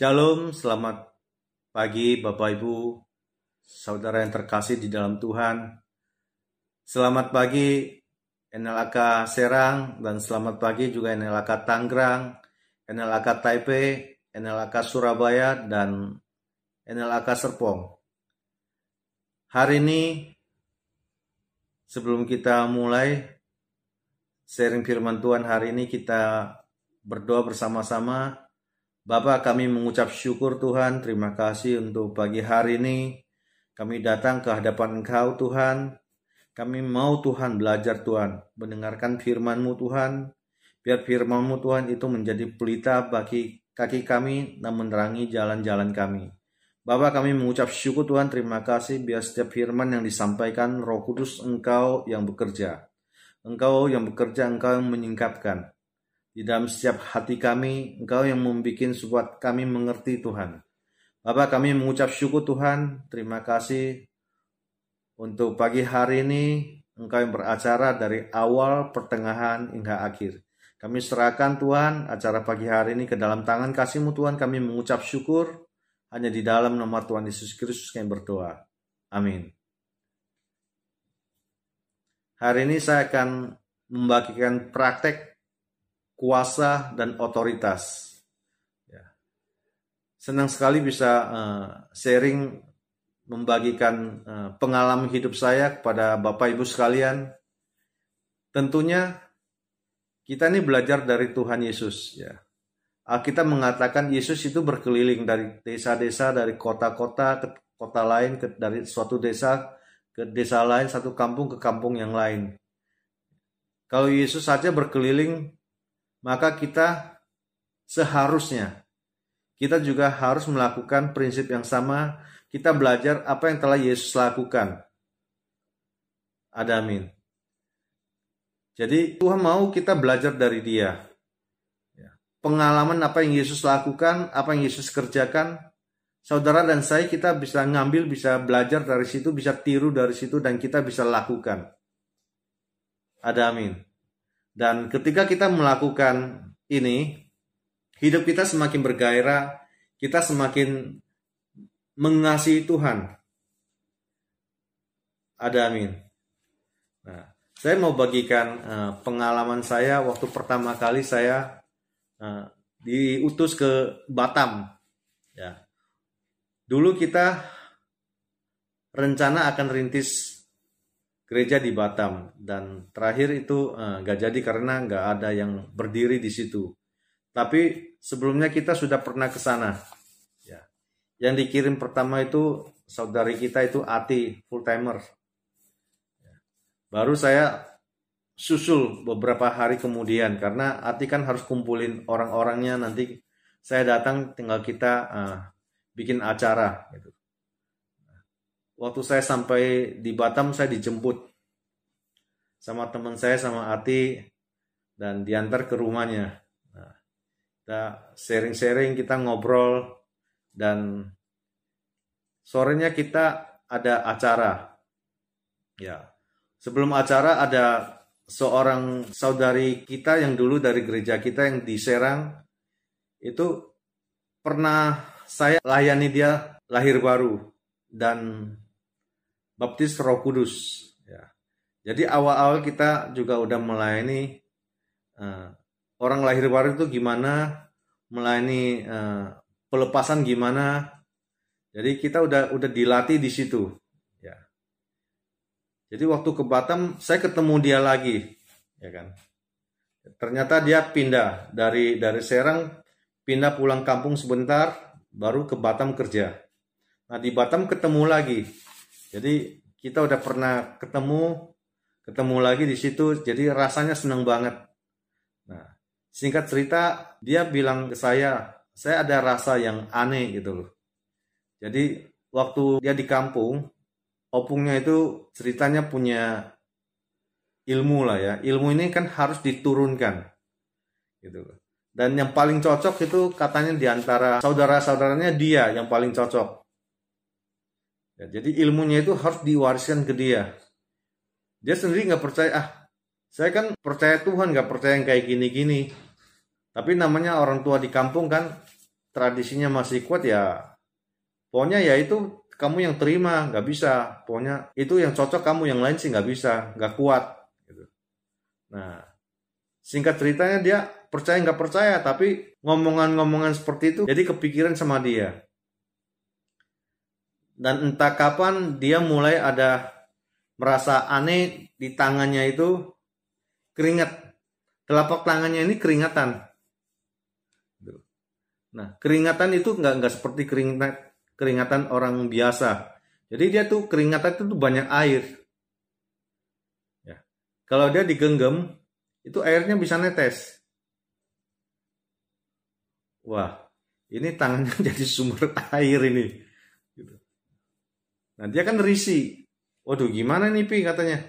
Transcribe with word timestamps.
Shalom, 0.00 0.56
selamat 0.56 1.12
pagi 1.76 2.16
Bapak 2.24 2.56
Ibu, 2.56 3.04
saudara 3.60 4.24
yang 4.24 4.32
terkasih 4.32 4.80
di 4.80 4.88
dalam 4.88 5.20
Tuhan. 5.20 5.76
Selamat 6.80 7.28
pagi 7.28 8.00
NLAK 8.48 9.28
Serang 9.28 10.00
dan 10.00 10.16
selamat 10.16 10.56
pagi 10.56 10.88
juga 10.88 11.12
NLAK 11.12 11.68
Tangerang, 11.68 12.32
NLAK 12.88 13.44
Taipei, 13.44 14.16
NLAK 14.32 14.74
Surabaya 14.88 15.68
dan 15.68 16.16
NLAK 16.88 17.28
Serpong. 17.36 17.92
Hari 19.52 19.84
ini 19.84 20.32
sebelum 21.84 22.24
kita 22.24 22.64
mulai 22.72 23.20
sharing 24.48 24.80
firman 24.80 25.20
Tuhan 25.20 25.44
hari 25.44 25.76
ini 25.76 25.84
kita 25.84 26.56
berdoa 27.04 27.52
bersama-sama 27.52 28.39
Bapak 29.10 29.42
kami 29.42 29.66
mengucap 29.66 30.14
syukur 30.14 30.62
Tuhan, 30.62 31.02
terima 31.02 31.34
kasih 31.34 31.82
untuk 31.82 32.14
pagi 32.14 32.46
hari 32.46 32.78
ini. 32.78 33.18
Kami 33.74 33.98
datang 33.98 34.38
ke 34.38 34.54
hadapan 34.54 35.02
Engkau 35.02 35.34
Tuhan. 35.34 35.98
Kami 36.54 36.78
mau 36.78 37.18
Tuhan 37.18 37.58
belajar 37.58 38.06
Tuhan, 38.06 38.38
mendengarkan 38.54 39.18
firman-Mu 39.18 39.74
Tuhan. 39.74 40.30
Biar 40.86 41.02
firman-Mu 41.02 41.58
Tuhan 41.58 41.90
itu 41.90 42.06
menjadi 42.06 42.54
pelita 42.54 43.10
bagi 43.10 43.58
kaki 43.74 44.06
kami 44.06 44.62
dan 44.62 44.78
menerangi 44.78 45.26
jalan-jalan 45.26 45.90
kami. 45.90 46.30
Bapak 46.86 47.18
kami 47.18 47.34
mengucap 47.34 47.66
syukur 47.74 48.06
Tuhan, 48.06 48.30
terima 48.30 48.62
kasih 48.62 49.02
biar 49.02 49.26
setiap 49.26 49.50
firman 49.50 49.90
yang 49.90 50.06
disampaikan 50.06 50.78
roh 50.78 51.02
kudus 51.02 51.42
Engkau 51.42 52.06
yang 52.06 52.22
bekerja. 52.30 52.86
Engkau 53.42 53.90
yang 53.90 54.06
bekerja, 54.06 54.46
Engkau 54.46 54.78
yang 54.78 54.86
menyingkapkan. 54.86 55.74
Di 56.40 56.48
dalam 56.48 56.72
setiap 56.72 57.04
hati 57.04 57.36
kami, 57.36 58.00
Engkau 58.00 58.24
yang 58.24 58.40
membuat 58.40 58.96
supaya 58.96 59.28
kami 59.36 59.68
mengerti 59.68 60.24
Tuhan. 60.24 60.56
Bapak 61.20 61.52
kami 61.52 61.76
mengucap 61.76 62.08
syukur 62.16 62.48
Tuhan, 62.48 63.04
terima 63.12 63.44
kasih 63.44 64.08
untuk 65.20 65.60
pagi 65.60 65.84
hari 65.84 66.24
ini 66.24 66.44
Engkau 66.96 67.20
yang 67.20 67.36
beracara 67.36 67.92
dari 67.92 68.24
awal, 68.32 68.88
pertengahan, 68.88 69.68
hingga 69.76 70.00
akhir. 70.00 70.40
Kami 70.80 71.04
serahkan 71.04 71.60
Tuhan 71.60 72.08
acara 72.08 72.40
pagi 72.40 72.72
hari 72.72 72.96
ini 72.96 73.04
ke 73.04 73.20
dalam 73.20 73.44
tangan 73.44 73.76
kasih-Mu 73.76 74.16
Tuhan. 74.16 74.40
Kami 74.40 74.64
mengucap 74.64 75.04
syukur 75.04 75.68
hanya 76.08 76.32
di 76.32 76.40
dalam 76.40 76.72
nama 76.80 77.04
Tuhan 77.04 77.28
Yesus 77.28 77.52
Kristus 77.52 77.92
kami 77.92 78.08
berdoa. 78.08 78.64
Amin. 79.12 79.44
Hari 82.40 82.64
ini 82.64 82.80
saya 82.80 83.12
akan 83.12 83.52
membagikan 83.92 84.72
praktek 84.72 85.29
kuasa 86.20 86.92
dan 86.92 87.16
otoritas. 87.16 88.12
Ya. 88.84 89.00
Senang 90.20 90.52
sekali 90.52 90.84
bisa 90.84 91.10
uh, 91.32 91.68
sharing 91.96 92.60
membagikan 93.24 94.20
uh, 94.28 94.48
pengalaman 94.60 95.08
hidup 95.08 95.32
saya 95.32 95.80
kepada 95.80 96.20
Bapak 96.20 96.52
Ibu 96.52 96.68
sekalian. 96.68 97.32
Tentunya 98.52 99.16
kita 100.28 100.52
ini 100.52 100.60
belajar 100.60 101.08
dari 101.08 101.32
Tuhan 101.32 101.64
Yesus 101.64 102.20
ya. 102.20 102.36
Kita 103.10 103.42
mengatakan 103.42 104.12
Yesus 104.12 104.38
itu 104.46 104.62
berkeliling 104.62 105.26
dari 105.26 105.58
desa-desa, 105.66 106.30
dari 106.30 106.54
kota-kota 106.54 107.42
ke 107.42 107.48
kota 107.74 108.06
lain, 108.06 108.38
ke, 108.38 108.54
dari 108.54 108.86
suatu 108.86 109.18
desa 109.18 109.80
ke 110.14 110.28
desa 110.30 110.62
lain, 110.62 110.86
satu 110.86 111.16
kampung 111.16 111.50
ke 111.50 111.58
kampung 111.58 111.98
yang 111.98 112.14
lain. 112.14 112.54
Kalau 113.90 114.06
Yesus 114.06 114.46
saja 114.46 114.70
berkeliling 114.70 115.50
maka 116.20 116.56
kita 116.56 117.18
seharusnya 117.88 118.80
kita 119.60 119.76
juga 119.84 120.08
harus 120.08 120.48
melakukan 120.48 121.12
prinsip 121.12 121.52
yang 121.52 121.68
sama. 121.68 122.16
Kita 122.48 122.72
belajar 122.72 123.22
apa 123.28 123.52
yang 123.52 123.60
telah 123.60 123.78
Yesus 123.78 124.16
lakukan. 124.16 124.80
Ada 126.50 126.80
amin. 126.80 127.06
Jadi 128.74 129.20
Tuhan 129.20 129.38
mau 129.38 129.68
kita 129.68 129.92
belajar 129.92 130.32
dari 130.32 130.64
dia. 130.64 130.96
Ya. 131.92 132.10
Pengalaman 132.40 132.96
apa 133.04 133.20
yang 133.20 133.36
Yesus 133.36 133.60
lakukan, 133.60 134.32
apa 134.32 134.56
yang 134.56 134.64
Yesus 134.64 134.88
kerjakan, 134.88 135.60
saudara 136.24 136.64
dan 136.64 136.80
saya 136.80 137.04
kita 137.04 137.36
bisa 137.36 137.60
ngambil, 137.62 138.08
bisa 138.08 138.40
belajar 138.40 138.82
dari 138.82 139.04
situ, 139.04 139.30
bisa 139.36 139.52
tiru 139.52 139.92
dari 139.92 140.16
situ, 140.16 140.40
dan 140.40 140.56
kita 140.56 140.80
bisa 140.80 141.04
lakukan. 141.04 141.68
Ada 143.20 143.52
amin. 143.52 143.76
Dan 144.50 144.90
ketika 144.90 145.24
kita 145.24 145.46
melakukan 145.46 146.46
ini, 146.66 147.26
hidup 148.02 148.26
kita 148.26 148.42
semakin 148.42 148.80
bergairah, 148.82 149.60
kita 150.00 150.24
semakin 150.24 151.00
mengasihi 152.00 152.64
Tuhan. 152.64 153.14
Ada 155.40 155.72
amin. 155.72 155.92
Nah, 157.04 157.32
saya 157.56 157.76
mau 157.76 157.92
bagikan 157.92 158.48
uh, 158.60 158.92
pengalaman 159.04 159.60
saya 159.60 160.00
waktu 160.00 160.28
pertama 160.32 160.76
kali 160.76 161.04
saya 161.04 161.60
uh, 162.20 162.48
diutus 162.80 163.56
ke 163.56 164.04
Batam. 164.08 164.68
Ya. 165.36 165.64
Dulu 166.68 166.96
kita 166.96 167.40
rencana 168.92 169.50
akan 169.52 169.68
rintis 169.70 170.29
gereja 171.30 171.62
di 171.62 171.70
Batam 171.70 172.34
dan 172.34 172.90
terakhir 172.90 173.30
itu 173.30 173.70
uh, 173.70 174.02
nggak 174.02 174.18
jadi 174.18 174.38
karena 174.42 174.82
nggak 174.82 175.04
ada 175.14 175.30
yang 175.30 175.70
berdiri 175.70 176.18
di 176.18 176.26
situ. 176.26 176.74
Tapi 177.30 177.94
sebelumnya 178.02 178.50
kita 178.50 178.74
sudah 178.74 178.98
pernah 178.98 179.30
ke 179.30 179.38
sana. 179.38 179.78
Ya. 180.42 180.66
Yang 181.22 181.46
dikirim 181.46 181.78
pertama 181.78 182.18
itu 182.26 182.66
saudari 182.82 183.38
kita 183.38 183.62
itu 183.62 183.86
Ati 183.86 184.42
full 184.50 184.66
timer. 184.66 184.98
Ya. 186.18 186.34
Baru 186.90 187.14
saya 187.14 187.62
susul 188.34 189.06
beberapa 189.06 189.54
hari 189.54 189.78
kemudian 189.78 190.34
karena 190.42 190.82
Ati 190.82 191.06
kan 191.06 191.22
harus 191.22 191.46
kumpulin 191.46 192.02
orang-orangnya 192.10 192.74
nanti 192.74 193.22
saya 193.62 193.86
datang 193.86 194.34
tinggal 194.34 194.66
kita 194.66 194.92
uh, 195.06 195.38
bikin 195.94 196.18
acara 196.26 196.90
gitu 196.90 197.14
waktu 198.80 199.00
saya 199.04 199.20
sampai 199.20 199.94
di 200.00 200.16
Batam 200.16 200.56
saya 200.56 200.72
dijemput 200.72 201.28
sama 202.56 202.88
teman 202.88 203.20
saya 203.20 203.36
sama 203.36 203.76
Ati 203.76 204.16
dan 204.96 205.24
diantar 205.24 205.68
ke 205.68 205.76
rumahnya. 205.76 206.40
Nah, 206.72 206.92
kita 207.60 208.12
sharing-sharing, 208.16 208.96
kita 208.96 209.16
ngobrol 209.20 210.00
dan 210.52 211.08
sorenya 212.44 212.92
kita 212.92 213.56
ada 213.64 214.04
acara. 214.04 214.76
Ya. 215.80 216.12
Sebelum 216.60 216.92
acara 216.92 217.40
ada 217.40 217.96
seorang 218.28 219.08
saudari 219.08 219.88
kita 219.88 220.20
yang 220.20 220.36
dulu 220.36 220.60
dari 220.60 220.84
gereja 220.84 221.16
kita 221.16 221.48
yang 221.48 221.64
di 221.64 221.80
Serang 221.80 222.36
itu 223.24 223.72
pernah 224.44 225.00
saya 225.24 225.56
layani 225.64 226.08
dia 226.12 226.60
lahir 226.68 227.00
baru 227.00 227.40
dan 227.88 228.50
baptis 229.60 230.00
Roh 230.00 230.24
Kudus. 230.24 230.80
Ya. 231.04 231.28
Jadi 231.84 232.08
awal-awal 232.08 232.64
kita 232.64 233.12
juga 233.12 233.36
udah 233.36 233.60
melayani 233.60 234.40
uh, 235.20 235.52
orang 236.00 236.24
lahir 236.24 236.48
baru 236.48 236.72
itu 236.80 236.88
gimana, 236.88 237.68
melayani 238.08 238.88
uh, 238.88 239.36
pelepasan 239.68 240.24
gimana. 240.24 240.88
Jadi 241.76 242.00
kita 242.00 242.24
udah 242.24 242.56
udah 242.56 242.70
dilatih 242.72 243.20
di 243.20 243.28
situ. 243.28 243.68
Ya. 244.24 244.34
Jadi 245.92 246.08
waktu 246.08 246.30
ke 246.32 246.42
Batam 246.48 246.96
saya 246.96 247.20
ketemu 247.20 247.54
dia 247.60 247.78
lagi, 247.84 248.40
ya 248.80 248.88
kan. 248.88 249.12
Ternyata 250.16 250.64
dia 250.64 250.80
pindah 250.80 251.52
dari 251.52 252.00
dari 252.00 252.24
Serang 252.24 252.80
pindah 253.28 253.52
pulang 253.54 253.84
kampung 253.84 254.16
sebentar 254.16 254.96
baru 255.12 255.44
ke 255.44 255.54
Batam 255.54 255.92
kerja. 255.92 256.34
Nah 257.12 257.20
di 257.20 257.30
Batam 257.30 257.68
ketemu 257.68 258.02
lagi 258.08 258.48
jadi 259.10 259.58
kita 259.82 260.06
udah 260.06 260.18
pernah 260.22 260.54
ketemu, 260.78 261.50
ketemu 262.06 262.36
lagi 262.38 262.64
di 262.64 262.76
situ, 262.78 263.26
jadi 263.26 263.50
rasanya 263.50 263.98
senang 263.98 264.22
banget. 264.22 264.54
Nah, 265.50 265.66
singkat 266.14 266.46
cerita, 266.46 267.16
dia 267.18 267.42
bilang 267.42 267.90
ke 267.90 267.98
saya, 267.98 268.54
saya 268.70 269.02
ada 269.02 269.18
rasa 269.18 269.58
yang 269.58 269.90
aneh 269.90 270.30
gitu 270.30 270.62
loh. 270.62 270.68
Jadi 271.58 272.06
waktu 272.30 272.78
dia 272.78 272.94
di 272.94 273.04
kampung, 273.04 273.66
opungnya 274.30 274.78
itu 274.78 275.28
ceritanya 275.34 275.90
punya 275.90 276.54
ilmu 277.66 278.06
lah 278.06 278.18
ya. 278.18 278.34
Ilmu 278.40 278.70
ini 278.78 278.94
kan 278.94 279.10
harus 279.10 279.42
diturunkan 279.42 280.22
gitu 281.20 281.42
loh. 281.44 281.58
Dan 281.90 282.14
yang 282.14 282.30
paling 282.30 282.62
cocok 282.62 283.02
itu 283.02 283.34
katanya 283.34 283.74
di 283.74 283.86
antara 283.90 284.38
saudara-saudaranya 284.38 285.34
dia 285.34 285.74
yang 285.74 285.90
paling 285.90 286.14
cocok. 286.14 286.62
Ya, 288.20 288.28
jadi 288.28 288.52
ilmunya 288.68 289.00
itu 289.00 289.16
harus 289.16 289.40
diwariskan 289.40 290.04
ke 290.04 290.12
dia. 290.12 290.52
Dia 291.64 291.72
sendiri 291.72 292.12
nggak 292.12 292.20
percaya, 292.20 292.50
ah 292.52 292.66
saya 293.32 293.48
kan 293.48 293.72
percaya 293.80 294.20
Tuhan 294.20 294.52
nggak 294.52 294.68
percaya 294.68 295.00
yang 295.00 295.08
kayak 295.08 295.24
gini-gini. 295.24 295.88
Tapi 296.76 297.00
namanya 297.00 297.40
orang 297.40 297.64
tua 297.64 297.80
di 297.80 297.88
kampung 297.88 298.28
kan 298.28 298.60
tradisinya 299.10 299.68
masih 299.70 300.06
kuat 300.06 300.22
ya 300.22 300.70
pokoknya 301.50 301.82
ya 301.82 301.98
itu 301.98 302.46
kamu 302.54 302.78
yang 302.90 302.94
terima 302.96 303.50
nggak 303.50 303.66
bisa 303.66 304.22
pokoknya 304.24 304.70
itu 304.78 305.02
yang 305.02 305.12
cocok 305.12 305.42
kamu 305.42 305.74
yang 305.74 305.80
lain 305.82 305.98
sih 305.98 306.08
nggak 306.08 306.26
bisa 306.26 306.72
nggak 306.78 306.94
kuat 306.94 307.42
gitu. 307.66 307.84
nah 308.70 309.02
singkat 309.82 310.14
ceritanya 310.16 310.58
dia 310.62 310.78
percaya 311.10 311.42
nggak 311.42 311.58
percaya 311.58 311.98
tapi 312.00 312.54
ngomongan-ngomongan 312.62 313.58
seperti 313.58 313.98
itu 313.98 314.02
jadi 314.06 314.22
kepikiran 314.30 314.78
sama 314.78 315.02
dia 315.02 315.42
dan 317.60 317.92
entah 317.92 318.16
kapan 318.16 318.80
dia 318.80 319.04
mulai 319.04 319.36
ada 319.36 319.92
merasa 320.56 321.04
aneh 321.12 321.68
di 321.76 321.92
tangannya 321.92 322.56
itu 322.56 322.88
keringat. 323.76 324.32
Telapak 324.88 325.28
tangannya 325.28 325.68
ini 325.68 325.76
keringatan. 325.76 326.40
Nah 328.74 328.88
keringatan 328.96 329.50
itu 329.60 329.76
nggak 329.76 329.94
nggak 330.00 330.12
seperti 330.16 330.48
keringatan 330.48 330.96
keringatan 331.36 331.92
orang 331.92 332.32
biasa. 332.32 332.96
Jadi 333.28 333.44
dia 333.52 333.68
tuh 333.68 333.86
keringatan 333.86 334.40
itu 334.40 334.44
tuh 334.48 334.58
banyak 334.58 334.86
air. 334.88 335.22
Ya. 337.04 337.20
Kalau 337.68 337.92
dia 337.92 338.08
digenggam 338.08 338.72
itu 339.20 339.44
airnya 339.44 339.76
bisa 339.76 340.00
netes. 340.00 340.64
Wah 343.20 343.68
ini 344.08 344.32
tangannya 344.32 344.74
jadi 344.90 345.04
sumber 345.04 345.52
air 345.76 346.00
ini 346.08 346.49
Nah 348.40 348.48
dia 348.48 348.64
kan 348.64 348.80
risi. 348.80 349.44
Waduh 349.84 350.08
gimana 350.08 350.48
nih 350.48 350.64
Pi 350.64 350.80
katanya. 350.80 351.20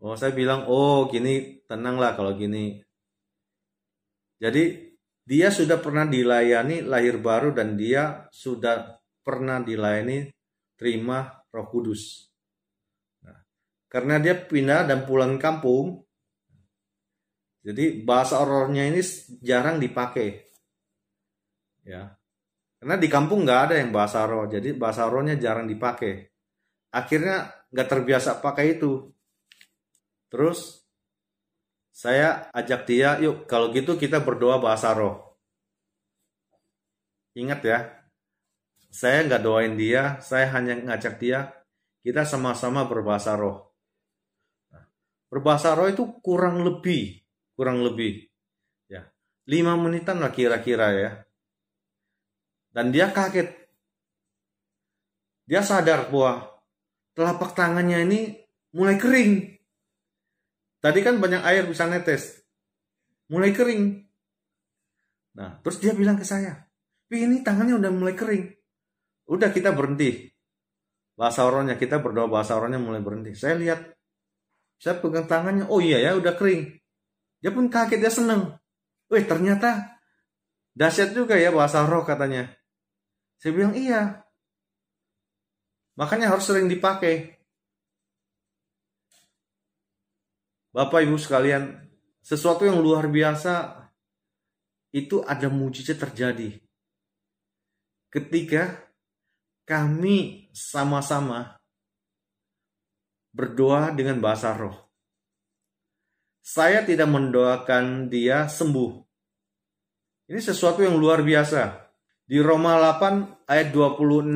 Oh 0.00 0.16
saya 0.16 0.32
bilang 0.32 0.64
oh 0.64 1.12
gini 1.12 1.60
tenanglah 1.68 2.16
kalau 2.16 2.32
gini. 2.32 2.80
Jadi 4.40 4.96
dia 5.24 5.48
sudah 5.52 5.80
pernah 5.80 6.08
dilayani 6.08 6.84
lahir 6.84 7.20
baru 7.20 7.52
dan 7.52 7.76
dia 7.76 8.28
sudah 8.32 8.96
pernah 9.24 9.60
dilayani 9.60 10.28
terima 10.76 11.44
roh 11.48 11.68
kudus. 11.68 12.28
Nah, 13.24 13.40
karena 13.88 14.20
dia 14.20 14.36
pindah 14.36 14.84
dan 14.84 15.08
pulang 15.08 15.40
kampung, 15.40 16.04
jadi 17.64 18.04
bahasa 18.04 18.44
rohnya 18.44 18.84
ini 18.84 19.00
jarang 19.40 19.80
dipakai. 19.80 20.44
Ya, 21.88 22.12
karena 22.84 23.00
di 23.00 23.08
kampung 23.08 23.48
nggak 23.48 23.60
ada 23.64 23.74
yang 23.80 23.96
bahasa 23.96 24.28
roh, 24.28 24.44
jadi 24.44 24.76
bahasa 24.76 25.08
rohnya 25.08 25.40
jarang 25.40 25.64
dipakai. 25.64 26.28
Akhirnya 26.92 27.48
nggak 27.72 27.88
terbiasa 27.88 28.44
pakai 28.44 28.76
itu. 28.76 29.08
Terus 30.28 30.84
saya 31.88 32.52
ajak 32.52 32.84
dia, 32.84 33.16
yuk 33.24 33.48
kalau 33.48 33.72
gitu 33.72 33.96
kita 33.96 34.20
berdoa 34.20 34.60
bahasa 34.60 34.92
roh. 34.92 35.32
Ingat 37.32 37.60
ya, 37.64 37.78
saya 38.92 39.32
nggak 39.32 39.40
doain 39.40 39.80
dia, 39.80 40.20
saya 40.20 40.52
hanya 40.52 40.76
ngajak 40.76 41.16
dia, 41.16 41.56
kita 42.04 42.28
sama-sama 42.28 42.84
berbahasa 42.84 43.32
roh. 43.32 43.72
Nah, 44.68 44.84
berbahasa 45.32 45.72
roh 45.72 45.88
itu 45.88 46.04
kurang 46.20 46.60
lebih, 46.60 47.16
kurang 47.56 47.80
lebih, 47.80 48.28
ya 48.92 49.08
lima 49.48 49.72
menitan 49.72 50.20
lah 50.20 50.36
kira-kira 50.36 50.92
ya 50.92 51.23
dan 52.74 52.90
dia 52.90 53.14
kaget. 53.14 53.54
Dia 55.46 55.62
sadar 55.62 56.10
bahwa 56.10 56.50
telapak 57.14 57.54
tangannya 57.54 58.02
ini 58.02 58.20
mulai 58.74 58.98
kering. 58.98 59.54
Tadi 60.82 61.00
kan 61.00 61.22
banyak 61.22 61.40
air 61.46 61.64
bisa 61.70 61.86
netes. 61.86 62.42
Mulai 63.30 63.54
kering. 63.54 64.04
Nah, 65.38 65.62
terus 65.62 65.80
dia 65.80 65.94
bilang 65.94 66.18
ke 66.18 66.26
saya, 66.26 66.66
ini 67.08 67.40
tangannya 67.40 67.78
udah 67.78 67.92
mulai 67.94 68.14
kering. 68.18 68.44
Udah 69.30 69.48
kita 69.54 69.72
berhenti. 69.72 70.28
Bahasa 71.14 71.46
orangnya 71.46 71.78
kita 71.78 72.02
berdoa 72.02 72.26
bahasa 72.26 72.58
orangnya 72.58 72.82
mulai 72.82 73.00
berhenti. 73.00 73.32
Saya 73.38 73.54
lihat, 73.56 73.80
saya 74.76 74.98
pegang 74.98 75.30
tangannya, 75.30 75.70
oh 75.70 75.78
iya 75.78 76.02
ya 76.02 76.18
udah 76.18 76.34
kering. 76.34 76.74
Dia 77.38 77.50
pun 77.54 77.70
kaget, 77.70 77.98
dia 78.02 78.12
seneng. 78.12 78.58
Wih 79.08 79.24
ternyata 79.24 80.00
dahsyat 80.74 81.14
juga 81.14 81.38
ya 81.38 81.54
bahasa 81.54 81.86
roh 81.86 82.02
katanya. 82.02 82.50
Saya 83.38 83.52
bilang 83.52 83.74
iya. 83.76 84.24
Makanya 85.94 86.34
harus 86.34 86.46
sering 86.46 86.66
dipakai. 86.66 87.38
Bapak 90.74 91.06
Ibu 91.06 91.14
sekalian, 91.14 91.86
sesuatu 92.18 92.66
yang 92.66 92.82
luar 92.82 93.06
biasa 93.06 93.84
itu 94.90 95.22
ada 95.22 95.46
mujizat 95.46 96.02
terjadi. 96.02 96.58
Ketika 98.10 98.90
kami 99.66 100.50
sama-sama 100.50 101.58
berdoa 103.34 103.90
dengan 103.90 104.22
bahasa 104.22 104.54
roh. 104.54 104.78
Saya 106.44 106.86
tidak 106.86 107.10
mendoakan 107.10 108.06
dia 108.06 108.46
sembuh. 108.46 109.02
Ini 110.30 110.40
sesuatu 110.40 110.86
yang 110.86 110.94
luar 110.94 111.26
biasa. 111.26 111.83
Di 112.24 112.40
Roma 112.40 112.80
8 112.80 113.44
ayat 113.52 113.68
26 113.68 114.32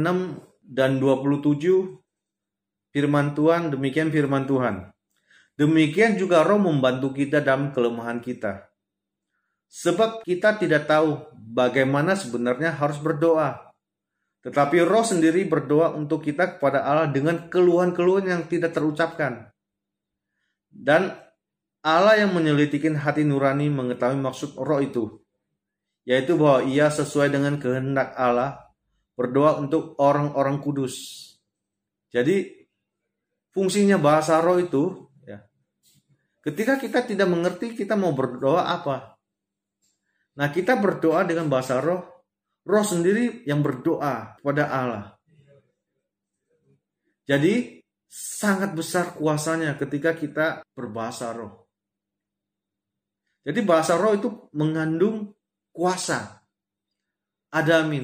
dan 0.60 1.00
27 1.00 1.96
firman 2.92 3.32
Tuhan 3.32 3.72
demikian 3.72 4.12
firman 4.12 4.44
Tuhan. 4.44 4.92
Demikian 5.56 6.20
juga 6.20 6.44
roh 6.44 6.60
membantu 6.60 7.16
kita 7.16 7.40
dalam 7.40 7.72
kelemahan 7.72 8.20
kita. 8.20 8.68
Sebab 9.72 10.20
kita 10.20 10.60
tidak 10.60 10.84
tahu 10.84 11.32
bagaimana 11.32 12.12
sebenarnya 12.12 12.76
harus 12.76 13.00
berdoa. 13.00 13.72
Tetapi 14.44 14.84
roh 14.84 15.02
sendiri 15.02 15.48
berdoa 15.48 15.96
untuk 15.96 16.28
kita 16.28 16.60
kepada 16.60 16.84
Allah 16.84 17.08
dengan 17.08 17.48
keluhan-keluhan 17.48 18.28
yang 18.28 18.42
tidak 18.52 18.76
terucapkan. 18.76 19.48
Dan 20.68 21.16
Allah 21.80 22.20
yang 22.20 22.36
menyelitikin 22.36 23.00
hati 23.00 23.24
nurani 23.24 23.72
mengetahui 23.72 24.20
maksud 24.20 24.60
roh 24.60 24.84
itu 24.84 25.24
yaitu 26.08 26.40
bahwa 26.40 26.64
ia 26.64 26.88
sesuai 26.88 27.28
dengan 27.28 27.60
kehendak 27.60 28.16
Allah 28.16 28.72
berdoa 29.12 29.60
untuk 29.60 29.92
orang-orang 30.00 30.56
kudus. 30.64 30.96
Jadi 32.08 32.64
fungsinya 33.52 34.00
bahasa 34.00 34.40
roh 34.40 34.56
itu 34.56 35.04
ya. 35.28 35.44
Ketika 36.40 36.80
kita 36.80 37.04
tidak 37.04 37.28
mengerti 37.28 37.76
kita 37.76 37.92
mau 37.92 38.16
berdoa 38.16 38.72
apa? 38.72 39.20
Nah, 40.40 40.48
kita 40.48 40.80
berdoa 40.80 41.28
dengan 41.28 41.52
bahasa 41.52 41.82
roh, 41.82 42.24
roh 42.64 42.86
sendiri 42.86 43.44
yang 43.44 43.60
berdoa 43.60 44.38
kepada 44.40 44.64
Allah. 44.70 45.04
Jadi 47.28 47.84
sangat 48.08 48.72
besar 48.72 49.12
kuasanya 49.12 49.76
ketika 49.76 50.16
kita 50.16 50.64
berbahasa 50.72 51.36
roh. 51.36 51.68
Jadi 53.44 53.60
bahasa 53.60 54.00
roh 54.00 54.16
itu 54.16 54.28
mengandung 54.56 55.36
kuasa. 55.78 56.42
Ada 57.54 57.86
amin. 57.86 58.02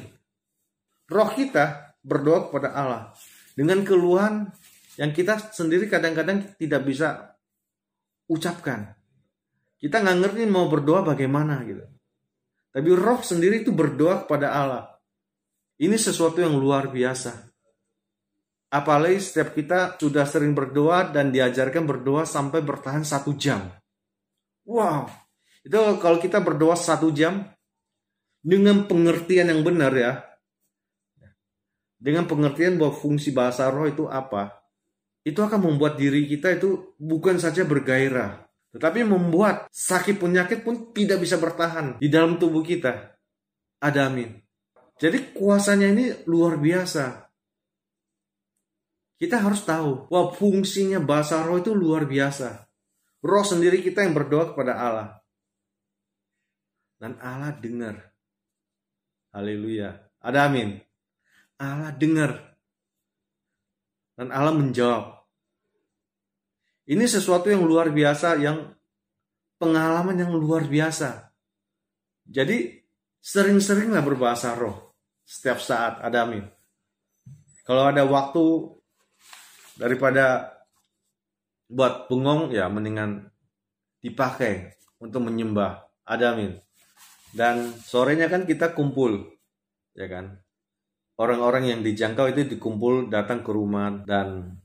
Roh 1.10 1.30
kita 1.34 1.98
berdoa 2.06 2.46
kepada 2.46 2.70
Allah 2.70 3.10
dengan 3.58 3.82
keluhan 3.82 4.46
yang 4.94 5.10
kita 5.10 5.50
sendiri 5.50 5.90
kadang-kadang 5.90 6.54
tidak 6.54 6.86
bisa 6.86 7.34
ucapkan. 8.30 8.94
Kita 9.74 10.00
nggak 10.00 10.18
ngerti 10.22 10.42
mau 10.46 10.70
berdoa 10.70 11.02
bagaimana 11.02 11.66
gitu. 11.66 11.82
Tapi 12.70 12.88
roh 12.94 13.20
sendiri 13.20 13.66
itu 13.66 13.74
berdoa 13.74 14.22
kepada 14.22 14.54
Allah. 14.54 14.84
Ini 15.74 15.98
sesuatu 15.98 16.38
yang 16.38 16.54
luar 16.54 16.94
biasa. 16.94 17.50
Apalagi 18.70 19.18
setiap 19.18 19.54
kita 19.54 19.98
sudah 19.98 20.26
sering 20.26 20.54
berdoa 20.54 21.10
dan 21.10 21.30
diajarkan 21.34 21.86
berdoa 21.86 22.26
sampai 22.26 22.62
bertahan 22.62 23.06
satu 23.06 23.34
jam. 23.38 23.70
Wow, 24.66 25.06
itu 25.62 25.78
kalau 26.02 26.18
kita 26.18 26.42
berdoa 26.42 26.74
satu 26.74 27.08
jam, 27.14 27.53
dengan 28.44 28.84
pengertian 28.84 29.48
yang 29.48 29.64
benar 29.64 29.96
ya. 29.96 30.20
Dengan 31.96 32.28
pengertian 32.28 32.76
bahwa 32.76 32.92
fungsi 32.92 33.32
bahasa 33.32 33.72
roh 33.72 33.88
itu 33.88 34.04
apa? 34.04 34.60
Itu 35.24 35.40
akan 35.40 35.72
membuat 35.72 35.96
diri 35.96 36.28
kita 36.28 36.52
itu 36.60 36.92
bukan 37.00 37.40
saja 37.40 37.64
bergairah, 37.64 38.44
tetapi 38.76 39.08
membuat 39.08 39.72
sakit 39.72 40.20
penyakit 40.20 40.60
pun 40.60 40.92
tidak 40.92 41.24
bisa 41.24 41.40
bertahan 41.40 41.96
di 41.96 42.12
dalam 42.12 42.36
tubuh 42.36 42.60
kita. 42.60 43.16
Ada 43.80 44.12
amin. 44.12 44.36
Jadi 45.00 45.32
kuasanya 45.32 45.96
ini 45.96 46.12
luar 46.28 46.60
biasa. 46.60 47.24
Kita 49.16 49.40
harus 49.40 49.64
tahu 49.64 50.12
bahwa 50.12 50.36
fungsinya 50.36 51.00
bahasa 51.00 51.40
roh 51.40 51.56
itu 51.56 51.72
luar 51.72 52.04
biasa. 52.04 52.68
Roh 53.24 53.44
sendiri 53.48 53.80
kita 53.80 54.04
yang 54.04 54.12
berdoa 54.12 54.52
kepada 54.52 54.76
Allah. 54.76 55.08
Dan 57.00 57.16
Allah 57.24 57.56
dengar 57.56 58.13
Haleluya. 59.34 59.98
Ada 60.22 60.46
amin. 60.46 60.78
Allah 61.58 61.90
dengar. 61.90 62.54
Dan 64.14 64.30
Allah 64.30 64.54
menjawab. 64.54 65.26
Ini 66.86 67.02
sesuatu 67.10 67.50
yang 67.50 67.66
luar 67.66 67.90
biasa, 67.90 68.38
yang 68.38 68.70
pengalaman 69.58 70.14
yang 70.14 70.30
luar 70.30 70.70
biasa. 70.70 71.34
Jadi 72.30 72.78
sering-seringlah 73.18 74.06
berbahasa 74.06 74.54
roh 74.54 74.94
setiap 75.26 75.58
saat. 75.58 75.98
Ada 75.98 76.30
amin. 76.30 76.46
Kalau 77.66 77.90
ada 77.90 78.06
waktu 78.06 78.44
daripada 79.80 80.54
buat 81.66 82.06
bengong 82.06 82.54
ya 82.54 82.70
mendingan 82.70 83.32
dipakai 84.04 84.76
untuk 85.00 85.26
menyembah. 85.26 85.88
Ada 86.04 86.36
amin. 86.36 86.60
Dan 87.34 87.74
sorenya 87.82 88.30
kan 88.30 88.46
kita 88.46 88.78
kumpul, 88.78 89.34
ya 89.98 90.06
kan? 90.06 90.38
Orang-orang 91.18 91.66
yang 91.66 91.80
dijangkau 91.82 92.30
itu 92.30 92.46
dikumpul 92.46 93.10
datang 93.10 93.42
ke 93.42 93.50
rumah 93.50 94.02
dan 94.06 94.58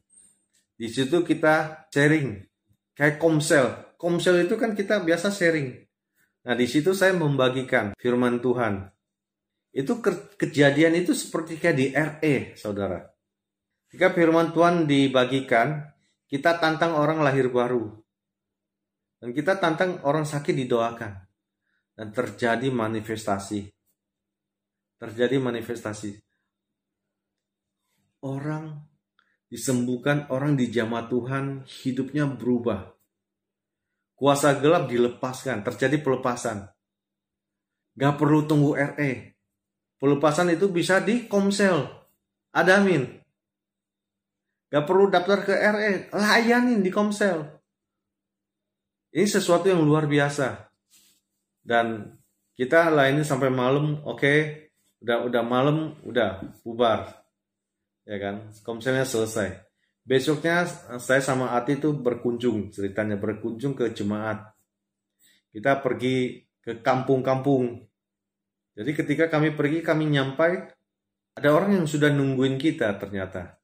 di 0.78 0.86
situ 0.90 1.26
kita 1.26 1.86
sharing 1.90 2.46
kayak 2.94 3.18
komsel. 3.18 3.94
Komsel 3.98 4.46
itu 4.46 4.58
kan 4.58 4.78
kita 4.78 5.02
biasa 5.02 5.34
sharing. 5.34 5.76
Nah, 6.46 6.56
di 6.56 6.66
situ 6.66 6.94
saya 6.98 7.14
membagikan 7.14 7.94
firman 7.98 8.42
Tuhan. 8.42 8.90
Itu 9.70 10.02
ke 10.02 10.38
kejadian 10.40 10.98
itu 10.98 11.14
seperti 11.14 11.62
kayak 11.62 11.78
di 11.78 11.86
RE, 11.94 12.36
Saudara. 12.58 13.06
Jika 13.94 14.14
firman 14.14 14.50
Tuhan 14.50 14.90
dibagikan, 14.90 15.86
kita 16.26 16.58
tantang 16.58 16.98
orang 16.98 17.22
lahir 17.22 17.50
baru. 17.54 17.94
Dan 19.22 19.36
kita 19.36 19.62
tantang 19.62 20.02
orang 20.02 20.26
sakit 20.26 20.54
didoakan. 20.66 21.29
Dan 22.00 22.16
terjadi 22.16 22.72
manifestasi. 22.72 23.68
Terjadi 24.96 25.36
manifestasi. 25.36 26.16
Orang 28.24 28.88
disembuhkan, 29.52 30.32
orang 30.32 30.56
dijamah 30.56 31.12
Tuhan, 31.12 31.68
hidupnya 31.68 32.24
berubah. 32.24 32.96
Kuasa 34.16 34.56
gelap 34.64 34.88
dilepaskan, 34.88 35.60
terjadi 35.68 36.00
pelepasan. 36.00 36.72
Gak 38.00 38.16
perlu 38.16 38.48
tunggu 38.48 38.80
RE. 38.80 39.36
Pelepasan 40.00 40.56
itu 40.56 40.72
bisa 40.72 41.04
di 41.04 41.28
komsel. 41.28 41.84
Adamin. 42.56 43.04
Gak 44.72 44.88
perlu 44.88 45.12
daftar 45.12 45.44
ke 45.44 45.52
RE, 45.52 45.92
layanin 46.16 46.80
di 46.80 46.88
komsel 46.88 47.60
ini 49.10 49.26
sesuatu 49.26 49.66
yang 49.66 49.82
luar 49.82 50.06
biasa. 50.06 50.69
Dan 51.70 52.18
kita 52.58 52.90
lainnya 52.90 53.22
sampai 53.22 53.54
malam, 53.54 54.02
oke, 54.02 54.18
okay, 54.18 54.38
udah 55.06 55.30
udah 55.30 55.44
malam, 55.46 55.94
udah 56.02 56.42
bubar, 56.66 57.22
ya 58.10 58.18
kan? 58.18 58.50
Komselnya 58.66 59.06
selesai. 59.06 59.54
Besoknya 60.02 60.66
saya 60.98 61.22
sama 61.22 61.54
Ati 61.54 61.78
itu 61.78 61.94
berkunjung, 61.94 62.74
ceritanya 62.74 63.22
berkunjung 63.22 63.78
ke 63.78 63.94
jemaat. 63.94 64.50
Kita 65.54 65.78
pergi 65.78 66.42
ke 66.58 66.82
kampung-kampung. 66.82 67.86
Jadi 68.74 68.92
ketika 68.98 69.30
kami 69.30 69.54
pergi, 69.54 69.86
kami 69.86 70.10
nyampai, 70.10 70.52
ada 71.38 71.50
orang 71.54 71.78
yang 71.78 71.86
sudah 71.86 72.10
nungguin 72.10 72.58
kita 72.58 72.98
ternyata. 72.98 73.62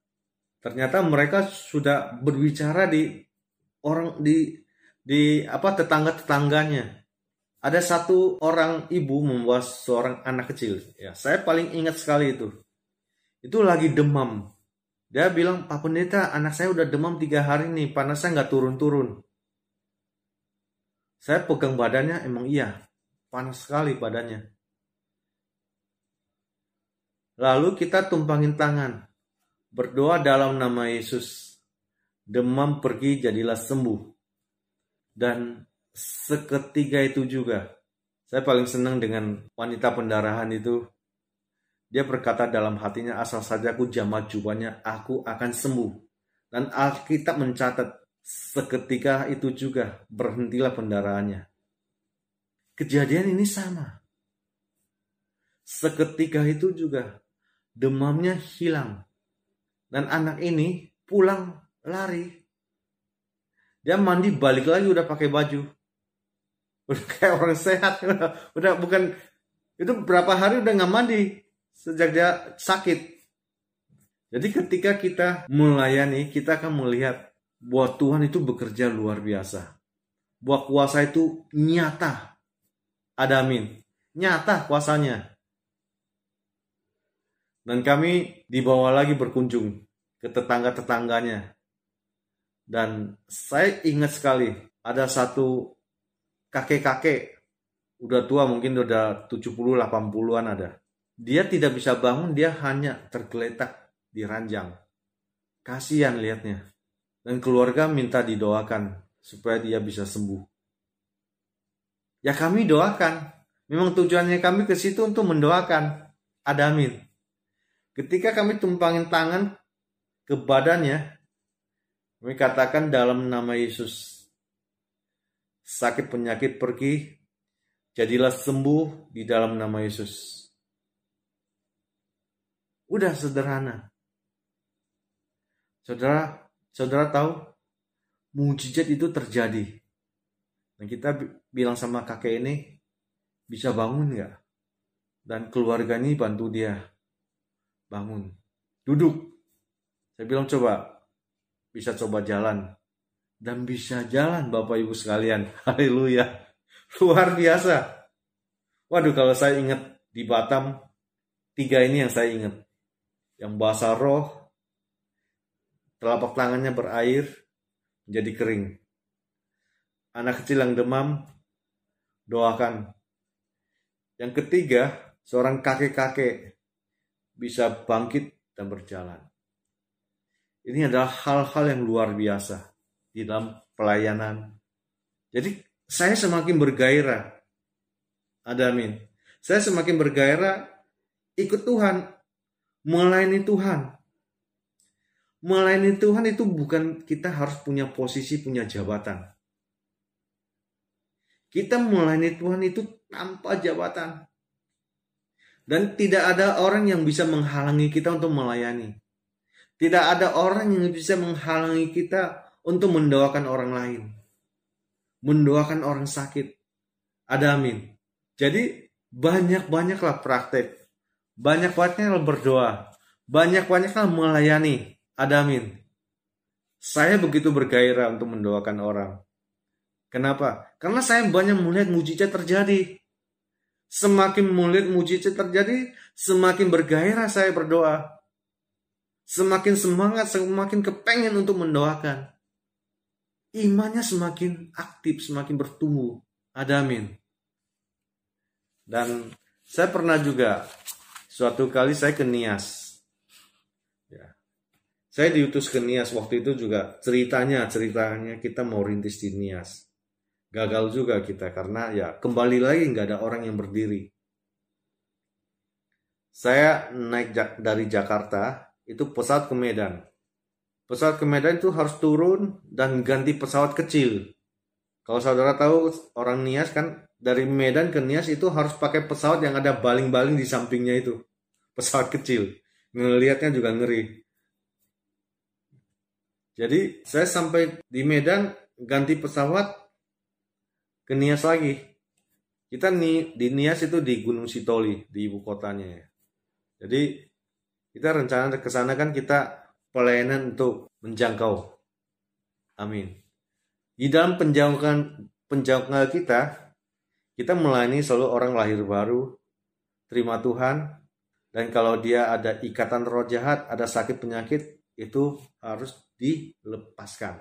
Ternyata 0.61 1.01
mereka 1.01 1.49
sudah 1.49 2.13
berbicara 2.21 2.85
di 2.85 3.17
orang 3.81 4.21
di 4.21 4.53
di 5.01 5.41
apa 5.45 5.73
tetangga-tetangganya. 5.73 7.04
Ada 7.65 7.81
satu 7.81 8.37
orang 8.45 8.85
ibu 8.93 9.25
membawa 9.25 9.57
seorang 9.57 10.21
anak 10.21 10.53
kecil. 10.53 10.85
Ya, 11.01 11.17
saya 11.17 11.41
paling 11.41 11.73
ingat 11.73 11.97
sekali 11.97 12.37
itu. 12.37 12.53
Itu 13.41 13.65
lagi 13.65 13.89
demam. 13.89 14.53
Dia 15.09 15.33
bilang, 15.33 15.65
Pak 15.65 15.81
Pendeta, 15.81 16.29
anak 16.29 16.53
saya 16.53 16.69
udah 16.69 16.85
demam 16.85 17.17
tiga 17.17 17.41
hari 17.41 17.65
nih, 17.73 17.89
panasnya 17.89 18.37
nggak 18.37 18.51
turun-turun. 18.53 19.17
Saya 21.17 21.41
pegang 21.41 21.73
badannya, 21.73 22.21
emang 22.21 22.45
iya, 22.45 22.85
panas 23.33 23.65
sekali 23.65 23.97
badannya. 23.97 24.45
Lalu 27.41 27.69
kita 27.81 28.05
tumpangin 28.05 28.53
tangan, 28.53 29.09
berdoa 29.73 30.21
dalam 30.21 30.61
nama 30.61 30.85
Yesus. 30.85 31.57
Demam 32.21 32.77
pergi 32.77 33.25
jadilah 33.25 33.57
sembuh. 33.57 34.01
Dan 35.17 35.65
seketika 35.95 36.99
itu 36.99 37.23
juga, 37.23 37.71
saya 38.27 38.43
paling 38.43 38.67
senang 38.67 38.99
dengan 38.99 39.39
wanita 39.55 39.95
pendarahan 39.95 40.51
itu. 40.51 40.83
Dia 41.87 42.03
berkata 42.03 42.51
dalam 42.51 42.75
hatinya, 42.75 43.23
asal 43.23 43.39
saja 43.39 43.71
aku 43.71 43.87
jamah 43.87 44.27
jubahnya, 44.27 44.83
aku 44.83 45.23
akan 45.23 45.51
sembuh. 45.55 45.91
Dan 46.51 46.67
Alkitab 46.67 47.39
mencatat, 47.39 47.89
seketika 48.19 49.31
itu 49.31 49.55
juga 49.55 50.03
berhentilah 50.11 50.75
pendarahannya. 50.75 51.47
Kejadian 52.75 53.31
ini 53.31 53.47
sama. 53.47 54.03
Seketika 55.63 56.43
itu 56.43 56.75
juga 56.75 57.23
demamnya 57.71 58.35
hilang. 58.35 59.07
Dan 59.87 60.11
anak 60.11 60.43
ini 60.43 60.91
pulang 61.07 61.55
lari 61.87 62.45
dia 63.85 64.01
mandi 64.01 64.33
balik 64.33 64.65
lagi 64.65 64.89
udah 64.89 65.05
pakai 65.05 65.29
baju. 65.29 65.61
Udah 66.85 67.05
kayak 67.17 67.33
orang 67.41 67.57
sehat. 67.57 67.93
Udah, 68.57 68.77
bukan 68.77 69.13
itu 69.75 69.91
berapa 70.07 70.31
hari 70.39 70.63
udah 70.63 70.71
nggak 70.71 70.91
mandi 70.91 71.43
sejak 71.75 72.15
dia 72.15 72.55
sakit. 72.55 72.99
Jadi 74.31 74.47
ketika 74.51 74.95
kita 74.95 75.27
melayani, 75.51 76.31
kita 76.31 76.59
akan 76.59 76.87
melihat 76.87 77.35
bahwa 77.59 77.87
Tuhan 77.99 78.21
itu 78.27 78.39
bekerja 78.39 78.87
luar 78.87 79.19
biasa. 79.19 79.75
Bahwa 80.39 80.67
kuasa 80.67 81.03
itu 81.03 81.43
nyata. 81.51 82.35
Ada 83.15 83.43
amin. 83.43 83.79
Nyata 84.15 84.67
kuasanya. 84.67 85.35
Dan 87.65 87.81
kami 87.83 88.43
dibawa 88.47 88.91
lagi 88.91 89.15
berkunjung 89.15 89.83
ke 90.19 90.27
tetangga-tetangganya. 90.31 91.55
Dan 92.65 93.15
saya 93.29 93.81
ingat 93.85 94.19
sekali 94.19 94.51
ada 94.81 95.05
satu 95.05 95.77
kakek-kakek 96.55 97.35
udah 97.99 98.23
tua 98.23 98.47
mungkin 98.47 98.79
udah 98.79 99.27
70 99.27 99.51
80-an 99.75 100.45
ada. 100.55 100.79
Dia 101.15 101.43
tidak 101.47 101.75
bisa 101.75 101.99
bangun, 101.99 102.31
dia 102.31 102.55
hanya 102.63 102.95
tergeletak 103.11 103.91
di 104.07 104.23
ranjang. 104.23 104.71
Kasihan 105.59 106.15
lihatnya. 106.15 106.63
Dan 107.19 107.43
keluarga 107.43 107.91
minta 107.91 108.23
didoakan 108.23 108.95
supaya 109.19 109.59
dia 109.59 109.83
bisa 109.83 110.07
sembuh. 110.07 110.43
Ya 112.23 112.31
kami 112.31 112.63
doakan. 112.63 113.35
Memang 113.65 113.97
tujuannya 113.97 114.39
kami 114.39 114.69
ke 114.69 114.77
situ 114.77 115.03
untuk 115.03 115.25
mendoakan. 115.27 116.05
Adamin. 116.45 116.93
Ketika 117.97 118.37
kami 118.37 118.61
tumpangin 118.61 119.09
tangan 119.09 119.57
ke 120.29 120.37
badannya, 120.37 121.17
kami 122.21 122.33
katakan 122.37 122.93
dalam 122.93 123.25
nama 123.25 123.57
Yesus. 123.57 124.14
Sakit 125.65 126.13
penyakit 126.13 126.61
pergi, 126.61 127.09
jadilah 127.97 128.29
sembuh 128.29 129.09
di 129.09 129.25
dalam 129.25 129.57
nama 129.57 129.81
Yesus. 129.81 130.45
Udah 132.85 133.17
sederhana. 133.17 133.89
Saudara, 135.81 136.37
saudara 136.69 137.09
tahu 137.09 137.33
mujizat 138.37 138.85
itu 138.93 139.09
terjadi. 139.09 139.65
Dan 140.77 140.85
kita 140.85 141.17
bilang 141.49 141.73
sama 141.73 142.05
kakek 142.05 142.45
ini, 142.45 142.77
bisa 143.49 143.73
bangun 143.73 144.13
nggak? 144.13 144.33
Dan 145.25 145.49
keluarga 145.49 145.97
ini 145.97 146.13
bantu 146.13 146.45
dia 146.53 146.77
bangun. 147.89 148.29
Duduk. 148.85 149.33
Saya 150.13 150.29
bilang 150.29 150.45
coba 150.45 151.01
bisa 151.73 151.97
coba 151.97 152.21
jalan 152.21 152.69
dan 153.39 153.67
bisa 153.67 154.07
jalan 154.07 154.47
Bapak 154.49 154.79
Ibu 154.79 154.93
sekalian. 154.95 155.47
Haleluya. 155.67 156.25
Luar 157.01 157.35
biasa. 157.35 158.07
Waduh 158.87 159.13
kalau 159.17 159.35
saya 159.35 159.59
ingat 159.59 159.81
di 160.13 160.23
Batam 160.23 160.79
tiga 161.57 161.83
ini 161.83 162.05
yang 162.05 162.11
saya 162.11 162.31
ingat. 162.31 162.55
Yang 163.35 163.53
bahasa 163.59 163.91
roh 163.97 164.31
telapak 165.99 166.37
tangannya 166.37 166.71
berair 166.71 167.25
menjadi 168.07 168.31
kering. 168.37 168.65
Anak 170.15 170.45
kecil 170.45 170.63
yang 170.63 170.77
demam 170.77 171.27
doakan. 172.23 172.95
Yang 174.15 174.31
ketiga, 174.39 174.95
seorang 175.27 175.59
kakek-kakek 175.59 176.55
bisa 177.35 177.83
bangkit 177.83 178.31
dan 178.55 178.71
berjalan. 178.71 179.19
Ini 180.63 180.87
adalah 180.87 181.11
hal-hal 181.11 181.75
yang 181.75 181.81
luar 181.83 182.15
biasa 182.15 182.74
di 183.15 183.23
dalam 183.23 183.55
pelayanan. 183.79 184.51
Jadi 185.31 185.55
saya 185.87 186.19
semakin 186.19 186.59
bergairah. 186.59 187.31
Ada 188.43 188.75
amin. 188.75 188.99
Saya 189.39 189.63
semakin 189.63 189.95
bergairah 189.95 190.67
ikut 191.39 191.63
Tuhan, 191.63 192.11
melayani 192.83 193.39
Tuhan. 193.47 193.95
Melayani 195.45 195.95
Tuhan 195.95 196.25
itu 196.27 196.43
bukan 196.43 197.07
kita 197.07 197.31
harus 197.31 197.63
punya 197.63 197.87
posisi, 197.87 198.43
punya 198.43 198.67
jabatan. 198.67 199.23
Kita 201.47 201.79
melayani 201.79 202.35
Tuhan 202.35 202.59
itu 202.67 202.83
tanpa 203.07 203.55
jabatan. 203.55 204.27
Dan 205.65 205.97
tidak 205.97 206.35
ada 206.35 206.61
orang 206.61 206.85
yang 206.91 207.01
bisa 207.07 207.25
menghalangi 207.25 207.89
kita 207.89 208.13
untuk 208.17 208.29
melayani. 208.29 208.93
Tidak 209.77 210.03
ada 210.03 210.37
orang 210.37 210.69
yang 210.73 210.93
bisa 210.93 211.17
menghalangi 211.17 211.89
kita 211.89 212.44
untuk 212.65 212.89
mendoakan 212.97 213.45
orang 213.45 213.71
lain. 213.71 214.01
Mendoakan 215.21 215.85
orang 215.85 216.09
sakit. 216.09 216.57
Ada 217.29 217.55
amin. 217.55 217.93
Jadi 218.35 218.89
banyak-banyaklah 219.13 220.19
praktek. 220.25 220.75
Banyak-banyaklah 221.37 222.21
berdoa. 222.25 222.91
Banyak-banyaklah 223.29 224.05
melayani. 224.09 224.97
Ada 225.15 225.45
amin. 225.45 225.77
Saya 226.81 227.17
begitu 227.17 227.49
bergairah 227.49 228.13
untuk 228.13 228.29
mendoakan 228.35 228.77
orang. 228.83 229.11
Kenapa? 230.13 230.69
Karena 230.77 231.01
saya 231.01 231.25
banyak 231.25 231.57
melihat 231.57 231.89
mujizat 231.89 232.29
terjadi. 232.29 232.99
Semakin 233.89 234.51
melihat 234.51 234.91
mujizat 234.91 235.33
terjadi, 235.33 235.95
semakin 236.13 236.67
bergairah 236.69 237.31
saya 237.31 237.49
berdoa. 237.55 238.21
Semakin 239.25 239.73
semangat, 239.73 240.29
semakin 240.29 240.85
kepengen 240.85 241.33
untuk 241.33 241.57
mendoakan. 241.57 242.34
Imannya 243.55 244.03
semakin 244.03 244.75
aktif, 244.75 245.23
semakin 245.23 245.55
bertumbuh. 245.55 246.19
Ada 246.51 246.83
amin. 246.83 247.07
Dan 248.83 249.31
saya 249.63 249.87
pernah 249.89 250.19
juga, 250.19 250.67
suatu 251.31 251.71
kali 251.71 251.95
saya 251.95 252.11
ke 252.11 252.27
Nias. 252.27 252.99
Ya. 254.11 254.35
Saya 255.07 255.31
diutus 255.31 255.71
ke 255.71 255.79
Nias 255.79 256.11
waktu 256.11 256.43
itu 256.43 256.67
juga 256.67 256.99
ceritanya, 256.99 257.63
ceritanya 257.71 258.37
kita 258.43 258.67
mau 258.67 258.83
rintis 258.83 259.23
di 259.23 259.31
Nias 259.31 259.85
gagal 260.55 260.95
juga 260.95 261.19
kita 261.19 261.51
karena 261.51 261.91
ya 261.91 262.07
kembali 262.15 262.63
lagi 262.63 262.87
nggak 262.87 263.11
ada 263.11 263.17
orang 263.19 263.43
yang 263.43 263.59
berdiri. 263.59 264.07
Saya 266.31 266.91
naik 266.95 267.35
dari 267.59 267.91
Jakarta 267.91 268.71
itu 268.87 269.11
pesawat 269.11 269.51
ke 269.51 269.55
Medan. 269.55 269.99
Pesawat 270.85 271.17
ke 271.17 271.25
Medan 271.25 271.57
itu 271.57 271.73
harus 271.73 271.97
turun 271.97 272.61
dan 272.69 273.01
ganti 273.01 273.33
pesawat 273.33 273.73
kecil. 273.73 274.29
Kalau 275.01 275.17
saudara 275.17 275.57
tahu 275.57 275.89
orang 276.13 276.45
Nias 276.45 276.69
kan 276.69 277.09
dari 277.17 277.49
Medan 277.49 277.89
ke 277.89 277.97
Nias 277.97 278.29
itu 278.29 278.49
harus 278.53 278.77
pakai 278.77 279.09
pesawat 279.09 279.41
yang 279.41 279.57
ada 279.57 279.73
baling-baling 279.73 280.37
di 280.37 280.45
sampingnya 280.45 281.01
itu. 281.01 281.17
Pesawat 281.73 282.13
kecil. 282.13 282.53
Ngelihatnya 282.93 283.49
juga 283.49 283.73
ngeri. 283.73 284.25
Jadi 286.55 287.01
saya 287.01 287.25
sampai 287.25 287.81
di 287.89 288.01
Medan 288.05 288.53
ganti 288.77 289.17
pesawat 289.17 289.73
ke 291.03 291.17
Nias 291.17 291.41
lagi. 291.41 291.81
Kita 292.69 292.93
nih 292.93 293.33
di 293.33 293.47
Nias 293.53 293.81
itu 293.85 294.01
di 294.05 294.21
Gunung 294.21 294.45
Sitoli, 294.45 295.05
di 295.09 295.29
ibu 295.29 295.41
kotanya 295.41 295.85
ya. 295.85 296.05
Jadi 296.85 297.25
kita 297.89 298.09
rencana 298.11 298.57
ke 298.61 298.69
sana 298.69 298.93
kan 298.93 299.09
kita 299.09 299.64
pelayanan 299.95 300.51
untuk 300.51 300.91
menjangkau. 300.99 301.71
Amin. 302.75 303.15
Di 303.95 304.11
dalam 304.11 304.35
penjangkauan 304.35 305.31
penjangkauan 305.47 306.11
kita, 306.11 306.51
kita 307.39 307.55
melayani 307.55 308.03
selalu 308.03 308.27
orang 308.27 308.51
lahir 308.51 308.83
baru, 308.83 309.31
terima 310.11 310.43
Tuhan, 310.43 310.91
dan 311.55 311.71
kalau 311.71 312.03
dia 312.03 312.27
ada 312.27 312.59
ikatan 312.59 313.07
roh 313.07 313.23
jahat, 313.23 313.63
ada 313.71 313.87
sakit 313.87 314.19
penyakit, 314.19 314.83
itu 314.99 315.39
harus 315.63 315.95
dilepaskan. 316.19 317.39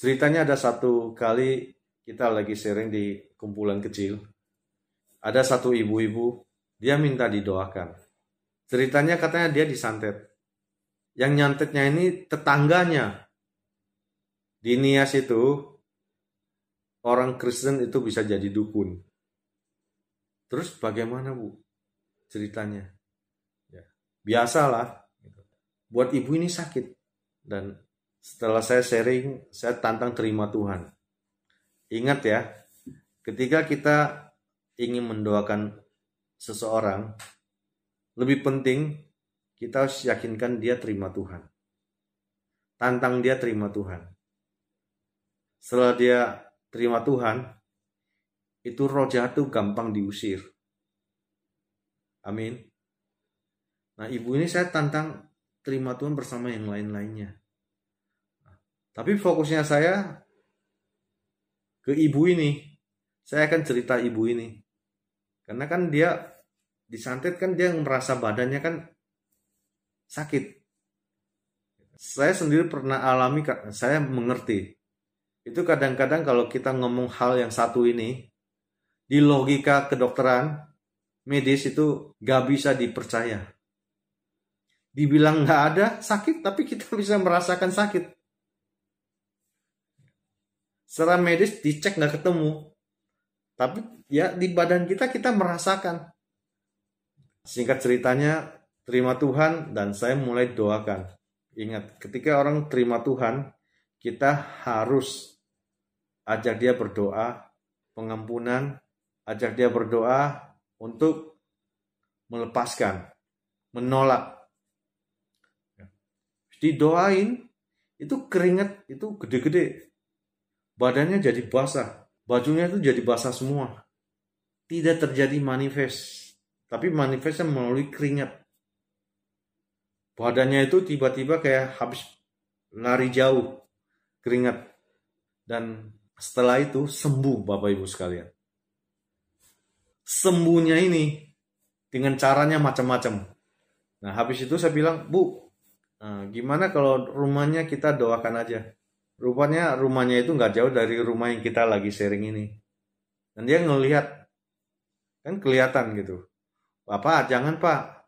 Ceritanya 0.00 0.48
ada 0.48 0.56
satu 0.56 1.12
kali 1.12 1.76
kita 2.04 2.32
lagi 2.32 2.56
sharing 2.56 2.88
di 2.88 3.20
kumpulan 3.36 3.84
kecil. 3.84 4.20
Ada 5.20 5.44
satu 5.44 5.76
ibu-ibu, 5.76 6.44
dia 6.80 6.96
minta 6.96 7.28
didoakan. 7.28 8.05
Ceritanya 8.66 9.14
katanya 9.18 9.48
dia 9.54 9.64
disantet. 9.66 10.34
Yang 11.14 11.32
nyantetnya 11.38 11.82
ini 11.88 12.04
tetangganya. 12.26 13.30
Di 14.58 14.74
Nias 14.76 15.14
itu, 15.14 15.62
orang 17.06 17.38
Kristen 17.38 17.78
itu 17.86 18.02
bisa 18.02 18.26
jadi 18.26 18.50
dukun. 18.50 18.98
Terus 20.50 20.74
bagaimana 20.78 21.34
bu 21.34 21.54
ceritanya? 22.26 22.90
Ya, 23.70 23.86
biasalah. 24.26 25.06
Buat 25.86 26.10
ibu 26.18 26.34
ini 26.34 26.50
sakit 26.50 26.90
dan 27.46 27.78
setelah 28.18 28.58
saya 28.58 28.82
sharing, 28.82 29.46
saya 29.54 29.78
tantang 29.78 30.10
terima 30.10 30.50
Tuhan. 30.50 30.90
Ingat 31.94 32.20
ya, 32.26 32.40
ketika 33.22 33.62
kita 33.62 33.96
ingin 34.74 35.06
mendoakan 35.06 35.78
seseorang, 36.34 37.14
lebih 38.16 38.40
penting 38.40 38.96
kita 39.56 39.88
harus 39.88 40.04
yakinkan 40.04 40.60
dia 40.60 40.76
terima 40.76 41.12
Tuhan. 41.12 41.44
Tantang 42.76 43.24
dia 43.24 43.40
terima 43.40 43.72
Tuhan. 43.72 44.04
Setelah 45.56 45.92
dia 45.96 46.20
terima 46.68 47.00
Tuhan, 47.00 47.40
itu 48.66 48.82
roh 48.84 49.08
jahat 49.08 49.32
itu 49.32 49.48
gampang 49.48 49.96
diusir. 49.96 50.44
Amin. 52.26 52.58
Nah 53.96 54.12
ibu 54.12 54.36
ini 54.36 54.44
saya 54.44 54.68
tantang 54.68 55.24
terima 55.64 55.96
Tuhan 55.96 56.12
bersama 56.12 56.52
yang 56.52 56.68
lain-lainnya. 56.68 57.32
Tapi 58.92 59.16
fokusnya 59.16 59.64
saya 59.64 60.20
ke 61.80 61.96
ibu 61.96 62.28
ini. 62.28 62.60
Saya 63.24 63.48
akan 63.48 63.62
cerita 63.64 63.96
ibu 63.98 64.28
ini. 64.28 64.52
Karena 65.46 65.64
kan 65.70 65.88
dia 65.88 66.35
disantet 66.86 67.36
kan 67.36 67.58
dia 67.58 67.74
merasa 67.74 68.18
badannya 68.18 68.60
kan 68.62 68.74
sakit. 70.06 70.62
Saya 71.96 72.32
sendiri 72.36 72.70
pernah 72.70 73.02
alami, 73.02 73.42
saya 73.72 73.98
mengerti. 73.98 74.74
Itu 75.46 75.62
kadang-kadang 75.62 76.26
kalau 76.26 76.44
kita 76.46 76.74
ngomong 76.74 77.10
hal 77.10 77.40
yang 77.40 77.52
satu 77.54 77.86
ini, 77.86 78.26
di 79.06 79.18
logika 79.22 79.86
kedokteran, 79.86 80.58
medis 81.30 81.70
itu 81.70 82.14
gak 82.18 82.42
bisa 82.50 82.74
dipercaya. 82.74 83.42
Dibilang 84.92 85.46
gak 85.46 85.62
ada 85.72 85.86
sakit, 86.02 86.42
tapi 86.42 86.68
kita 86.68 86.90
bisa 87.00 87.16
merasakan 87.16 87.70
sakit. 87.72 88.16
Secara 90.86 91.20
medis 91.20 91.60
dicek 91.60 91.98
nggak 92.00 92.22
ketemu. 92.22 92.72
Tapi 93.58 93.84
ya 94.08 94.32
di 94.32 94.48
badan 94.54 94.88
kita 94.88 95.12
kita 95.12 95.34
merasakan. 95.34 96.15
Singkat 97.46 97.78
ceritanya, 97.78 98.50
terima 98.82 99.14
Tuhan 99.14 99.70
dan 99.70 99.94
saya 99.94 100.18
mulai 100.18 100.50
doakan. 100.50 101.06
Ingat, 101.54 102.02
ketika 102.02 102.42
orang 102.42 102.66
terima 102.66 103.00
Tuhan, 103.06 103.54
kita 104.02 104.62
harus 104.66 105.38
ajak 106.26 106.58
dia 106.58 106.74
berdoa, 106.74 107.46
pengampunan, 107.94 108.76
ajak 109.24 109.54
dia 109.54 109.70
berdoa 109.70 110.42
untuk 110.82 111.38
melepaskan, 112.26 113.06
menolak. 113.70 114.36
Didoain, 116.58 117.46
itu 117.96 118.16
keringat 118.28 118.90
itu 118.90 119.16
gede-gede 119.22 119.86
badannya 120.76 121.18
jadi 121.18 121.42
basah, 121.48 122.06
bajunya 122.28 122.68
itu 122.68 122.78
jadi 122.78 123.00
basah 123.00 123.32
semua. 123.32 123.88
Tidak 124.68 125.00
terjadi 125.00 125.40
manifest, 125.40 126.25
tapi 126.76 126.92
manifestnya 126.92 127.48
melalui 127.48 127.88
keringat. 127.88 128.36
Badannya 130.12 130.68
itu 130.68 130.84
tiba-tiba 130.84 131.40
kayak 131.40 131.80
habis 131.80 132.04
lari 132.68 133.08
jauh, 133.08 133.64
keringat. 134.20 134.76
Dan 135.40 135.88
setelah 136.20 136.60
itu 136.60 136.84
sembuh 136.84 137.48
Bapak 137.48 137.72
Ibu 137.72 137.88
sekalian. 137.88 138.28
Sembuhnya 140.04 140.76
ini 140.76 141.24
dengan 141.88 142.12
caranya 142.20 142.60
macam-macam. 142.60 143.24
Nah 144.04 144.12
habis 144.12 144.44
itu 144.44 144.60
saya 144.60 144.76
bilang, 144.76 145.08
Bu, 145.08 145.48
nah, 145.96 146.28
gimana 146.28 146.68
kalau 146.76 147.08
rumahnya 147.08 147.64
kita 147.64 147.96
doakan 147.96 148.44
aja. 148.44 148.68
Rupanya 149.16 149.80
rumahnya 149.80 150.20
itu 150.20 150.36
nggak 150.36 150.52
jauh 150.52 150.68
dari 150.76 151.00
rumah 151.00 151.32
yang 151.32 151.40
kita 151.40 151.64
lagi 151.64 151.88
sharing 151.88 152.36
ini. 152.36 152.52
Dan 153.32 153.48
dia 153.48 153.64
ngelihat, 153.64 154.28
kan 155.24 155.40
kelihatan 155.40 155.96
gitu. 155.96 156.28
Bapak, 156.86 157.26
jangan 157.26 157.58
pak. 157.58 158.06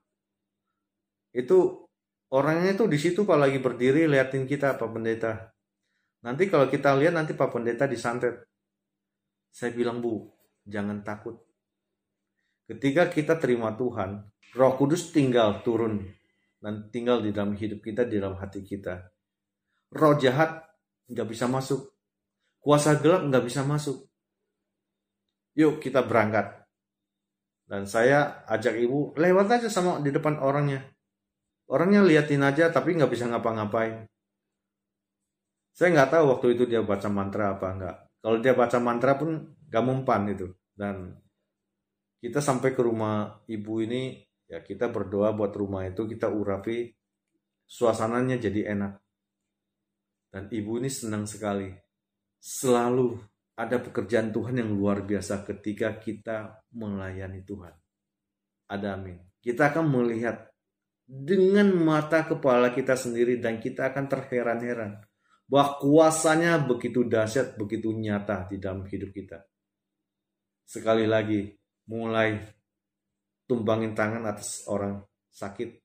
Itu 1.34 1.90
orangnya 2.30 2.78
itu 2.78 2.86
di 2.86 2.98
situ 2.98 3.26
pak 3.26 3.38
lagi 3.38 3.58
berdiri 3.58 4.06
liatin 4.06 4.46
kita 4.46 4.78
Pak 4.78 4.88
Pendeta. 4.94 5.50
Nanti 6.22 6.50
kalau 6.50 6.66
kita 6.66 6.94
lihat 6.98 7.14
nanti 7.14 7.34
Pak 7.34 7.50
Pendeta 7.50 7.86
disantet. 7.86 8.46
Saya 9.50 9.74
bilang 9.74 10.02
bu, 10.02 10.30
jangan 10.66 11.02
takut. 11.02 11.38
Ketika 12.68 13.08
kita 13.08 13.38
terima 13.38 13.74
Tuhan, 13.74 14.28
Roh 14.54 14.74
Kudus 14.76 15.14
tinggal 15.14 15.62
turun 15.62 16.04
dan 16.58 16.90
tinggal 16.90 17.22
di 17.22 17.30
dalam 17.30 17.54
hidup 17.54 17.80
kita, 17.80 18.04
di 18.04 18.18
dalam 18.18 18.36
hati 18.36 18.66
kita. 18.66 19.08
Roh 19.94 20.14
jahat 20.18 20.68
nggak 21.08 21.28
bisa 21.30 21.48
masuk. 21.48 21.96
Kuasa 22.58 22.98
gelap 22.98 23.24
nggak 23.24 23.44
bisa 23.46 23.62
masuk. 23.64 24.04
Yuk 25.56 25.80
kita 25.80 26.04
berangkat. 26.04 26.58
Dan 27.68 27.85
saya 27.85 28.48
ajak 28.48 28.81
ibu 28.81 29.12
lewat 29.20 29.61
aja 29.61 29.68
sama 29.68 30.00
di 30.00 30.09
depan 30.09 30.40
orangnya. 30.40 30.88
Orangnya 31.68 32.00
liatin 32.00 32.40
aja 32.40 32.72
tapi 32.72 32.96
nggak 32.96 33.12
bisa 33.12 33.28
ngapa-ngapain. 33.28 34.09
Saya 35.76 35.92
nggak 35.92 36.11
tahu 36.16 36.24
waktu 36.33 36.46
itu 36.57 36.64
dia 36.64 36.81
baca 36.81 37.12
mantra 37.12 37.54
apa 37.54 37.68
enggak. 37.76 37.96
Kalau 38.18 38.38
dia 38.42 38.57
baca 38.57 38.78
mantra 38.83 39.14
pun 39.14 39.54
gak 39.70 39.85
mempan 39.85 40.26
itu. 40.33 40.50
Dan 40.74 41.14
kita 42.18 42.42
sampai 42.42 42.74
ke 42.74 42.83
rumah 42.83 43.38
ibu 43.46 43.78
ini, 43.78 44.26
ya 44.50 44.59
kita 44.59 44.90
berdoa 44.90 45.31
buat 45.31 45.54
rumah 45.54 45.87
itu 45.87 46.02
kita 46.09 46.26
urapi, 46.26 46.90
suasananya 47.68 48.42
jadi 48.42 48.74
enak. 48.74 48.98
Dan 50.35 50.50
ibu 50.50 50.83
ini 50.83 50.90
senang 50.90 51.31
sekali. 51.31 51.70
Selalu 52.42 53.22
ada 53.59 53.83
pekerjaan 53.83 54.31
Tuhan 54.31 54.62
yang 54.62 54.71
luar 54.71 55.03
biasa 55.03 55.42
ketika 55.42 55.99
kita 55.99 56.62
melayani 56.71 57.42
Tuhan. 57.42 57.75
Ada 58.71 58.94
amin. 58.94 59.18
Kita 59.42 59.75
akan 59.75 59.85
melihat 59.90 60.47
dengan 61.03 61.75
mata 61.75 62.23
kepala 62.23 62.71
kita 62.71 62.94
sendiri 62.94 63.42
dan 63.42 63.59
kita 63.59 63.90
akan 63.90 64.07
terheran-heran 64.07 65.03
bahwa 65.51 65.81
kuasanya 65.83 66.61
begitu 66.62 67.03
dahsyat, 67.03 67.59
begitu 67.59 67.90
nyata 67.90 68.47
di 68.47 68.62
dalam 68.62 68.87
hidup 68.87 69.11
kita. 69.11 69.42
Sekali 70.62 71.09
lagi, 71.09 71.49
mulai 71.88 72.37
tumbangin 73.49 73.97
tangan 73.97 74.23
atas 74.29 74.68
orang 74.68 75.03
sakit. 75.33 75.81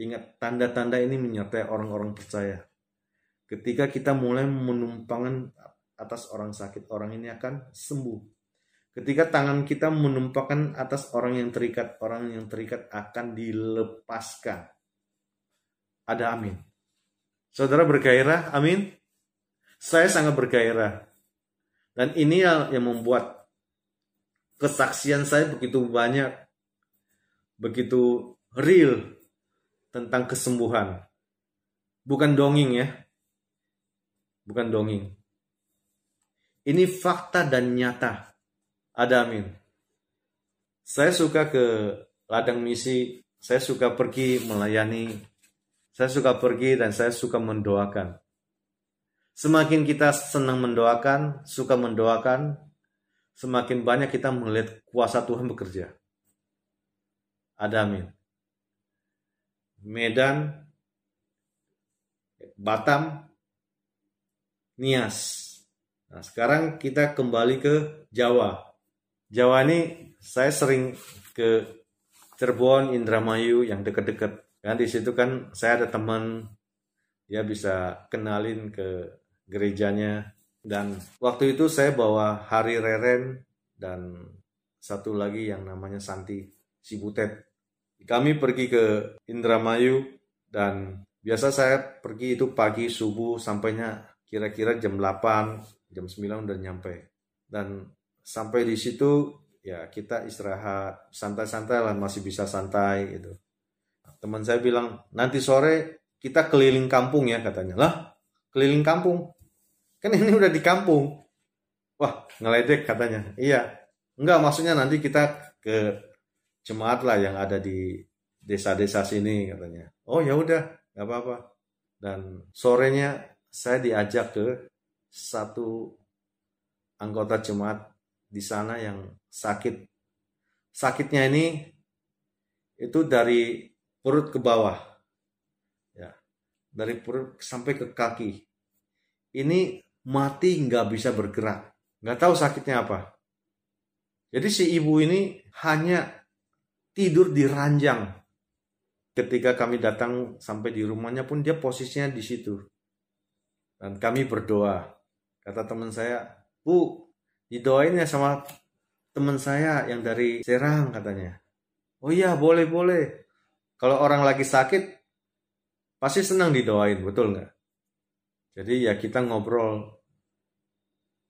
Ingat, 0.00 0.40
tanda-tanda 0.40 0.96
ini 0.98 1.20
menyertai 1.20 1.68
orang-orang 1.68 2.16
percaya. 2.16 2.64
Ketika 3.44 3.92
kita 3.92 4.16
mulai 4.16 4.48
menumpangkan 4.48 5.52
atas 5.96 6.28
orang 6.32 6.52
sakit, 6.52 6.88
orang 6.92 7.16
ini 7.16 7.32
akan 7.32 7.72
sembuh. 7.72 8.18
Ketika 8.96 9.28
tangan 9.28 9.68
kita 9.68 9.92
menumpahkan 9.92 10.72
atas 10.72 11.12
orang 11.12 11.36
yang 11.36 11.52
terikat, 11.52 12.00
orang 12.00 12.32
yang 12.32 12.48
terikat 12.48 12.88
akan 12.88 13.36
dilepaskan. 13.36 14.60
Ada 16.08 16.32
amin. 16.32 16.56
Saudara 17.52 17.84
bergairah, 17.84 18.52
amin. 18.56 18.88
Saya 19.76 20.08
sangat 20.08 20.32
bergairah. 20.32 21.04
Dan 21.96 22.12
ini 22.16 22.44
yang, 22.44 22.72
membuat 22.80 23.48
kesaksian 24.60 25.24
saya 25.24 25.56
begitu 25.56 25.84
banyak, 25.88 26.32
begitu 27.56 28.32
real 28.52 29.16
tentang 29.92 30.28
kesembuhan. 30.28 31.04
Bukan 32.04 32.36
dongeng 32.36 32.76
ya. 32.76 32.88
Bukan 34.44 34.68
dongeng. 34.68 35.15
Ini 36.66 36.84
fakta 36.90 37.46
dan 37.46 37.78
nyata. 37.78 38.34
Ada 38.98 39.22
amin. 39.22 39.46
Saya 40.82 41.14
suka 41.14 41.46
ke 41.46 41.94
ladang 42.26 42.58
misi, 42.58 43.22
saya 43.38 43.62
suka 43.62 43.94
pergi 43.94 44.42
melayani 44.42 45.14
saya 45.96 46.12
suka 46.12 46.36
pergi 46.36 46.76
dan 46.76 46.92
saya 46.92 47.08
suka 47.08 47.40
mendoakan. 47.40 48.20
Semakin 49.32 49.88
kita 49.88 50.12
senang 50.12 50.60
mendoakan, 50.60 51.48
suka 51.48 51.72
mendoakan, 51.72 52.60
semakin 53.32 53.80
banyak 53.80 54.12
kita 54.12 54.28
melihat 54.28 54.84
kuasa 54.84 55.24
Tuhan 55.24 55.48
bekerja. 55.48 55.96
Ada 57.56 57.88
amin. 57.88 58.12
Medan, 59.80 60.68
Batam, 62.60 63.32
Nias. 64.76 65.45
Nah, 66.10 66.22
sekarang 66.22 66.78
kita 66.78 67.12
kembali 67.18 67.56
ke 67.58 67.74
Jawa. 68.14 68.62
Jawa 69.26 69.66
ini 69.66 70.12
saya 70.22 70.54
sering 70.54 70.94
ke 71.34 71.66
Cirebon, 72.38 72.94
Indramayu 72.94 73.66
yang 73.66 73.82
dekat-dekat 73.82 74.46
kan 74.66 74.74
di 74.74 74.90
situ 74.90 75.14
kan 75.14 75.54
saya 75.54 75.78
ada 75.78 75.86
teman 75.94 76.42
dia 77.30 77.46
bisa 77.46 78.06
kenalin 78.10 78.74
ke 78.74 79.14
gerejanya 79.46 80.34
dan 80.66 80.98
waktu 81.22 81.54
itu 81.54 81.70
saya 81.70 81.94
bawa 81.94 82.42
Hari 82.50 82.82
Reren 82.82 83.46
dan 83.78 84.26
satu 84.82 85.14
lagi 85.14 85.46
yang 85.54 85.62
namanya 85.62 86.02
Santi 86.02 86.42
Sibutet. 86.82 87.46
Kami 88.02 88.34
pergi 88.38 88.66
ke 88.66 88.84
Indramayu 89.30 90.02
dan 90.50 91.06
biasa 91.22 91.54
saya 91.54 91.78
pergi 91.78 92.34
itu 92.34 92.50
pagi 92.50 92.90
subuh 92.90 93.38
sampainya 93.38 94.02
kira-kira 94.26 94.78
jam 94.82 94.98
8, 94.98 95.85
jam 95.96 96.04
9 96.04 96.44
udah 96.44 96.58
nyampe. 96.60 97.16
Dan 97.48 97.88
sampai 98.20 98.68
di 98.68 98.76
situ 98.76 99.32
ya 99.64 99.88
kita 99.88 100.28
istirahat 100.28 101.08
santai-santai 101.08 101.80
lah 101.80 101.96
masih 101.96 102.20
bisa 102.20 102.44
santai 102.44 103.16
gitu. 103.16 103.32
Teman 104.20 104.44
saya 104.44 104.60
bilang 104.60 105.08
nanti 105.16 105.40
sore 105.40 106.04
kita 106.20 106.52
keliling 106.52 106.84
kampung 106.92 107.32
ya 107.32 107.40
katanya. 107.40 107.74
Lah 107.80 107.92
keliling 108.52 108.84
kampung? 108.84 109.32
Kan 109.96 110.12
ini 110.12 110.36
udah 110.36 110.52
di 110.52 110.60
kampung. 110.60 111.24
Wah 111.96 112.28
ngeledek 112.44 112.84
katanya. 112.84 113.32
Iya. 113.40 113.72
Enggak 114.20 114.38
maksudnya 114.44 114.76
nanti 114.76 115.00
kita 115.00 115.56
ke 115.60 115.96
jemaat 116.60 117.00
lah 117.06 117.16
yang 117.16 117.40
ada 117.40 117.56
di 117.56 118.04
desa-desa 118.36 119.00
sini 119.00 119.48
katanya. 119.48 119.88
Oh 120.06 120.20
ya 120.20 120.36
udah 120.36 120.92
nggak 120.92 121.06
apa-apa. 121.06 121.36
Dan 121.96 122.44
sorenya 122.52 123.36
saya 123.48 123.80
diajak 123.80 124.36
ke 124.36 124.46
satu 125.16 125.96
anggota 127.00 127.40
jemaat 127.40 127.88
di 128.28 128.44
sana 128.44 128.76
yang 128.76 129.00
sakit 129.32 129.88
sakitnya 130.76 131.32
ini 131.32 131.72
itu 132.76 133.00
dari 133.08 133.64
perut 134.04 134.28
ke 134.28 134.36
bawah. 134.36 134.76
Ya. 135.96 136.12
Dari 136.68 137.00
perut 137.00 137.40
sampai 137.40 137.72
ke 137.72 137.96
kaki. 137.96 138.44
Ini 139.32 139.80
mati 140.12 140.60
nggak 140.60 140.92
bisa 140.92 141.16
bergerak. 141.16 141.72
Nggak 142.04 142.20
tahu 142.20 142.34
sakitnya 142.36 142.84
apa. 142.84 143.16
Jadi 144.28 144.48
si 144.52 144.64
ibu 144.76 145.00
ini 145.00 145.40
hanya 145.64 146.04
tidur 146.92 147.32
di 147.32 147.48
ranjang. 147.48 148.12
Ketika 149.16 149.56
kami 149.56 149.80
datang 149.80 150.36
sampai 150.36 150.76
di 150.76 150.84
rumahnya 150.84 151.24
pun 151.24 151.40
dia 151.40 151.56
posisinya 151.56 152.12
di 152.12 152.20
situ. 152.20 152.60
Dan 153.80 153.96
kami 153.96 154.28
berdoa. 154.28 154.95
Kata 155.46 155.62
teman 155.62 155.94
saya, 155.94 156.26
Bu, 156.66 157.06
didoain 157.46 157.94
ya 157.94 158.02
sama 158.02 158.42
teman 159.14 159.38
saya 159.38 159.86
yang 159.86 160.02
dari 160.02 160.42
Serang 160.42 160.90
katanya. 160.90 161.38
Oh 162.02 162.10
iya, 162.10 162.34
boleh, 162.34 162.66
boleh. 162.66 163.30
Kalau 163.78 164.02
orang 164.02 164.26
lagi 164.26 164.42
sakit, 164.42 164.82
pasti 166.02 166.26
senang 166.26 166.50
didoain, 166.50 166.98
betul 166.98 167.30
nggak? 167.30 167.50
Jadi 168.58 168.90
ya 168.90 168.98
kita 168.98 169.22
ngobrol, 169.22 169.86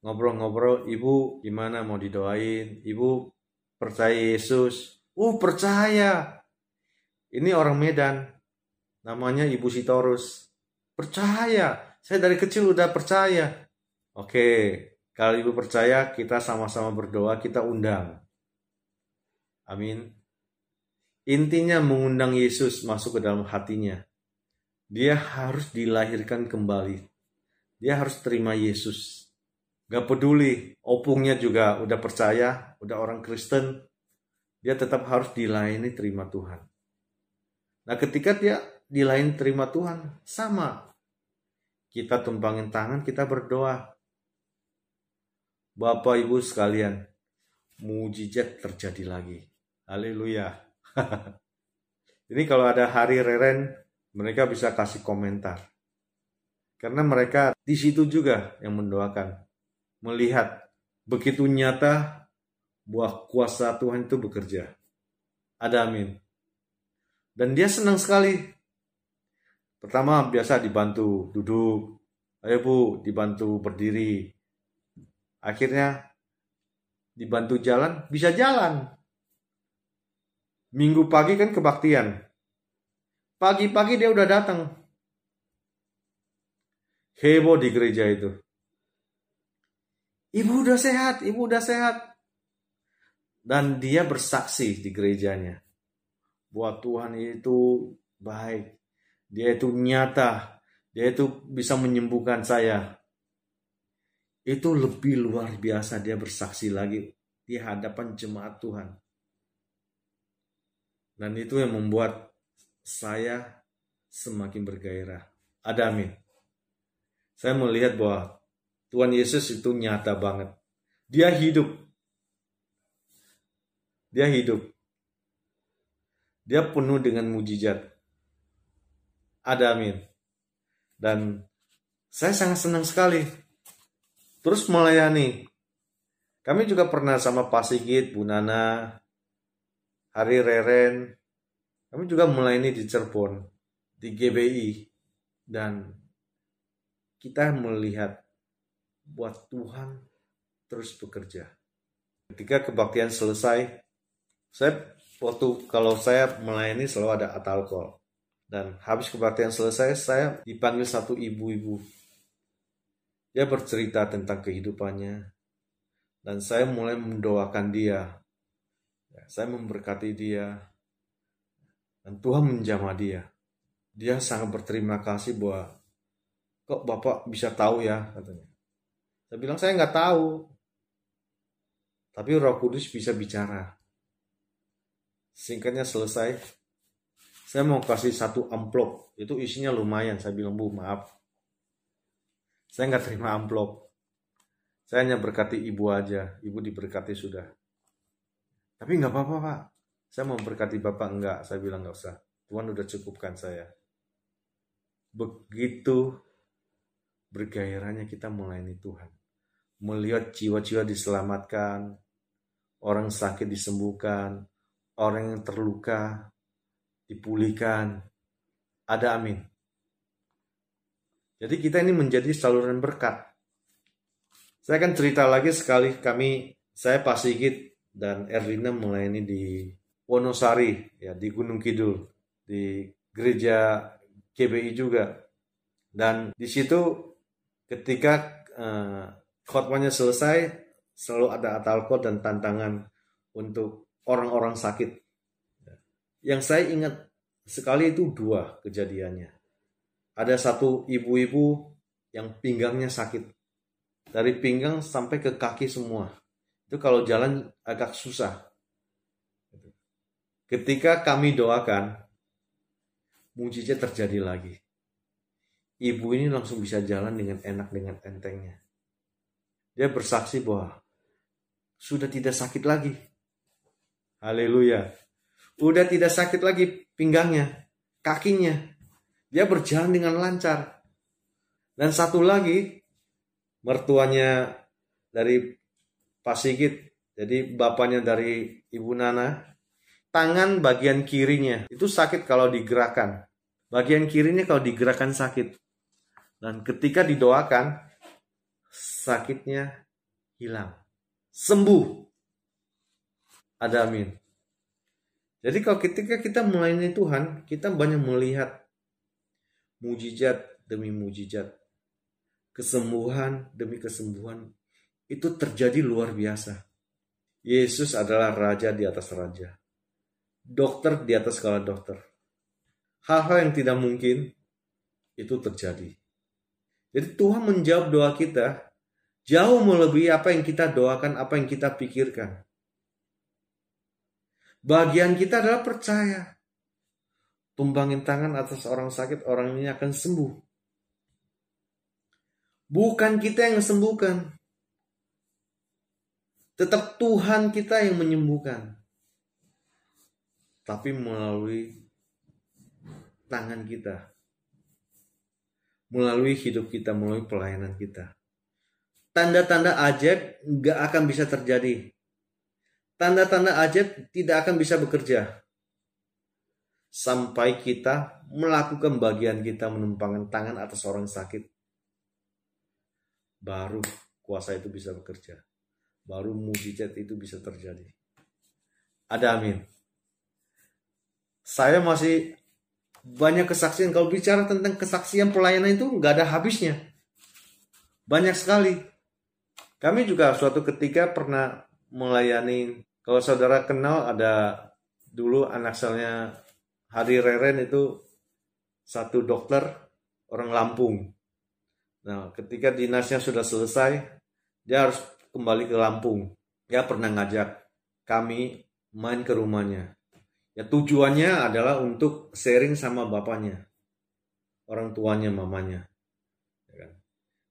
ngobrol-ngobrol, 0.00 0.88
ibu 0.88 1.44
gimana 1.44 1.84
mau 1.84 2.00
didoain, 2.00 2.80
ibu 2.88 3.28
percaya 3.76 4.16
Yesus, 4.16 5.04
uh 5.12 5.36
percaya. 5.36 6.40
Ini 7.28 7.52
orang 7.52 7.76
Medan, 7.76 8.24
namanya 9.04 9.44
Ibu 9.44 9.68
Sitorus, 9.68 10.48
percaya. 10.96 11.98
Saya 12.00 12.22
dari 12.22 12.38
kecil 12.38 12.70
udah 12.70 12.88
percaya. 12.94 13.65
Oke, 14.16 14.48
kalau 15.12 15.36
ibu 15.36 15.52
percaya, 15.52 16.08
kita 16.08 16.40
sama-sama 16.40 16.88
berdoa, 16.92 17.36
kita 17.36 17.60
undang. 17.60 18.16
Amin. 19.68 20.16
Intinya 21.26 21.82
mengundang 21.82 22.32
Yesus 22.32 22.86
masuk 22.86 23.18
ke 23.18 23.20
dalam 23.20 23.44
hatinya. 23.44 24.00
Dia 24.86 25.18
harus 25.18 25.74
dilahirkan 25.74 26.46
kembali. 26.46 27.02
Dia 27.82 27.98
harus 27.98 28.22
terima 28.22 28.54
Yesus. 28.54 29.28
Gak 29.90 30.06
peduli, 30.06 30.72
opungnya 30.86 31.34
juga 31.36 31.82
udah 31.82 31.98
percaya, 31.98 32.78
udah 32.78 32.96
orang 32.96 33.20
Kristen. 33.20 33.84
Dia 34.62 34.78
tetap 34.78 35.04
harus 35.10 35.34
dilayani 35.34 35.92
terima 35.92 36.30
Tuhan. 36.30 36.62
Nah 37.86 37.96
ketika 37.98 38.32
dia 38.38 38.62
dilayani 38.86 39.34
terima 39.34 39.68
Tuhan, 39.68 40.22
sama. 40.24 40.94
Kita 41.90 42.22
tumpangin 42.22 42.70
tangan, 42.70 43.02
kita 43.02 43.26
berdoa. 43.26 43.95
Bapak 45.76 46.16
Ibu 46.24 46.40
sekalian, 46.40 47.04
mujizat 47.84 48.64
terjadi 48.64 49.04
lagi. 49.04 49.44
Haleluya. 49.84 50.48
Ini 52.32 52.42
kalau 52.48 52.64
ada 52.64 52.88
hari 52.88 53.20
Reren, 53.20 53.76
mereka 54.16 54.48
bisa 54.48 54.72
kasih 54.72 55.04
komentar. 55.04 55.60
Karena 56.80 57.04
mereka 57.04 57.52
di 57.60 57.76
situ 57.76 58.08
juga 58.08 58.56
yang 58.64 58.80
mendoakan. 58.80 59.36
Melihat 60.00 60.64
begitu 61.04 61.44
nyata 61.44 62.24
buah 62.88 63.28
kuasa 63.28 63.76
Tuhan 63.76 64.08
itu 64.08 64.16
bekerja. 64.16 64.72
Ada 65.60 65.92
amin. 65.92 66.16
Dan 67.36 67.52
dia 67.52 67.68
senang 67.68 68.00
sekali. 68.00 68.32
Pertama 69.76 70.24
biasa 70.32 70.56
dibantu 70.56 71.28
duduk. 71.36 72.00
Ayo 72.40 72.64
bu, 72.64 73.04
dibantu 73.04 73.60
berdiri. 73.60 74.35
Akhirnya 75.46 76.02
dibantu 77.14 77.62
jalan, 77.62 78.10
bisa 78.10 78.34
jalan. 78.34 78.90
Minggu 80.74 81.06
pagi 81.06 81.38
kan 81.38 81.54
kebaktian. 81.54 82.18
Pagi-pagi 83.38 83.94
dia 83.94 84.10
udah 84.10 84.26
datang. 84.26 84.74
Heboh 87.22 87.62
di 87.62 87.68
gereja 87.70 88.10
itu. 88.10 88.34
Ibu 90.34 90.66
udah 90.66 90.76
sehat, 90.76 91.22
ibu 91.22 91.46
udah 91.46 91.62
sehat. 91.62 92.18
Dan 93.38 93.78
dia 93.78 94.02
bersaksi 94.02 94.82
di 94.82 94.90
gerejanya. 94.90 95.62
Buat 96.50 96.82
Tuhan 96.82 97.14
itu 97.14 97.88
baik. 98.18 98.82
Dia 99.30 99.54
itu 99.54 99.70
nyata. 99.70 100.58
Dia 100.90 101.14
itu 101.14 101.46
bisa 101.46 101.78
menyembuhkan 101.78 102.42
saya 102.42 102.98
itu 104.46 104.78
lebih 104.78 105.18
luar 105.18 105.58
biasa 105.58 105.98
dia 105.98 106.14
bersaksi 106.14 106.70
lagi 106.70 107.02
di 107.42 107.58
hadapan 107.58 108.14
jemaat 108.14 108.62
Tuhan. 108.62 108.88
Dan 111.18 111.34
itu 111.34 111.58
yang 111.58 111.74
membuat 111.74 112.30
saya 112.86 113.42
semakin 114.06 114.62
bergairah. 114.62 115.26
Ada 115.66 115.90
amin. 115.90 116.14
Saya 117.34 117.58
melihat 117.58 117.98
bahwa 117.98 118.38
Tuhan 118.94 119.10
Yesus 119.18 119.50
itu 119.50 119.74
nyata 119.74 120.14
banget. 120.14 120.54
Dia 121.10 121.34
hidup. 121.34 121.66
Dia 124.14 124.30
hidup. 124.30 124.62
Dia 126.46 126.62
penuh 126.70 127.02
dengan 127.02 127.26
mujizat. 127.34 127.82
Ada 129.42 129.74
amin. 129.74 129.98
Dan 130.94 131.42
saya 132.14 132.30
sangat 132.30 132.62
senang 132.62 132.86
sekali 132.86 133.45
terus 134.46 134.70
melayani. 134.70 135.42
Kami 136.46 136.70
juga 136.70 136.86
pernah 136.86 137.18
sama 137.18 137.50
Pak 137.50 137.66
Sigit, 137.66 138.14
Bu 138.14 138.22
Nana, 138.22 138.94
Hari 140.14 140.38
Reren. 140.38 141.10
Kami 141.90 142.06
juga 142.06 142.30
melayani 142.30 142.70
di 142.70 142.86
Cirebon, 142.86 143.42
di 143.98 144.14
GBI. 144.14 144.86
Dan 145.42 145.90
kita 147.18 147.50
melihat 147.58 148.22
buat 149.02 149.50
Tuhan 149.50 149.98
terus 150.70 150.94
bekerja. 150.94 151.50
Ketika 152.30 152.70
kebaktian 152.70 153.10
selesai, 153.10 153.82
saya 154.54 154.72
waktu 155.18 155.66
kalau 155.66 155.98
saya 155.98 156.38
melayani 156.38 156.86
selalu 156.86 157.18
ada 157.18 157.34
atalkol. 157.34 157.98
Dan 158.46 158.78
habis 158.78 159.10
kebaktian 159.10 159.50
selesai, 159.50 159.98
saya 159.98 160.26
dipanggil 160.46 160.86
satu 160.86 161.18
ibu-ibu 161.18 161.82
dia 163.36 163.44
bercerita 163.44 164.08
tentang 164.08 164.40
kehidupannya, 164.40 165.28
dan 166.24 166.40
saya 166.40 166.64
mulai 166.64 166.96
mendoakan 166.96 167.68
dia. 167.68 168.16
Ya, 169.12 169.28
saya 169.28 169.52
memberkati 169.52 170.16
dia, 170.16 170.56
dan 172.00 172.16
Tuhan 172.16 172.48
menjamah 172.48 172.96
dia. 172.96 173.28
Dia 173.92 174.24
sangat 174.24 174.48
berterima 174.48 175.04
kasih 175.04 175.36
bahwa 175.36 175.68
kok 176.64 176.88
Bapak 176.88 177.28
bisa 177.28 177.52
tahu 177.52 177.84
ya, 177.84 178.08
katanya. 178.16 178.48
Saya 179.28 179.36
bilang 179.36 179.60
saya 179.60 179.76
nggak 179.84 179.92
tahu, 179.92 180.48
tapi 182.16 182.40
Roh 182.40 182.56
Kudus 182.56 182.88
bisa 182.88 183.12
bicara. 183.12 183.76
Singkatnya 185.36 185.84
selesai, 185.84 186.40
saya 187.44 187.68
mau 187.68 187.84
kasih 187.84 188.16
satu 188.16 188.48
amplop, 188.48 189.12
itu 189.20 189.36
isinya 189.36 189.68
lumayan. 189.68 190.16
Saya 190.16 190.32
bilang, 190.32 190.56
Bu, 190.56 190.72
maaf, 190.72 191.15
saya 192.76 192.92
nggak 192.92 193.08
terima 193.08 193.32
amplop. 193.32 193.88
Saya 194.84 195.08
hanya 195.08 195.16
berkati 195.16 195.56
ibu 195.64 195.88
aja. 195.88 196.36
Ibu 196.44 196.60
diberkati 196.60 197.16
sudah. 197.16 197.48
Tapi 198.76 199.00
nggak 199.00 199.08
apa-apa 199.16 199.36
pak. 199.40 199.60
Saya 200.12 200.28
mau 200.28 200.36
berkati 200.36 200.76
bapak 200.76 201.08
enggak. 201.08 201.38
Saya 201.48 201.56
bilang 201.64 201.80
nggak 201.80 201.96
usah. 201.96 202.20
Tuhan 202.44 202.76
udah 202.76 202.84
cukupkan 202.84 203.32
saya. 203.32 203.64
Begitu 205.08 206.20
bergairahnya 207.32 208.04
kita 208.04 208.28
melayani 208.28 208.76
Tuhan. 208.76 209.08
Melihat 209.80 210.36
jiwa-jiwa 210.36 210.84
diselamatkan, 210.84 211.96
orang 212.84 213.08
sakit 213.08 213.48
disembuhkan, 213.48 214.44
orang 215.00 215.32
yang 215.32 215.40
terluka 215.40 216.28
dipulihkan. 217.08 218.04
Ada 218.84 219.16
amin. 219.16 219.55
Jadi 221.36 221.60
kita 221.60 221.84
ini 221.84 221.92
menjadi 221.92 222.32
saluran 222.32 222.80
berkat. 222.80 223.20
Saya 224.64 224.80
akan 224.80 224.92
cerita 224.96 225.28
lagi 225.28 225.52
sekali 225.52 226.00
kami, 226.00 226.56
saya 226.72 227.04
Pak 227.04 227.18
Sigit 227.20 227.76
dan 227.92 228.26
Erlina 228.32 228.72
melayani 228.72 229.22
di 229.22 229.42
Wonosari, 230.08 230.96
ya 230.96 231.12
di 231.12 231.28
Gunung 231.28 231.60
Kidul, 231.60 232.08
di 232.40 232.88
gereja 233.12 233.84
GBI 234.32 234.72
juga. 234.72 235.12
Dan 235.92 236.32
di 236.32 236.48
situ 236.48 237.12
ketika 237.68 238.42
uh, 238.56 239.06
khotbahnya 239.44 239.92
selesai, 239.92 240.50
selalu 240.96 241.36
ada 241.36 241.60
atalkot 241.60 242.00
dan 242.08 242.24
tantangan 242.24 242.88
untuk 243.36 243.92
orang-orang 244.08 244.56
sakit. 244.56 244.88
Yang 246.24 246.42
saya 246.42 246.64
ingat 246.72 246.94
sekali 247.44 247.92
itu 247.92 248.10
dua 248.16 248.58
kejadiannya 248.64 249.35
ada 250.16 250.34
satu 250.40 250.88
ibu-ibu 250.88 251.76
yang 252.16 252.32
pinggangnya 252.40 252.88
sakit. 252.88 253.28
Dari 254.08 254.32
pinggang 254.40 254.80
sampai 254.80 255.20
ke 255.20 255.36
kaki 255.36 255.68
semua. 255.68 256.08
Itu 256.64 256.80
kalau 256.80 257.04
jalan 257.04 257.44
agak 257.62 257.92
susah. 257.92 258.48
Ketika 260.48 261.04
kami 261.04 261.36
doakan, 261.36 262.00
mujizat 263.36 263.76
terjadi 263.82 264.24
lagi. 264.24 264.54
Ibu 265.76 266.06
ini 266.16 266.32
langsung 266.32 266.64
bisa 266.64 266.80
jalan 266.80 267.12
dengan 267.12 267.38
enak, 267.44 267.68
dengan 267.68 268.00
entengnya. 268.00 268.56
Dia 269.76 269.92
bersaksi 269.92 270.40
bahwa 270.40 270.80
sudah 271.76 272.08
tidak 272.08 272.32
sakit 272.32 272.64
lagi. 272.64 272.96
Haleluya. 274.24 274.88
Udah 275.60 275.84
tidak 275.84 276.08
sakit 276.08 276.40
lagi 276.40 276.88
pinggangnya, 276.96 277.68
kakinya. 278.00 278.75
Dia 279.30 279.44
berjalan 279.44 279.90
dengan 279.92 280.14
lancar. 280.18 280.82
Dan 281.76 281.92
satu 281.92 282.24
lagi, 282.24 282.80
mertuanya 283.66 284.54
dari 285.12 285.52
Pak 286.22 286.36
Sigit, 286.38 286.74
jadi 287.16 287.48
bapaknya 287.56 288.04
dari 288.04 288.60
Ibu 288.68 288.92
Nana, 288.96 289.56
tangan 290.12 290.64
bagian 290.64 291.04
kirinya 291.04 291.68
itu 291.68 291.88
sakit 291.88 292.24
kalau 292.24 292.48
digerakkan. 292.48 293.24
Bagian 293.68 294.08
kirinya 294.08 294.44
kalau 294.48 294.62
digerakkan 294.64 295.12
sakit. 295.12 295.52
Dan 296.36 296.60
ketika 296.64 297.02
didoakan, 297.04 297.80
sakitnya 298.72 299.86
hilang. 300.36 300.76
Sembuh. 301.32 302.04
Ada 303.56 303.88
amin. 303.88 304.12
Jadi 305.40 305.58
kalau 305.62 305.78
ketika 305.80 306.18
kita 306.20 306.44
melayani 306.44 306.92
Tuhan, 306.92 307.46
kita 307.48 307.72
banyak 307.72 308.02
melihat 308.02 308.65
mujizat 309.80 310.42
demi 310.66 310.90
mujizat, 310.90 311.52
kesembuhan 312.52 313.48
demi 313.52 313.78
kesembuhan, 313.78 314.50
itu 315.06 315.34
terjadi 315.38 315.80
luar 315.84 316.12
biasa. 316.12 316.66
Yesus 317.46 317.94
adalah 317.94 318.34
raja 318.34 318.74
di 318.74 318.82
atas 318.82 319.14
raja, 319.14 319.54
dokter 320.42 321.06
di 321.06 321.14
atas 321.14 321.38
segala 321.38 321.62
dokter. 321.62 321.94
Hal-hal 323.06 323.46
yang 323.46 323.52
tidak 323.54 323.78
mungkin 323.78 324.34
itu 325.14 325.34
terjadi. 325.38 325.94
Jadi 326.90 327.08
Tuhan 327.14 327.42
menjawab 327.46 327.86
doa 327.94 328.10
kita 328.18 328.66
jauh 329.26 329.62
melebihi 329.62 330.10
apa 330.10 330.34
yang 330.34 330.42
kita 330.42 330.70
doakan, 330.74 331.18
apa 331.18 331.38
yang 331.38 331.46
kita 331.46 331.74
pikirkan. 331.74 332.42
Bagian 334.66 335.14
kita 335.14 335.38
adalah 335.38 335.62
percaya 335.62 336.35
tumbangin 337.56 338.04
tangan 338.04 338.36
atas 338.36 338.68
orang 338.68 338.92
sakit, 338.92 339.24
orang 339.24 339.56
ini 339.56 339.66
akan 339.72 339.90
sembuh. 339.90 340.32
Bukan 342.68 343.16
kita 343.18 343.50
yang 343.50 343.64
sembuhkan. 343.64 344.36
Tetap 346.56 347.00
Tuhan 347.00 347.50
kita 347.50 347.80
yang 347.84 347.96
menyembuhkan. 347.96 348.76
Tapi 350.68 350.90
melalui 350.92 351.72
tangan 353.28 353.64
kita. 353.64 354.12
Melalui 355.94 356.34
hidup 356.36 356.68
kita, 356.68 356.92
melalui 356.92 357.24
pelayanan 357.24 357.78
kita. 357.78 358.12
Tanda-tanda 359.16 359.80
ajaib 359.80 360.44
gak 360.60 360.78
akan 360.92 361.02
bisa 361.08 361.24
terjadi. 361.24 361.88
Tanda-tanda 363.00 363.62
ajaib 363.64 364.12
tidak 364.12 364.44
akan 364.44 364.60
bisa 364.60 364.76
bekerja 364.76 365.45
sampai 366.96 367.60
kita 367.60 368.24
melakukan 368.32 368.96
bagian 368.96 369.44
kita 369.44 369.68
menumpangkan 369.68 370.32
tangan 370.32 370.56
atas 370.56 370.80
orang 370.88 371.04
sakit. 371.04 371.44
Baru 373.36 373.84
kuasa 374.24 374.56
itu 374.56 374.72
bisa 374.72 374.96
bekerja. 374.96 375.44
baru 376.06 376.38
mujizat 376.38 376.94
itu 376.94 377.18
bisa 377.18 377.42
terjadi. 377.42 377.82
Ada 379.10 379.34
amin. 379.34 379.58
Saya 381.42 381.82
masih 381.82 382.38
banyak 383.02 383.50
kesaksian. 383.50 383.90
Kalau 383.90 384.06
bicara 384.06 384.46
tentang 384.46 384.78
kesaksian 384.78 385.34
pelayanan 385.34 385.74
itu 385.74 385.90
nggak 385.90 386.22
ada 386.22 386.30
habisnya. 386.30 386.78
Banyak 388.06 388.38
sekali. 388.38 388.78
Kami 389.82 390.06
juga 390.06 390.30
suatu 390.38 390.62
ketika 390.62 391.10
pernah 391.10 391.66
melayani. 391.90 392.86
Kalau 393.02 393.18
saudara 393.18 393.66
kenal 393.66 394.06
ada 394.06 394.62
dulu 395.10 395.50
anak 395.50 395.74
selnya 395.74 396.45
Hari 396.92 397.18
Reren 397.18 397.66
itu 397.66 397.98
satu 398.86 399.26
dokter 399.26 399.66
orang 400.30 400.50
Lampung. 400.54 401.10
Nah, 402.06 402.30
ketika 402.30 402.70
dinasnya 402.70 403.18
sudah 403.18 403.42
selesai, 403.42 403.98
dia 404.62 404.86
harus 404.86 405.02
kembali 405.34 405.66
ke 405.66 405.76
Lampung. 405.76 406.30
Dia 406.70 406.86
pernah 406.86 407.10
ngajak 407.10 407.66
kami 408.06 408.62
main 408.94 409.26
ke 409.26 409.34
rumahnya. 409.34 409.98
Ya 410.56 410.64
tujuannya 410.64 411.52
adalah 411.52 411.82
untuk 411.82 412.32
sharing 412.32 412.78
sama 412.78 413.04
bapaknya, 413.04 413.68
orang 414.70 414.96
tuanya, 414.96 415.28
mamanya. 415.28 415.84
Ya 416.72 416.74
kan? 416.86 416.90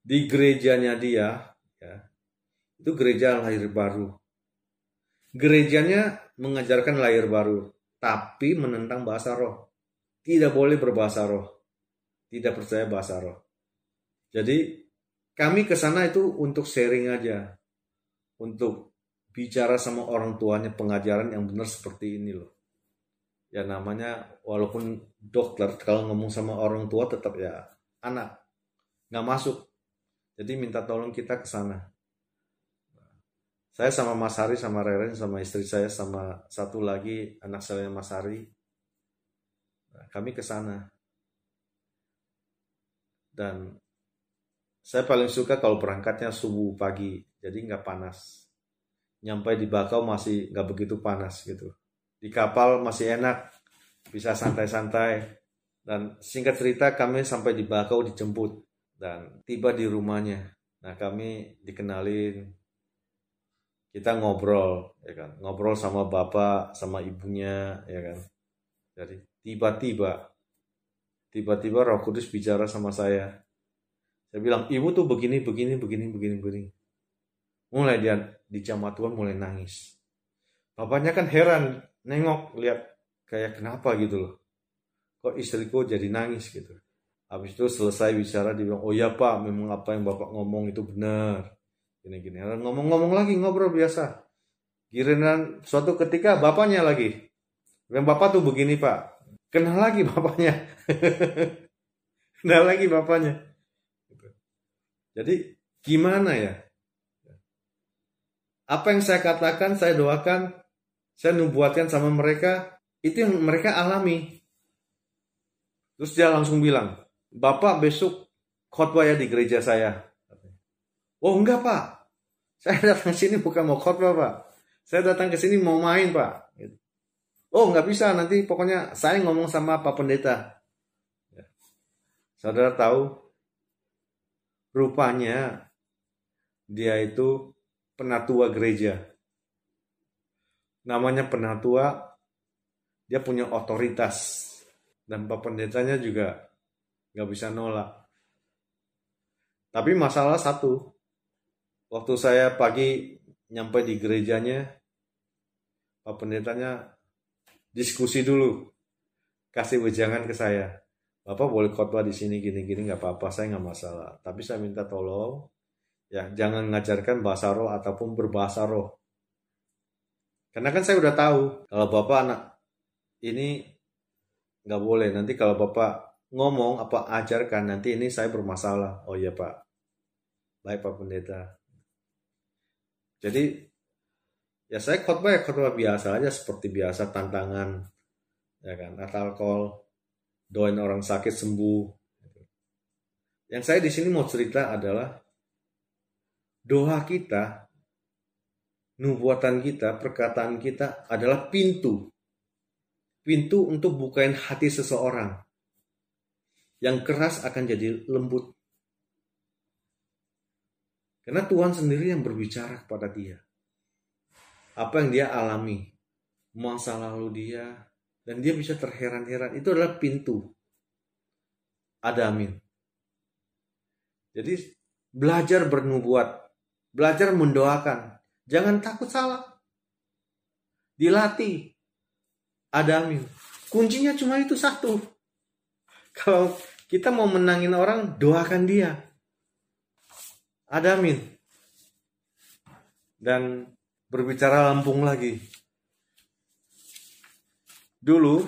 Di 0.02 0.26
gerejanya 0.26 0.98
dia, 0.98 1.54
ya, 1.78 1.95
itu 2.82 2.91
gereja 2.98 3.38
lahir 3.45 3.69
baru. 3.69 4.17
Gerejanya 5.36 6.17
mengajarkan 6.39 6.98
lahir 6.98 7.30
baru, 7.30 7.75
tapi 8.06 8.54
menentang 8.54 9.02
bahasa 9.02 9.34
roh. 9.34 9.74
Tidak 10.22 10.54
boleh 10.54 10.78
berbahasa 10.78 11.26
roh. 11.26 11.65
Tidak 12.30 12.54
percaya 12.54 12.86
bahasa 12.86 13.18
roh. 13.18 13.38
Jadi 14.30 14.78
kami 15.34 15.65
ke 15.65 15.74
sana 15.74 16.06
itu 16.06 16.22
untuk 16.22 16.70
sharing 16.70 17.10
aja 17.10 17.50
untuk 18.38 18.94
bicara 19.34 19.82
sama 19.82 20.06
orang 20.06 20.38
tuanya 20.38 20.70
pengajaran 20.70 21.34
yang 21.34 21.50
benar 21.50 21.65
seperti 21.65 22.22
ini 22.22 22.38
loh. 22.38 22.54
Ya 23.50 23.65
namanya 23.65 24.38
walaupun 24.46 25.02
dokter 25.18 25.74
kalau 25.82 26.06
ngomong 26.06 26.30
sama 26.30 26.54
orang 26.62 26.86
tua 26.86 27.10
tetap 27.10 27.34
ya 27.41 27.58
anak 28.06 28.38
nggak 29.10 29.26
masuk. 29.26 29.65
Jadi 30.38 30.54
minta 30.62 30.86
tolong 30.86 31.10
kita 31.10 31.41
ke 31.41 31.48
sana. 31.50 31.82
Saya 33.76 33.92
sama 33.92 34.16
Mas 34.16 34.40
Hari 34.40 34.56
sama 34.56 34.88
Reren 34.88 35.12
sama 35.12 35.44
istri 35.44 35.68
saya 35.68 35.92
sama 35.92 36.48
satu 36.48 36.80
lagi 36.80 37.36
anak 37.44 37.60
saya 37.60 37.92
Mas 37.92 38.08
Hari. 38.08 38.48
Nah, 39.92 40.08
kami 40.08 40.32
ke 40.32 40.40
sana. 40.40 40.88
Dan 43.36 43.76
saya 44.80 45.04
paling 45.04 45.28
suka 45.28 45.60
kalau 45.60 45.76
berangkatnya 45.76 46.32
subuh 46.32 46.80
pagi, 46.80 47.20
jadi 47.44 47.68
nggak 47.68 47.84
panas. 47.84 48.48
Nyampe 49.20 49.60
di 49.60 49.68
Bakau 49.68 50.08
masih 50.08 50.56
nggak 50.56 50.68
begitu 50.72 51.04
panas 51.04 51.44
gitu. 51.44 51.76
Di 52.16 52.32
kapal 52.32 52.80
masih 52.80 53.20
enak, 53.20 53.52
bisa 54.08 54.40
santai-santai. 54.40 55.36
Dan 55.84 56.16
singkat 56.24 56.56
cerita 56.56 56.96
kami 56.96 57.28
sampai 57.28 57.52
di 57.52 57.68
Bakau 57.68 58.08
dijemput 58.08 58.56
dan 58.96 59.44
tiba 59.44 59.76
di 59.76 59.84
rumahnya. 59.84 60.48
Nah 60.80 60.96
kami 60.96 61.60
dikenalin, 61.60 62.56
kita 63.96 64.20
ngobrol, 64.20 64.92
ya 65.08 65.16
kan, 65.16 65.40
ngobrol 65.40 65.80
sama 65.80 66.04
bapak, 66.12 66.76
sama 66.76 67.00
ibunya, 67.00 67.80
ya 67.88 68.00
kan. 68.12 68.20
Jadi 69.00 69.24
tiba-tiba, 69.40 70.28
tiba-tiba 71.32 71.80
Roh 71.88 72.04
Kudus 72.04 72.28
bicara 72.28 72.68
sama 72.68 72.92
saya 72.92 73.46
saya 74.36 74.44
bilang, 74.44 74.68
ibu 74.68 74.92
tuh 74.92 75.08
begini, 75.08 75.40
begini, 75.40 75.80
begini, 75.80 76.12
begini, 76.12 76.36
begini. 76.44 76.68
Mulai 77.72 78.04
dia 78.04 78.20
di 78.44 78.60
jamaah 78.60 78.92
Tuhan 78.92 79.16
mulai 79.16 79.32
nangis. 79.32 79.96
Bapaknya 80.76 81.16
kan 81.16 81.32
heran, 81.32 81.80
nengok, 82.04 82.52
lihat 82.60 82.84
kayak 83.32 83.64
kenapa 83.64 83.96
gitu 83.96 84.20
loh. 84.20 84.34
Kok 85.24 85.40
istriku 85.40 85.88
jadi 85.88 86.12
nangis 86.12 86.52
gitu. 86.52 86.76
Habis 87.32 87.56
itu 87.56 87.64
selesai 87.72 88.12
bicara, 88.12 88.52
dia 88.52 88.68
bilang, 88.68 88.84
oh 88.84 88.92
ya 88.92 89.16
pak, 89.16 89.40
memang 89.40 89.72
apa 89.72 89.96
yang 89.96 90.04
bapak 90.04 90.28
ngomong 90.28 90.76
itu 90.76 90.84
benar. 90.84 91.55
Gini-gini. 92.06 92.38
Ngomong-ngomong 92.38 93.18
lagi, 93.18 93.34
ngobrol 93.34 93.74
biasa. 93.74 94.22
Giliran 94.94 95.65
suatu 95.65 95.98
ketika 95.98 96.38
bapaknya 96.38 96.86
lagi. 96.86 97.18
Dan 97.89 98.06
bapak 98.06 98.38
tuh 98.38 98.46
begini 98.46 98.78
pak. 98.78 99.18
Kenal 99.50 99.82
lagi 99.82 100.06
bapaknya. 100.06 100.54
Kenal 102.38 102.63
lagi 102.70 102.86
bapaknya. 102.86 103.41
Jadi 105.18 105.58
gimana 105.82 106.38
ya? 106.38 106.54
Apa 108.70 108.94
yang 108.94 109.02
saya 109.02 109.26
katakan, 109.26 109.74
saya 109.74 109.98
doakan, 109.98 110.54
saya 111.18 111.34
nubuatkan 111.34 111.89
sama 111.89 112.13
mereka, 112.13 112.78
itu 113.02 113.26
yang 113.26 113.34
mereka 113.41 113.74
alami. 113.74 114.46
Terus 115.98 116.13
dia 116.13 116.30
langsung 116.30 116.62
bilang, 116.62 117.02
Bapak 117.34 117.82
besok 117.82 118.30
khotbah 118.70 119.10
ya 119.10 119.18
di 119.18 119.26
gereja 119.26 119.60
saya. 119.60 120.14
Oh 121.26 121.42
enggak 121.42 121.66
pak, 121.66 121.84
saya 122.62 122.94
datang 122.94 123.10
ke 123.10 123.18
sini 123.18 123.42
bukan 123.42 123.66
mau 123.66 123.82
khotbah 123.82 124.14
pak. 124.14 124.34
Saya 124.86 125.02
datang 125.02 125.34
ke 125.34 125.38
sini 125.42 125.58
mau 125.58 125.82
main 125.82 126.14
pak. 126.14 126.54
Oh 127.50 127.74
nggak 127.74 127.88
bisa 127.90 128.14
nanti 128.14 128.46
pokoknya 128.46 128.94
saya 128.94 129.24
ngomong 129.26 129.50
sama 129.50 129.80
Pak 129.80 129.96
Pendeta. 129.96 130.60
Saudara 132.36 132.76
tahu 132.76 133.26
Rupanya 134.76 135.72
dia 136.68 137.00
itu 137.00 137.56
penatua 137.96 138.52
gereja. 138.52 139.00
Namanya 140.84 141.32
penatua, 141.32 141.96
dia 143.08 143.24
punya 143.24 143.48
otoritas. 143.48 144.44
Dan 145.08 145.32
Pak 145.32 145.40
Pendetanya 145.48 145.96
juga 145.96 146.52
nggak 147.16 147.30
bisa 147.32 147.48
nolak. 147.56 147.88
Tapi 149.72 149.96
masalah 149.96 150.36
satu, 150.36 150.95
waktu 151.96 152.14
saya 152.20 152.60
pagi 152.60 153.16
nyampe 153.56 153.80
di 153.88 153.96
gerejanya, 153.96 154.68
Pak 156.04 156.20
Pendetanya 156.20 156.92
diskusi 157.72 158.20
dulu, 158.20 158.68
kasih 159.56 159.80
wejangan 159.80 160.28
ke 160.28 160.36
saya. 160.36 160.76
Bapak 161.24 161.48
boleh 161.48 161.72
khotbah 161.72 162.04
di 162.04 162.12
sini 162.12 162.44
gini-gini 162.44 162.92
nggak 162.92 163.00
apa-apa, 163.00 163.32
saya 163.32 163.56
nggak 163.56 163.66
masalah. 163.66 164.12
Tapi 164.20 164.44
saya 164.44 164.60
minta 164.60 164.84
tolong, 164.84 165.48
ya 166.12 166.28
jangan 166.36 166.68
ngajarkan 166.70 167.24
bahasa 167.24 167.56
roh 167.56 167.72
ataupun 167.72 168.14
berbahasa 168.14 168.68
roh. 168.68 169.00
Karena 170.52 170.70
kan 170.76 170.84
saya 170.84 171.00
udah 171.00 171.14
tahu 171.16 171.42
kalau 171.66 171.88
bapak 171.90 172.18
anak 172.28 172.42
ini 173.24 173.66
nggak 174.68 174.84
boleh. 174.84 175.10
Nanti 175.16 175.34
kalau 175.34 175.58
bapak 175.58 176.22
ngomong 176.36 176.84
apa 176.84 177.10
ajarkan 177.24 177.74
nanti 177.74 177.98
ini 177.98 178.12
saya 178.12 178.30
bermasalah. 178.30 179.08
Oh 179.10 179.18
iya 179.18 179.34
pak, 179.34 179.66
baik 180.62 180.86
pak 180.86 180.94
pendeta. 181.00 181.55
Jadi 183.26 183.58
ya 184.70 184.78
saya 184.78 185.02
khotbah 185.02 185.34
ya 185.34 185.42
khotbah 185.42 185.74
biasa 185.74 186.22
aja 186.22 186.30
seperti 186.30 186.70
biasa 186.70 187.10
tantangan 187.10 187.82
ya 188.62 188.74
kan 188.78 188.94
atau 189.02 189.18
alkohol 189.18 189.64
doain 190.46 190.78
orang 190.78 191.02
sakit 191.02 191.34
sembuh. 191.34 191.82
Yang 193.50 193.64
saya 193.66 193.80
di 193.82 193.90
sini 193.94 194.10
mau 194.14 194.26
cerita 194.26 194.74
adalah 194.74 195.10
doa 196.66 196.98
kita, 197.06 197.70
nubuatan 199.02 199.62
kita, 199.62 200.02
perkataan 200.02 200.58
kita 200.58 201.06
adalah 201.06 201.50
pintu. 201.54 202.10
Pintu 203.26 203.70
untuk 203.70 203.98
bukain 203.98 204.38
hati 204.38 204.70
seseorang. 204.70 205.34
Yang 206.82 206.98
keras 207.06 207.36
akan 207.46 207.64
jadi 207.66 208.06
lembut. 208.10 208.54
Karena 211.26 211.41
Tuhan 211.49 211.73
sendiri 211.73 212.13
yang 212.13 212.21
berbicara 212.21 212.86
kepada 212.86 213.09
dia. 213.09 213.41
Apa 214.78 215.01
yang 215.01 215.09
dia 215.09 215.26
alami. 215.34 215.89
Masa 216.55 216.95
lalu 216.95 217.51
dia, 217.51 217.67
dan 218.26 218.39
dia 218.39 218.55
bisa 218.57 218.73
terheran-heran. 218.80 219.59
Itu 219.59 219.76
adalah 219.76 219.99
pintu. 219.99 220.55
Ada 221.99 222.32
amin. 222.32 222.55
Jadi 224.32 224.73
belajar 225.13 225.67
bernubuat, 225.69 226.28
belajar 226.95 227.36
mendoakan. 227.36 228.15
Jangan 228.45 228.82
takut 228.82 229.09
salah. 229.09 229.41
Dilatih. 230.95 231.71
Ada 232.71 233.05
amin. 233.05 233.23
Kuncinya 233.67 234.15
cuma 234.15 234.39
itu 234.39 234.55
satu. 234.55 234.99
Kalau 236.15 236.55
kita 236.88 237.11
mau 237.11 237.28
menangin 237.28 237.73
orang, 237.76 238.15
doakan 238.15 238.63
dia. 238.63 238.95
Ada 240.76 240.99
amin. 240.99 241.15
Dan 243.15 243.63
berbicara 244.11 244.67
Lampung 244.67 245.07
lagi 245.07 245.39
dulu 248.05 248.45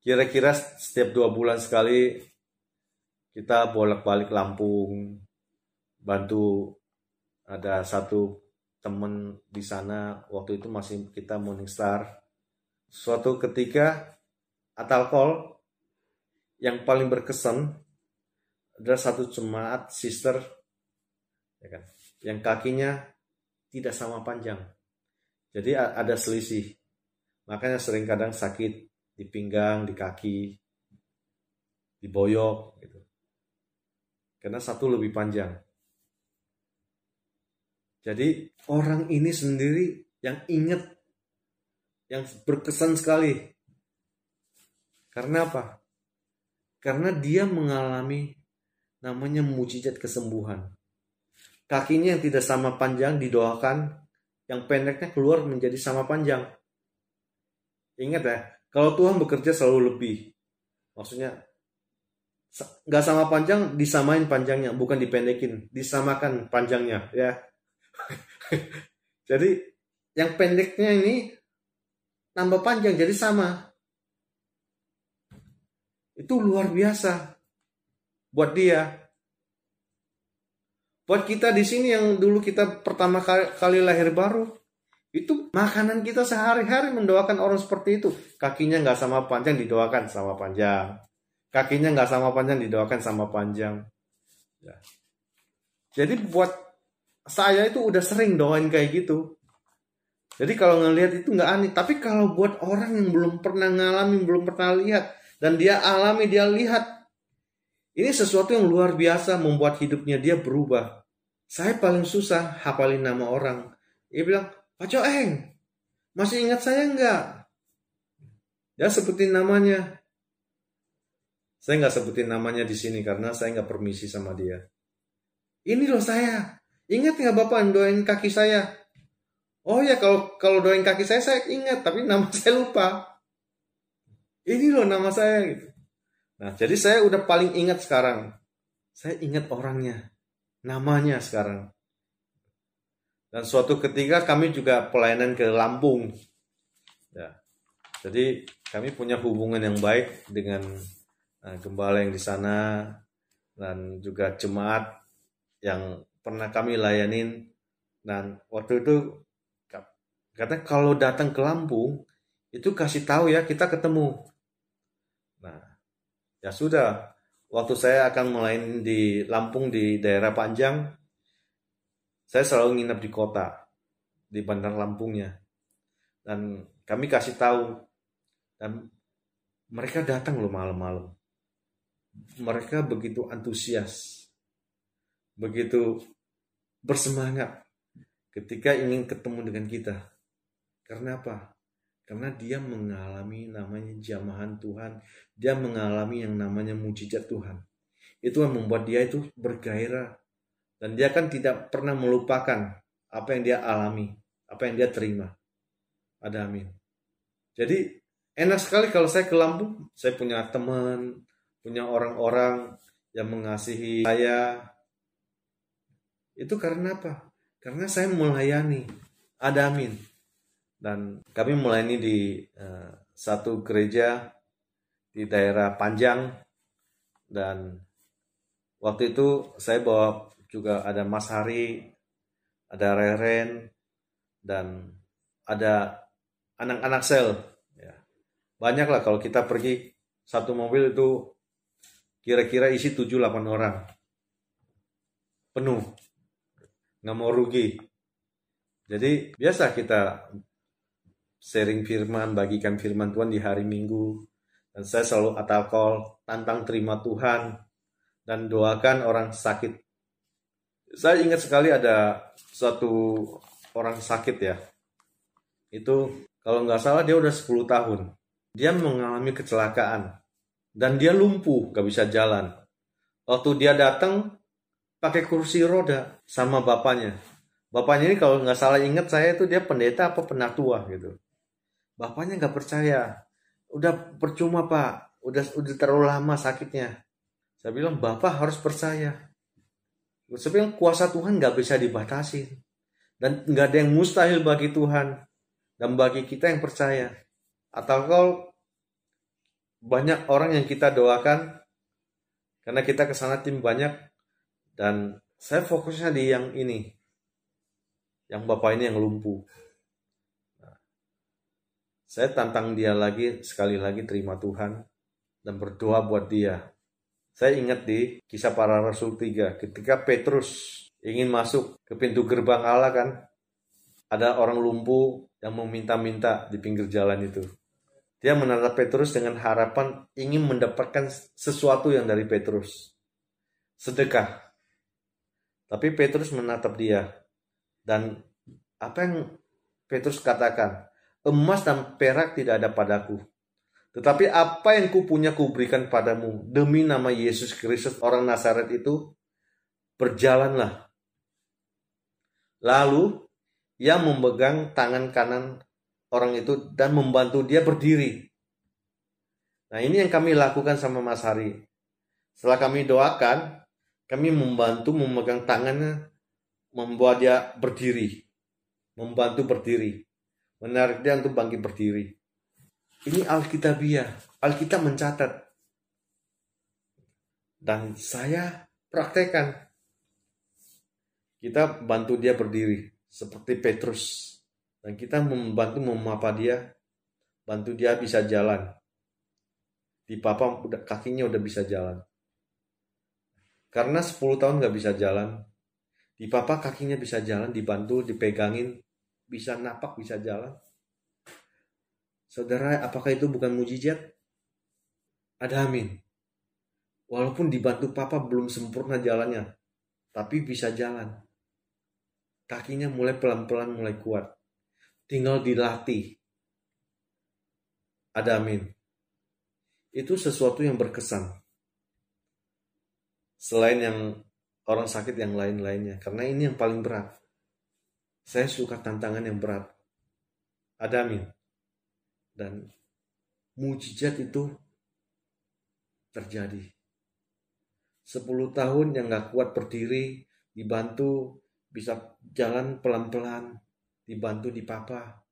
kira-kira 0.00 0.56
setiap 0.56 1.12
dua 1.12 1.28
bulan 1.28 1.60
sekali 1.60 2.16
kita 3.36 3.68
bolak-balik 3.68 4.32
Lampung 4.32 5.20
bantu 6.00 6.72
ada 7.44 7.84
satu 7.84 8.40
teman 8.80 9.36
di 9.44 9.60
sana 9.60 10.24
waktu 10.32 10.56
itu 10.56 10.72
masih 10.72 11.12
kita 11.12 11.36
Morning 11.36 11.68
Star. 11.68 12.06
Suatu 12.88 13.36
ketika 13.36 14.16
Atalkol 14.78 15.58
yang 16.62 16.86
paling 16.88 17.12
berkesan 17.12 17.89
adalah 18.80 18.96
satu 18.96 19.28
jemaat 19.28 19.92
sister 19.92 20.40
ya 21.60 21.68
kan, 21.68 21.82
yang 22.24 22.40
kakinya 22.40 22.96
tidak 23.68 23.92
sama 23.92 24.24
panjang. 24.24 24.58
Jadi 25.52 25.76
ada 25.76 26.16
selisih. 26.16 26.72
Makanya 27.44 27.76
sering 27.76 28.08
kadang 28.08 28.32
sakit 28.32 28.72
di 29.14 29.24
pinggang, 29.28 29.84
di 29.84 29.92
kaki, 29.92 30.56
di 32.00 32.08
boyok 32.08 32.80
gitu. 32.80 33.00
Karena 34.40 34.56
satu 34.56 34.88
lebih 34.88 35.12
panjang. 35.12 35.52
Jadi 38.00 38.48
orang 38.72 39.12
ini 39.12 39.28
sendiri 39.28 40.16
yang 40.24 40.40
ingat, 40.48 40.88
yang 42.08 42.24
berkesan 42.48 42.96
sekali. 42.96 43.36
Karena 45.12 45.44
apa? 45.44 45.76
Karena 46.80 47.12
dia 47.12 47.44
mengalami 47.44 48.39
namanya 49.00 49.44
mujizat 49.44 49.96
kesembuhan. 49.96 50.72
Kakinya 51.68 52.16
yang 52.16 52.22
tidak 52.22 52.44
sama 52.44 52.76
panjang 52.76 53.16
didoakan, 53.20 53.94
yang 54.50 54.66
pendeknya 54.66 55.12
keluar 55.14 55.44
menjadi 55.46 55.78
sama 55.78 56.04
panjang. 56.08 56.44
Ingat 58.00 58.22
ya, 58.24 58.38
kalau 58.72 58.96
Tuhan 58.96 59.20
bekerja 59.20 59.52
selalu 59.54 59.94
lebih. 59.94 60.16
Maksudnya 60.96 61.46
nggak 62.90 63.04
sama 63.06 63.30
panjang 63.30 63.78
disamain 63.78 64.26
panjangnya 64.26 64.74
bukan 64.74 64.98
dipendekin 64.98 65.70
disamakan 65.70 66.50
panjangnya 66.50 67.06
ya 67.14 67.38
jadi 69.30 69.70
yang 70.18 70.34
pendeknya 70.34 70.90
ini 70.98 71.14
tambah 72.34 72.60
panjang 72.62 72.94
jadi 72.98 73.14
sama. 73.14 73.70
Itu 76.14 76.36
luar 76.42 76.68
biasa 76.68 77.39
buat 78.30 78.54
dia. 78.54 79.10
Buat 81.06 81.26
kita 81.26 81.50
di 81.50 81.66
sini 81.66 81.90
yang 81.90 82.22
dulu 82.22 82.38
kita 82.38 82.86
pertama 82.86 83.18
kali, 83.22 83.82
lahir 83.82 84.14
baru, 84.14 84.46
itu 85.10 85.50
makanan 85.50 86.06
kita 86.06 86.22
sehari-hari 86.22 86.94
mendoakan 86.94 87.42
orang 87.42 87.58
seperti 87.58 87.98
itu. 87.98 88.14
Kakinya 88.38 88.78
nggak 88.78 88.98
sama 88.98 89.26
panjang 89.26 89.58
didoakan 89.58 90.06
sama 90.06 90.38
panjang. 90.38 90.94
Kakinya 91.50 91.90
nggak 91.90 92.10
sama 92.10 92.30
panjang 92.30 92.62
didoakan 92.62 93.00
sama 93.02 93.26
panjang. 93.26 93.82
Ya. 94.62 94.78
Jadi 95.98 96.14
buat 96.30 96.54
saya 97.26 97.66
itu 97.66 97.82
udah 97.82 97.98
sering 97.98 98.38
doain 98.38 98.70
kayak 98.70 98.94
gitu. 98.94 99.34
Jadi 100.40 100.56
kalau 100.56 100.80
ngelihat 100.80 101.20
itu 101.20 101.34
nggak 101.34 101.50
aneh. 101.50 101.70
Tapi 101.74 101.98
kalau 101.98 102.32
buat 102.32 102.62
orang 102.62 102.96
yang 102.96 103.08
belum 103.10 103.32
pernah 103.42 103.68
ngalamin, 103.68 104.22
belum 104.24 104.42
pernah 104.46 104.78
lihat, 104.78 105.18
dan 105.36 105.60
dia 105.60 105.82
alami, 105.82 106.30
dia 106.30 106.48
lihat, 106.48 106.99
ini 108.00 108.16
sesuatu 108.16 108.56
yang 108.56 108.64
luar 108.64 108.96
biasa 108.96 109.36
membuat 109.36 109.76
hidupnya 109.76 110.16
dia 110.16 110.40
berubah. 110.40 111.04
Saya 111.44 111.76
paling 111.76 112.08
susah 112.08 112.56
hafalin 112.64 113.04
nama 113.04 113.28
orang. 113.28 113.76
Dia 114.08 114.24
bilang, 114.24 114.48
Pak 114.80 114.88
Joeng, 114.88 115.44
masih 116.16 116.48
ingat 116.48 116.64
saya 116.64 116.88
nggak? 116.88 117.22
Ya 118.80 118.88
sebutin 118.88 119.36
namanya. 119.36 120.00
Saya 121.60 121.76
nggak 121.84 121.92
sebutin 122.00 122.32
namanya 122.32 122.64
di 122.64 122.72
sini 122.72 123.04
karena 123.04 123.36
saya 123.36 123.60
nggak 123.60 123.68
permisi 123.68 124.08
sama 124.08 124.32
dia. 124.32 124.56
Ini 125.68 125.84
loh 125.84 126.00
saya. 126.00 126.56
Ingat 126.88 127.20
nggak 127.20 127.36
Bapak 127.36 127.68
doain 127.68 128.00
kaki 128.00 128.32
saya? 128.32 128.64
Oh 129.68 129.84
ya 129.84 130.00
kalau 130.00 130.40
kalau 130.40 130.64
doain 130.64 130.80
kaki 130.80 131.04
saya 131.04 131.20
saya 131.20 131.44
ingat 131.52 131.84
tapi 131.84 132.08
nama 132.08 132.32
saya 132.32 132.56
lupa. 132.56 133.20
Ini 134.48 134.72
loh 134.72 134.88
nama 134.88 135.12
saya 135.12 135.44
gitu. 135.52 135.69
Nah, 136.40 136.56
jadi 136.56 136.72
saya 136.72 136.98
udah 137.04 137.28
paling 137.28 137.52
ingat 137.52 137.84
sekarang. 137.84 138.32
Saya 138.96 139.20
ingat 139.20 139.52
orangnya, 139.52 140.08
namanya 140.64 141.20
sekarang. 141.20 141.68
Dan 143.30 143.44
suatu 143.46 143.78
ketika 143.78 144.24
kami 144.24 144.50
juga 144.50 144.88
pelayanan 144.88 145.36
ke 145.36 145.46
Lampung. 145.52 146.10
Ya. 147.14 147.38
Jadi 148.00 148.48
kami 148.72 148.96
punya 148.96 149.20
hubungan 149.20 149.60
yang 149.60 149.76
baik 149.78 150.24
dengan 150.32 150.64
uh, 151.44 151.56
gembala 151.60 152.00
yang 152.00 152.10
di 152.10 152.18
sana 152.18 152.88
dan 153.52 154.00
juga 154.00 154.32
jemaat 154.40 154.88
yang 155.60 156.00
pernah 156.24 156.48
kami 156.48 156.80
layanin 156.80 157.52
dan 158.00 158.40
waktu 158.48 158.80
itu 158.80 159.20
kata 160.32 160.64
kalau 160.64 160.96
datang 160.96 161.36
ke 161.36 161.40
Lampung 161.44 162.00
itu 162.48 162.72
kasih 162.72 163.04
tahu 163.04 163.28
ya 163.28 163.44
kita 163.44 163.68
ketemu. 163.68 164.29
Ya 166.40 166.50
sudah. 166.52 167.16
Waktu 167.50 167.74
saya 167.74 168.06
akan 168.12 168.26
melayani 168.30 168.78
di 168.80 169.00
Lampung 169.26 169.74
di 169.74 169.98
daerah 169.98 170.30
Panjang, 170.30 170.86
saya 172.22 172.46
selalu 172.46 172.78
nginep 172.80 172.98
di 173.02 173.10
kota, 173.10 173.66
di 174.30 174.40
Bandar 174.46 174.78
Lampungnya. 174.78 175.34
Dan 176.22 176.62
kami 176.86 177.10
kasih 177.10 177.34
tahu 177.34 177.74
dan 178.54 178.86
mereka 179.74 180.06
datang 180.06 180.38
loh 180.38 180.52
malam-malam. 180.52 181.10
Mereka 182.38 182.86
begitu 182.86 183.26
antusias 183.30 184.20
begitu 185.40 185.96
bersemangat 186.84 187.64
ketika 188.28 188.76
ingin 188.76 189.08
ketemu 189.08 189.48
dengan 189.48 189.64
kita. 189.64 189.96
Karena 190.84 191.16
apa? 191.16 191.56
Karena 192.10 192.34
dia 192.34 192.58
mengalami 192.58 193.46
namanya 193.46 193.94
jamahan 194.02 194.58
Tuhan. 194.58 194.98
Dia 195.38 195.54
mengalami 195.54 196.26
yang 196.26 196.34
namanya 196.34 196.74
mujizat 196.74 197.30
Tuhan. 197.30 197.62
Itu 198.18 198.42
yang 198.42 198.58
membuat 198.58 198.82
dia 198.90 199.06
itu 199.06 199.30
bergairah. 199.38 200.18
Dan 200.74 200.98
dia 200.98 201.14
kan 201.14 201.30
tidak 201.30 201.70
pernah 201.70 201.94
melupakan 201.94 202.82
apa 203.14 203.28
yang 203.30 203.42
dia 203.46 203.58
alami. 203.62 204.10
Apa 204.50 204.66
yang 204.66 204.74
dia 204.74 204.90
terima. 204.90 205.30
Ada 206.18 206.50
amin. 206.50 206.66
Jadi 207.54 207.94
enak 208.34 208.58
sekali 208.58 208.90
kalau 208.90 209.06
saya 209.06 209.30
ke 209.30 209.38
Lampung. 209.38 209.94
Saya 209.94 210.18
punya 210.18 210.42
teman, 210.50 211.14
punya 211.62 211.86
orang-orang 211.86 212.74
yang 213.14 213.30
mengasihi 213.30 214.02
saya, 214.02 214.66
itu 216.40 216.56
karena 216.56 216.96
apa? 216.96 217.28
Karena 217.60 217.84
saya 217.84 218.08
melayani. 218.08 218.88
Ada 219.36 219.68
amin. 219.68 220.09
Dan 220.80 221.20
kami 221.36 221.60
melayani 221.60 221.96
di 222.00 222.40
uh, 222.56 222.88
satu 223.12 223.60
gereja 223.60 224.32
di 225.12 225.28
daerah 225.28 225.76
Panjang. 225.76 226.40
Dan 227.28 227.76
waktu 228.80 229.12
itu 229.12 229.52
saya 229.60 229.84
bawa 229.84 230.32
juga 230.48 230.82
ada 230.82 231.04
Mas 231.04 231.28
Hari, 231.28 231.84
ada 232.72 232.96
Reren, 232.96 233.68
dan 234.40 234.96
ada 235.44 236.00
anak-anak 236.56 237.02
sel. 237.04 237.36
Ya. 237.76 237.92
Banyak 238.56 238.88
lah 238.88 239.04
kalau 239.04 239.20
kita 239.20 239.44
pergi 239.44 239.92
satu 240.24 240.56
mobil 240.56 240.96
itu 240.96 241.28
kira-kira 242.24 242.72
isi 242.72 242.96
7-8 242.96 243.44
orang. 243.44 243.84
Penuh 245.52 245.82
nggak 247.04 247.16
mau 247.16 247.32
rugi. 247.32 247.76
Jadi 248.90 249.32
biasa 249.38 249.70
kita 249.72 250.30
sharing 251.40 251.82
firman, 251.88 252.36
bagikan 252.36 252.76
firman 252.76 253.10
Tuhan 253.10 253.32
di 253.32 253.40
hari 253.40 253.64
Minggu. 253.64 254.20
Dan 254.70 254.86
saya 254.86 255.02
selalu 255.02 255.40
atakol, 255.40 256.22
tantang 256.22 256.62
terima 256.62 257.02
Tuhan, 257.02 257.58
dan 258.22 258.46
doakan 258.46 259.02
orang 259.02 259.34
sakit. 259.34 259.74
Saya 260.94 261.24
ingat 261.24 261.42
sekali 261.42 261.74
ada 261.74 262.30
satu 262.36 263.24
orang 263.74 263.98
sakit 263.98 264.36
ya. 264.38 264.56
Itu 265.72 266.28
kalau 266.44 266.62
nggak 266.68 266.82
salah 266.82 267.02
dia 267.02 267.18
udah 267.18 267.32
10 267.32 267.66
tahun. 267.66 268.00
Dia 268.54 268.70
mengalami 268.74 269.34
kecelakaan. 269.34 270.20
Dan 270.70 271.02
dia 271.02 271.10
lumpuh, 271.10 271.74
gak 271.74 271.82
bisa 271.82 272.06
jalan. 272.06 272.46
Waktu 273.26 273.50
dia 273.58 273.74
datang, 273.74 274.38
pakai 275.02 275.26
kursi 275.26 275.66
roda 275.66 276.22
sama 276.22 276.62
bapaknya. 276.62 277.18
Bapaknya 277.70 278.14
ini 278.14 278.18
kalau 278.18 278.42
nggak 278.42 278.58
salah 278.58 278.82
ingat 278.82 279.06
saya 279.10 279.34
itu 279.34 279.46
dia 279.46 279.62
pendeta 279.62 280.10
apa 280.10 280.26
penatua 280.26 280.86
gitu. 280.90 281.14
Bapaknya 282.00 282.40
nggak 282.40 282.56
percaya. 282.56 283.12
Udah 283.68 283.92
percuma 284.16 284.64
pak, 284.64 285.20
udah 285.20 285.44
udah 285.52 285.74
terlalu 285.76 286.08
lama 286.08 286.34
sakitnya. 286.40 287.04
Saya 287.60 287.76
bilang 287.76 288.00
bapak 288.00 288.40
harus 288.40 288.56
percaya. 288.56 289.28
Saya 290.32 290.52
bilang 290.56 290.72
kuasa 290.80 291.12
Tuhan 291.12 291.36
nggak 291.36 291.60
bisa 291.60 291.76
dibatasi 291.76 292.48
dan 293.20 293.44
nggak 293.44 293.66
ada 293.68 293.76
yang 293.84 293.92
mustahil 293.92 294.40
bagi 294.40 294.72
Tuhan 294.72 295.20
dan 295.76 295.90
bagi 295.92 296.24
kita 296.24 296.48
yang 296.48 296.64
percaya. 296.64 297.12
Atau 297.68 298.08
kalau 298.08 298.30
banyak 299.84 300.24
orang 300.32 300.56
yang 300.56 300.64
kita 300.64 300.88
doakan 300.88 301.60
karena 302.64 302.80
kita 302.80 303.04
ke 303.04 303.12
sana 303.12 303.44
tim 303.44 303.60
banyak 303.60 303.92
dan 304.72 305.20
saya 305.36 305.60
fokusnya 305.60 306.16
di 306.16 306.32
yang 306.32 306.56
ini. 306.56 306.96
yang 308.30 308.46
bapak 308.46 308.78
ini 308.78 308.86
yang 308.86 309.02
lumpuh. 309.02 309.42
Saya 312.10 312.34
tantang 312.34 312.74
dia 312.74 312.90
lagi, 312.90 313.38
sekali 313.46 313.78
lagi 313.78 314.02
terima 314.02 314.34
Tuhan, 314.34 314.82
dan 315.46 315.54
berdoa 315.62 316.02
buat 316.02 316.26
dia. 316.26 316.58
Saya 317.30 317.54
ingat 317.54 317.86
di 317.86 318.18
kisah 318.26 318.50
para 318.50 318.82
rasul 318.82 319.14
3, 319.14 319.54
ketika 319.54 320.02
Petrus 320.02 320.74
ingin 321.06 321.30
masuk 321.30 321.78
ke 321.86 321.94
pintu 321.94 322.26
gerbang 322.26 322.66
Allah 322.66 322.90
kan, 322.90 323.08
ada 324.10 324.42
orang 324.42 324.58
lumpuh 324.58 325.22
yang 325.38 325.54
meminta-minta 325.54 326.50
di 326.50 326.58
pinggir 326.58 326.90
jalan 326.90 327.30
itu. 327.30 327.46
Dia 328.18 328.34
menatap 328.34 328.74
Petrus 328.74 329.14
dengan 329.14 329.38
harapan 329.38 330.02
ingin 330.18 330.50
mendapatkan 330.50 331.06
sesuatu 331.38 331.94
yang 331.94 332.10
dari 332.10 332.26
Petrus. 332.26 332.90
Sedekah. 333.78 334.50
Tapi 335.70 335.94
Petrus 335.94 336.34
menatap 336.34 336.74
dia. 336.74 337.06
Dan 337.86 338.18
apa 338.82 338.98
yang 338.98 339.30
Petrus 339.86 340.18
katakan? 340.18 340.89
Emas 341.20 341.60
dan 341.66 342.00
perak 342.00 342.36
tidak 342.36 342.60
ada 342.60 342.72
padaku. 342.72 343.20
Tetapi 343.90 344.30
apa 344.30 344.78
yang 344.78 344.88
kupunya 344.88 345.34
kuberikan 345.34 345.90
padamu. 345.90 346.46
Demi 346.46 346.86
nama 346.86 347.10
Yesus 347.10 347.52
Kristus 347.52 347.98
orang 348.00 348.22
Nazaret 348.22 348.70
itu. 348.70 349.12
Berjalanlah. 349.98 350.88
Lalu 352.64 353.24
ia 353.80 353.96
memegang 354.00 354.72
tangan 354.72 355.12
kanan 355.12 355.60
orang 356.12 356.36
itu 356.36 356.72
dan 356.76 356.92
membantu 356.92 357.44
dia 357.44 357.64
berdiri. 357.64 358.28
Nah 359.70 359.80
ini 359.80 360.02
yang 360.02 360.10
kami 360.12 360.34
lakukan 360.34 360.76
sama 360.76 361.00
Mas 361.00 361.22
Hari. 361.22 361.62
Setelah 362.34 362.58
kami 362.58 362.88
doakan, 362.88 363.62
kami 364.10 364.32
membantu 364.34 364.90
memegang 364.90 365.46
tangannya, 365.46 366.10
membuat 366.74 367.22
dia 367.22 367.54
berdiri. 367.56 368.26
Membantu 368.98 369.46
berdiri. 369.46 370.09
Menarik 370.60 371.00
dia 371.00 371.16
untuk 371.16 371.32
bangkit 371.32 371.60
berdiri. 371.60 372.04
Ini 373.08 373.24
Alkitabiah. 373.24 374.08
Alkitab 374.44 374.80
mencatat. 374.84 375.32
Dan 377.60 377.96
saya 377.96 378.68
praktekkan. 378.92 379.56
Kita 381.40 381.80
bantu 381.80 382.20
dia 382.20 382.36
berdiri. 382.36 382.88
Seperti 383.08 383.56
Petrus 383.56 384.30
dan 384.80 384.96
kita 384.96 385.20
membantu 385.20 385.78
memapa 385.80 386.32
dia, 386.32 386.72
bantu 387.44 387.76
dia 387.76 387.96
bisa 388.00 388.24
jalan. 388.24 388.72
Di 390.08 390.16
papa 390.18 390.64
udah, 390.64 390.82
kakinya 390.82 391.28
udah 391.28 391.40
bisa 391.40 391.62
jalan. 391.68 392.00
Karena 393.70 394.02
10 394.02 394.40
tahun 394.40 394.58
nggak 394.58 394.74
bisa 394.74 394.90
jalan, 394.98 395.46
di 396.18 396.26
papa 396.26 396.58
kakinya 396.58 396.98
bisa 396.98 397.22
jalan, 397.22 397.54
dibantu, 397.54 398.02
dipegangin, 398.02 398.74
bisa 399.30 399.54
napak, 399.54 399.94
bisa 399.94 400.18
jalan. 400.18 400.50
Saudara, 402.26 402.82
apakah 402.82 403.14
itu 403.14 403.30
bukan 403.30 403.54
mujizat? 403.54 404.02
Ada 405.38 405.70
amin. 405.70 405.94
Walaupun 407.06 407.46
dibantu 407.46 407.94
papa 407.94 408.18
belum 408.18 408.50
sempurna 408.50 408.98
jalannya, 408.98 409.46
tapi 410.10 410.42
bisa 410.42 410.74
jalan. 410.74 411.14
Kakinya 412.50 412.90
mulai 412.90 413.14
pelan-pelan 413.14 413.78
mulai 413.78 413.94
kuat 413.98 414.30
tinggal 415.10 415.42
dilatih. 415.42 416.14
Ada 418.14 418.38
amin. 418.38 418.62
Itu 419.90 420.14
sesuatu 420.14 420.62
yang 420.62 420.78
berkesan. 420.78 421.34
Selain 423.34 423.82
yang 423.82 423.98
orang 424.70 424.86
sakit 424.86 425.18
yang 425.18 425.34
lain-lainnya. 425.34 425.98
Karena 425.98 426.30
ini 426.30 426.46
yang 426.46 426.54
paling 426.54 426.78
berat. 426.86 427.10
Saya 428.24 428.46
suka 428.46 428.78
tantangan 428.78 429.26
yang 429.26 429.38
berat. 429.42 429.66
Ada 430.80 431.04
amin. 431.04 431.24
Dan 432.32 432.66
mujizat 433.58 434.16
itu 434.22 434.48
terjadi. 436.14 436.62
Sepuluh 438.00 438.50
tahun 438.50 438.96
yang 438.96 439.12
gak 439.12 439.30
kuat 439.30 439.54
berdiri, 439.54 440.24
dibantu, 440.50 441.38
bisa 441.70 442.18
jalan 442.34 442.82
pelan-pelan, 442.82 443.54
dibantu 444.02 444.50
di 444.50 444.66
papa. 444.66 445.22